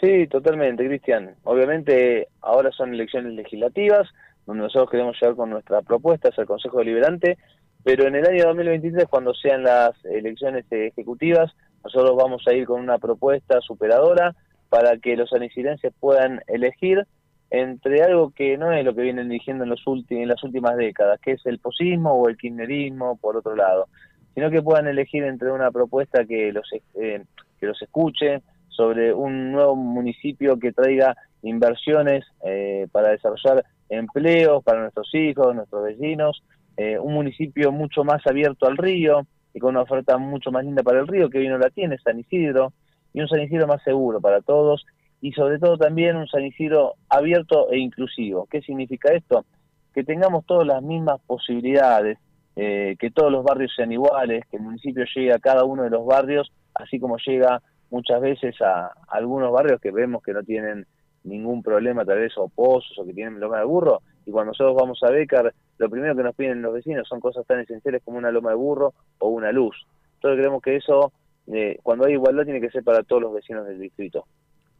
Sí, 0.00 0.26
totalmente, 0.26 0.84
Cristian. 0.84 1.36
Obviamente 1.44 2.26
ahora 2.40 2.72
son 2.72 2.92
elecciones 2.92 3.34
legislativas, 3.34 4.08
donde 4.46 4.64
nosotros 4.64 4.90
queremos 4.90 5.16
llegar 5.20 5.36
con 5.36 5.50
nuestras 5.50 5.84
propuestas 5.84 6.36
al 6.36 6.46
Consejo 6.46 6.78
Deliberante, 6.78 7.38
pero 7.84 8.08
en 8.08 8.16
el 8.16 8.26
año 8.26 8.46
2023, 8.46 9.06
cuando 9.08 9.34
sean 9.34 9.62
las 9.62 9.92
elecciones 10.06 10.64
ejecutivas, 10.70 11.52
nosotros 11.84 12.16
vamos 12.16 12.42
a 12.48 12.54
ir 12.54 12.66
con 12.66 12.80
una 12.80 12.98
propuesta 12.98 13.60
superadora 13.60 14.34
para 14.70 14.96
que 14.96 15.16
los 15.16 15.28
sanicidenses 15.28 15.92
puedan 16.00 16.40
elegir 16.46 17.06
entre 17.50 18.02
algo 18.02 18.30
que 18.30 18.56
no 18.56 18.72
es 18.72 18.84
lo 18.84 18.94
que 18.94 19.02
vienen 19.02 19.28
diciendo 19.28 19.64
en, 19.64 19.70
los 19.70 19.84
en 20.08 20.28
las 20.28 20.42
últimas 20.42 20.76
décadas, 20.76 21.20
que 21.20 21.32
es 21.32 21.46
el 21.46 21.58
posismo 21.58 22.14
o 22.14 22.28
el 22.28 22.38
kirchnerismo, 22.38 23.16
por 23.16 23.36
otro 23.36 23.54
lado, 23.54 23.86
sino 24.34 24.50
que 24.50 24.62
puedan 24.62 24.88
elegir 24.88 25.22
entre 25.22 25.52
una 25.52 25.70
propuesta 25.70 26.24
que 26.24 26.52
los, 26.52 26.68
eh, 26.72 27.22
que 27.60 27.66
los 27.66 27.80
escuche 27.80 28.42
sobre 28.68 29.12
un 29.12 29.52
nuevo 29.52 29.76
municipio 29.76 30.58
que 30.58 30.72
traiga 30.72 31.14
inversiones 31.42 32.24
eh, 32.44 32.88
para 32.90 33.10
desarrollar 33.10 33.64
empleos 33.88 34.64
para 34.64 34.80
nuestros 34.80 35.14
hijos, 35.14 35.54
nuestros 35.54 35.84
vecinos, 35.84 36.42
eh, 36.76 36.98
un 36.98 37.14
municipio 37.14 37.72
mucho 37.72 38.04
más 38.04 38.26
abierto 38.26 38.66
al 38.66 38.76
río 38.76 39.26
y 39.52 39.60
con 39.60 39.70
una 39.70 39.82
oferta 39.82 40.18
mucho 40.18 40.50
más 40.50 40.64
linda 40.64 40.82
para 40.82 41.00
el 41.00 41.06
río, 41.06 41.30
que 41.30 41.38
hoy 41.38 41.48
no 41.48 41.58
la 41.58 41.70
tiene 41.70 41.98
San 41.98 42.18
Isidro, 42.18 42.72
y 43.12 43.20
un 43.20 43.28
San 43.28 43.40
Isidro 43.40 43.66
más 43.66 43.82
seguro 43.82 44.20
para 44.20 44.40
todos 44.40 44.84
y 45.20 45.32
sobre 45.32 45.58
todo 45.58 45.78
también 45.78 46.16
un 46.16 46.26
San 46.26 46.44
Isidro 46.44 46.96
abierto 47.08 47.70
e 47.70 47.78
inclusivo. 47.78 48.46
¿Qué 48.50 48.60
significa 48.60 49.12
esto? 49.14 49.46
Que 49.94 50.04
tengamos 50.04 50.44
todas 50.44 50.66
las 50.66 50.82
mismas 50.82 51.20
posibilidades, 51.26 52.18
eh, 52.56 52.96
que 52.98 53.10
todos 53.10 53.32
los 53.32 53.42
barrios 53.42 53.72
sean 53.74 53.90
iguales, 53.90 54.44
que 54.50 54.58
el 54.58 54.64
municipio 54.64 55.04
llegue 55.14 55.32
a 55.32 55.38
cada 55.38 55.64
uno 55.64 55.84
de 55.84 55.90
los 55.90 56.04
barrios, 56.04 56.52
así 56.74 56.98
como 57.00 57.16
llega 57.16 57.62
muchas 57.90 58.20
veces 58.20 58.60
a, 58.60 58.92
algunos 59.08 59.50
barrios 59.50 59.80
que 59.80 59.92
vemos 59.92 60.22
que 60.22 60.32
no 60.32 60.42
tienen 60.42 60.84
ningún 61.22 61.62
problema, 61.62 62.04
tal 62.04 62.18
vez 62.18 62.36
o 62.36 62.48
pozos 62.48 62.98
o 62.98 63.06
que 63.06 63.14
tienen 63.14 63.40
loma 63.40 63.60
de 63.60 63.64
burro, 63.64 64.02
y 64.26 64.30
cuando 64.30 64.50
nosotros 64.50 64.76
vamos 64.76 65.02
a 65.02 65.10
Becar, 65.10 65.52
lo 65.78 65.90
primero 65.90 66.14
que 66.16 66.22
nos 66.22 66.34
piden 66.34 66.62
los 66.62 66.74
vecinos 66.74 67.06
son 67.08 67.20
cosas 67.20 67.46
tan 67.46 67.60
esenciales 67.60 68.02
como 68.04 68.18
una 68.18 68.30
loma 68.30 68.50
de 68.50 68.56
burro 68.56 68.94
o 69.18 69.28
una 69.28 69.52
luz. 69.52 69.76
Entonces 70.16 70.38
creemos 70.38 70.62
que 70.62 70.76
eso, 70.76 71.12
eh, 71.48 71.78
cuando 71.82 72.06
hay 72.06 72.14
igualdad, 72.14 72.44
tiene 72.44 72.60
que 72.60 72.70
ser 72.70 72.82
para 72.84 73.02
todos 73.02 73.22
los 73.22 73.34
vecinos 73.34 73.66
del 73.66 73.80
distrito. 73.80 74.24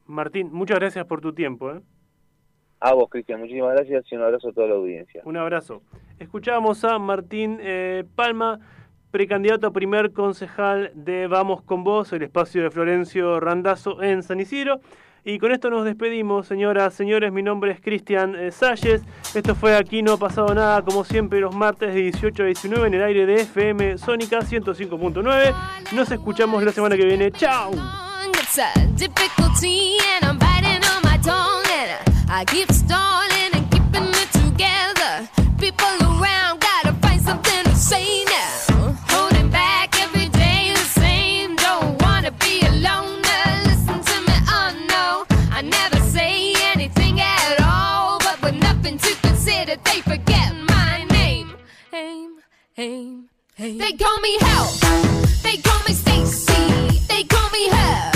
Martín, 0.06 0.50
muchas 0.52 0.78
gracias 0.78 1.06
por 1.06 1.20
tu 1.20 1.32
tiempo. 1.32 1.70
¿eh? 1.72 1.80
A 2.80 2.94
vos, 2.94 3.08
Cristian, 3.10 3.40
muchísimas 3.40 3.74
gracias 3.74 4.04
y 4.10 4.16
un 4.16 4.22
abrazo 4.22 4.48
a 4.48 4.52
toda 4.52 4.68
la 4.68 4.74
audiencia. 4.74 5.22
Un 5.24 5.36
abrazo. 5.36 5.82
Escuchábamos 6.18 6.84
a 6.84 6.98
Martín 6.98 7.58
eh, 7.60 8.04
Palma, 8.14 8.60
precandidato 9.10 9.66
a 9.66 9.72
primer 9.72 10.12
concejal 10.12 10.92
de 10.94 11.26
Vamos 11.26 11.62
con 11.62 11.84
Vos, 11.84 12.12
el 12.12 12.22
espacio 12.22 12.62
de 12.62 12.70
Florencio 12.70 13.40
Randazo 13.40 14.02
en 14.02 14.22
San 14.22 14.40
Isidro. 14.40 14.80
Y 15.26 15.38
con 15.38 15.52
esto 15.52 15.70
nos 15.70 15.86
despedimos, 15.86 16.46
señoras, 16.46 16.92
señores. 16.92 17.32
Mi 17.32 17.42
nombre 17.42 17.72
es 17.72 17.80
Cristian 17.80 18.34
eh, 18.34 18.50
Salles. 18.50 19.00
Esto 19.34 19.54
fue 19.54 19.74
Aquí 19.74 20.02
No 20.02 20.12
ha 20.12 20.16
pasado 20.18 20.54
nada, 20.54 20.82
como 20.82 21.02
siempre, 21.02 21.40
los 21.40 21.54
martes 21.54 21.94
de 21.94 22.02
18 22.02 22.42
a 22.42 22.46
19 22.46 22.86
en 22.88 22.94
el 22.94 23.02
aire 23.02 23.24
de 23.24 23.40
FM 23.40 23.96
Sónica 23.96 24.40
105.9. 24.40 25.54
Nos 25.92 26.10
escuchamos 26.10 26.62
la 26.62 26.72
semana 26.72 26.96
que 26.96 27.06
viene. 27.06 27.32
¡Chao! 27.32 27.72
people 35.64 35.86
around 36.02 36.60
gotta 36.60 36.92
find 37.00 37.22
something 37.22 37.64
to 37.64 37.74
say 37.74 38.22
now 38.24 38.43
hey, 52.74 53.08
hey. 53.54 53.78
They 53.78 53.92
call 53.92 54.18
me 54.20 54.36
help. 54.40 54.74
They 55.42 55.56
call 55.58 55.80
me 55.88 55.94
Stacy. 55.94 56.98
They 57.08 57.22
call 57.24 57.48
me 57.50 57.68
help. 57.68 58.13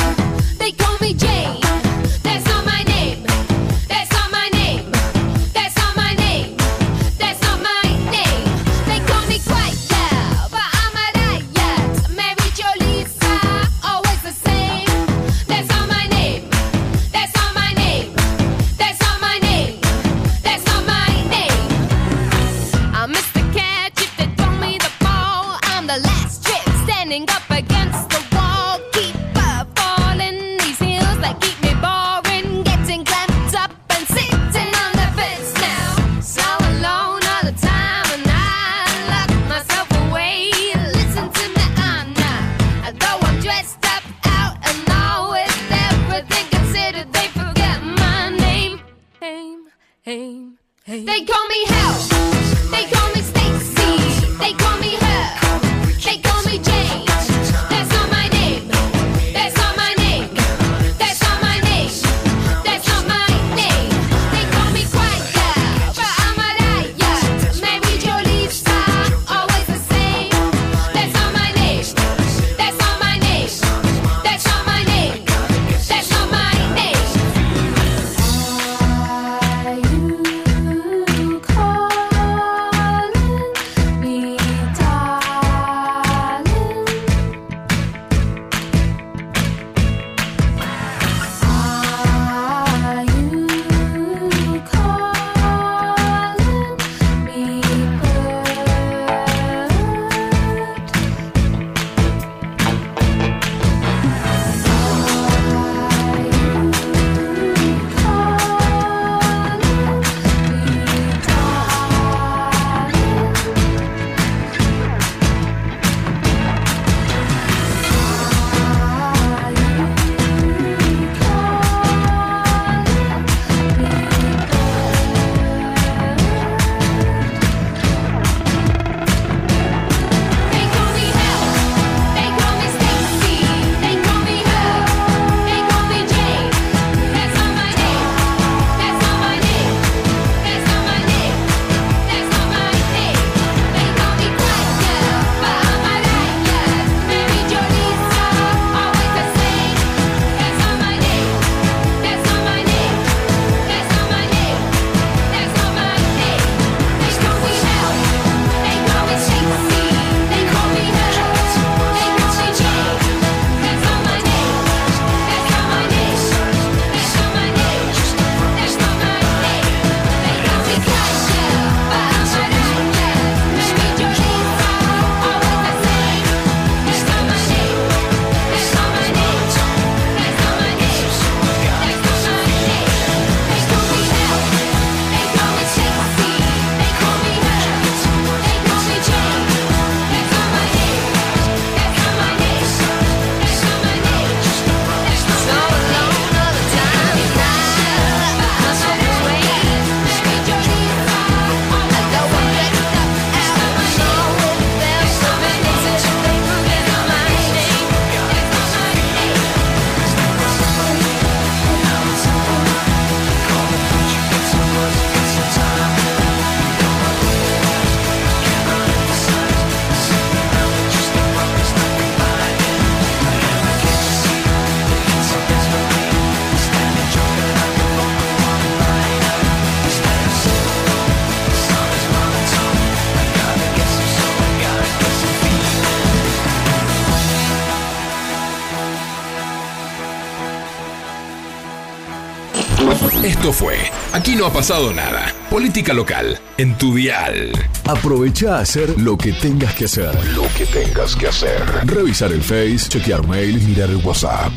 Esto 243.22 243.52
fue 243.52 243.76
Aquí 244.12 244.34
no 244.34 244.46
ha 244.46 244.52
pasado 244.52 244.92
nada. 244.94 245.34
Política 245.50 245.92
local 245.92 246.40
en 246.56 246.76
tu 246.78 246.94
dial. 246.94 247.52
Aprovecha 247.86 248.56
a 248.56 248.60
hacer 248.60 248.98
lo 248.98 249.18
que 249.18 249.32
tengas 249.32 249.74
que 249.74 249.84
hacer. 249.84 250.14
Lo 250.34 250.42
que 250.56 250.64
tengas 250.64 251.14
que 251.14 251.28
hacer. 251.28 251.62
Revisar 251.84 252.32
el 252.32 252.42
Face, 252.42 252.88
chequear 252.88 253.26
mail, 253.26 253.60
mirar 253.62 253.90
el 253.90 253.96
WhatsApp. 253.96 254.50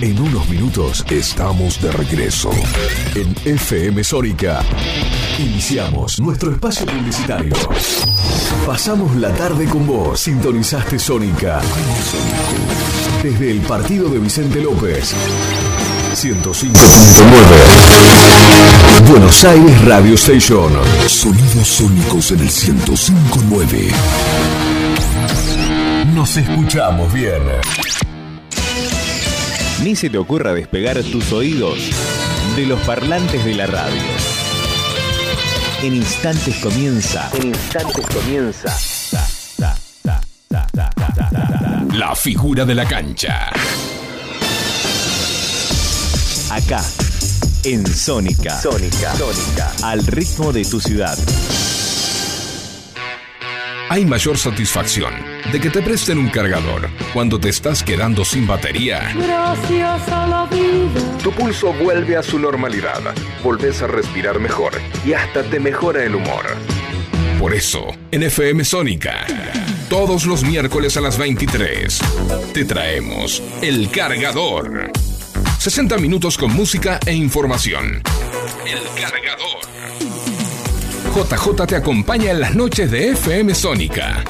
En 0.00 0.18
unos 0.20 0.48
minutos 0.48 1.04
estamos 1.10 1.82
de 1.82 1.90
regreso 1.90 2.50
en 3.14 3.34
FM 3.44 4.04
Sónica. 4.04 4.62
Iniciamos 5.38 6.20
nuestro 6.20 6.52
espacio 6.52 6.86
publicitario. 6.86 7.54
Pasamos 8.64 9.16
la 9.16 9.34
tarde 9.34 9.66
con 9.66 9.86
vos. 9.86 10.20
Sintonizaste 10.20 10.98
Sónica. 10.98 11.60
Desde 13.22 13.50
el 13.50 13.60
partido 13.60 14.08
de 14.08 14.18
Vicente 14.18 14.60
López. 14.60 15.14
105.9 16.14 19.08
Buenos 19.08 19.44
Aires 19.44 19.84
Radio 19.84 20.14
Station. 20.14 20.72
Sonidos 21.08 21.66
sónicos 21.66 22.30
en 22.30 22.38
el 22.40 22.48
105.9. 22.48 23.92
Nos 26.14 26.36
escuchamos 26.36 27.12
bien. 27.12 27.42
Ni 29.82 29.96
se 29.96 30.08
te 30.08 30.16
ocurra 30.16 30.54
despegar 30.54 31.02
tus 31.02 31.32
oídos 31.32 31.80
de 32.54 32.66
los 32.66 32.78
parlantes 32.82 33.44
de 33.44 33.56
la 33.56 33.66
radio. 33.66 34.00
En 35.82 35.96
instantes 35.96 36.54
comienza. 36.62 37.28
En 37.34 37.48
instantes 37.48 38.06
comienza. 38.06 38.72
La 41.92 42.14
figura 42.14 42.64
de 42.64 42.76
la 42.76 42.86
cancha. 42.86 43.50
Acá, 46.54 46.84
en 47.64 47.84
Sónica. 47.84 48.60
Sónica. 48.60 49.12
Sónica. 49.16 49.72
Al 49.82 50.06
ritmo 50.06 50.52
de 50.52 50.64
tu 50.64 50.80
ciudad. 50.80 51.18
Hay 53.88 54.04
mayor 54.04 54.38
satisfacción 54.38 55.12
de 55.50 55.60
que 55.60 55.68
te 55.70 55.82
presten 55.82 56.16
un 56.16 56.28
cargador 56.28 56.90
cuando 57.12 57.40
te 57.40 57.48
estás 57.48 57.82
quedando 57.82 58.24
sin 58.24 58.46
batería. 58.46 59.12
Gracias 59.16 60.08
a 60.08 60.28
la 60.28 60.46
vida. 60.46 61.18
Tu 61.24 61.32
pulso 61.32 61.72
vuelve 61.72 62.16
a 62.16 62.22
su 62.22 62.38
normalidad, 62.38 63.02
volvés 63.42 63.82
a 63.82 63.88
respirar 63.88 64.38
mejor 64.38 64.74
y 65.04 65.12
hasta 65.12 65.42
te 65.42 65.58
mejora 65.58 66.04
el 66.04 66.14
humor. 66.14 66.44
Por 67.40 67.52
eso, 67.52 67.84
en 68.12 68.22
FM 68.22 68.64
Sónica, 68.64 69.26
todos 69.88 70.24
los 70.24 70.44
miércoles 70.44 70.96
a 70.96 71.00
las 71.00 71.18
23, 71.18 71.98
te 72.52 72.64
traemos 72.64 73.42
El 73.60 73.90
Cargador. 73.90 74.92
60 75.64 75.96
minutos 75.96 76.36
con 76.36 76.52
música 76.52 77.00
e 77.06 77.14
información. 77.14 78.02
El 78.66 78.82
Cargador. 79.00 79.62
JJ 81.14 81.66
te 81.66 81.76
acompaña 81.76 82.32
en 82.32 82.40
las 82.40 82.54
noches 82.54 82.90
de 82.90 83.12
FM 83.12 83.54
Sónica. 83.54 84.22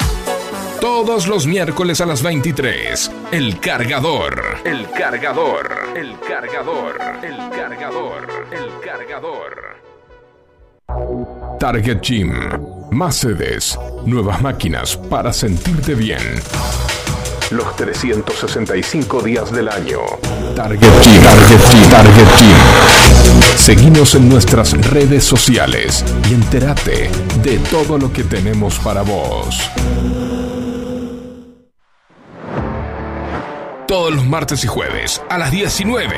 Todos 0.81 1.27
los 1.27 1.49
miércoles 1.49 2.01
a 2.01 2.07
las 2.07 2.23
23. 2.23 3.11
El 3.33 3.59
cargador. 3.59 4.59
El 4.65 4.89
cargador. 4.93 5.75
El 5.97 6.17
cargador. 6.21 7.01
El 7.25 7.37
cargador. 7.51 8.29
El 8.53 8.71
cargador. 8.81 9.77
Target 11.59 12.01
Gym. 12.01 12.33
Más 12.93 13.17
sedes. 13.17 13.77
Nuevas 14.07 14.41
máquinas 14.41 14.97
para 14.97 15.33
sentirte 15.33 15.97
bien. 15.97 16.23
Los 17.51 17.75
365 17.75 19.21
días 19.21 19.51
del 19.51 19.69
año. 19.69 19.99
Target 20.55 20.81
Gym. 21.03 21.23
Target 21.23 21.71
Gym. 21.71 21.91
Target 21.91 22.29
Gym. 22.39 22.57
Seguimos 23.57 24.15
en 24.15 24.29
nuestras 24.29 24.73
redes 24.91 25.25
sociales 25.25 26.05
y 26.31 26.35
entérate 26.35 27.11
de 27.43 27.59
todo 27.71 27.99
lo 27.99 28.13
que 28.13 28.23
tenemos 28.23 28.79
para 28.79 29.03
vos. 29.03 29.59
Todos 33.89 34.15
los 34.15 34.25
martes 34.27 34.63
y 34.65 34.67
jueves 34.69 35.21
a 35.29 35.39
las 35.39 35.51
19. 35.51 36.17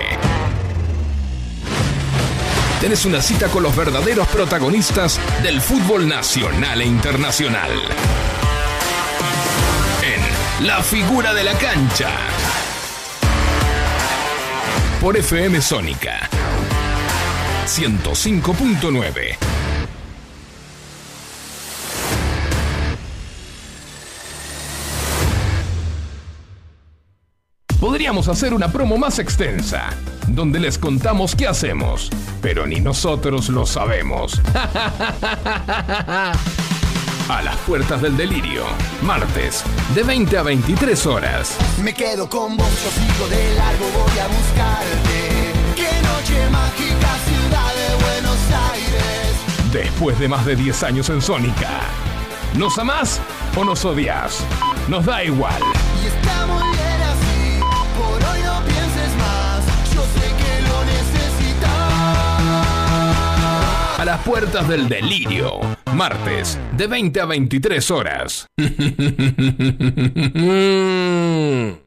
Tenés 2.80 3.06
una 3.06 3.22
cita 3.22 3.48
con 3.48 3.62
los 3.62 3.74
verdaderos 3.74 4.28
protagonistas 4.28 5.18
del 5.42 5.60
fútbol 5.62 6.06
nacional 6.06 6.82
e 6.82 6.84
internacional. 6.84 7.70
En 10.02 10.66
La 10.66 10.82
figura 10.82 11.32
de 11.32 11.44
la 11.44 11.54
cancha. 11.54 12.10
Por 15.00 15.16
FM 15.16 15.60
Sónica 15.60 16.28
105.9. 17.66 19.36
Podríamos 27.78 28.28
hacer 28.28 28.54
una 28.54 28.72
promo 28.72 28.96
más 28.96 29.18
extensa, 29.18 29.90
donde 30.28 30.58
les 30.58 30.78
contamos 30.78 31.36
qué 31.36 31.46
hacemos, 31.46 32.10
pero 32.40 32.66
ni 32.66 32.80
nosotros 32.80 33.50
lo 33.50 33.66
sabemos. 33.66 34.40
A 37.28 37.42
las 37.42 37.56
puertas 37.58 38.00
del 38.00 38.16
delirio, 38.16 38.64
martes, 39.02 39.64
de 39.96 40.04
20 40.04 40.38
a 40.38 40.42
23 40.44 41.06
horas. 41.06 41.56
Me 41.82 41.92
quedo 41.92 42.28
con 42.28 42.56
vos, 42.56 42.68
yo 42.68 42.90
sigo 42.90 43.28
de 43.28 43.54
largo, 43.56 43.84
voy 43.86 44.18
a 44.20 44.28
buscarte. 44.28 45.52
Qué 45.74 45.90
noche 46.06 46.50
mágica, 46.50 47.08
ciudad 47.26 47.74
de 47.74 48.04
Buenos 48.04 48.38
Aires. 48.70 49.72
Después 49.72 50.20
de 50.20 50.28
más 50.28 50.46
de 50.46 50.54
10 50.54 50.82
años 50.84 51.10
en 51.10 51.20
Sónica. 51.20 51.80
¿Nos 52.56 52.78
amás 52.78 53.20
o 53.56 53.64
nos 53.64 53.84
odias? 53.84 54.44
Nos 54.86 55.04
da 55.04 55.24
igual. 55.24 55.60
Y 56.00 56.06
está 56.06 56.46
muy 56.46 56.75
las 64.16 64.24
puertas 64.24 64.68
del 64.68 64.88
delirio, 64.88 65.60
martes, 65.92 66.56
de 66.76 66.86
20 66.86 67.20
a 67.20 67.26
23 67.26 67.90
horas. 67.90 68.46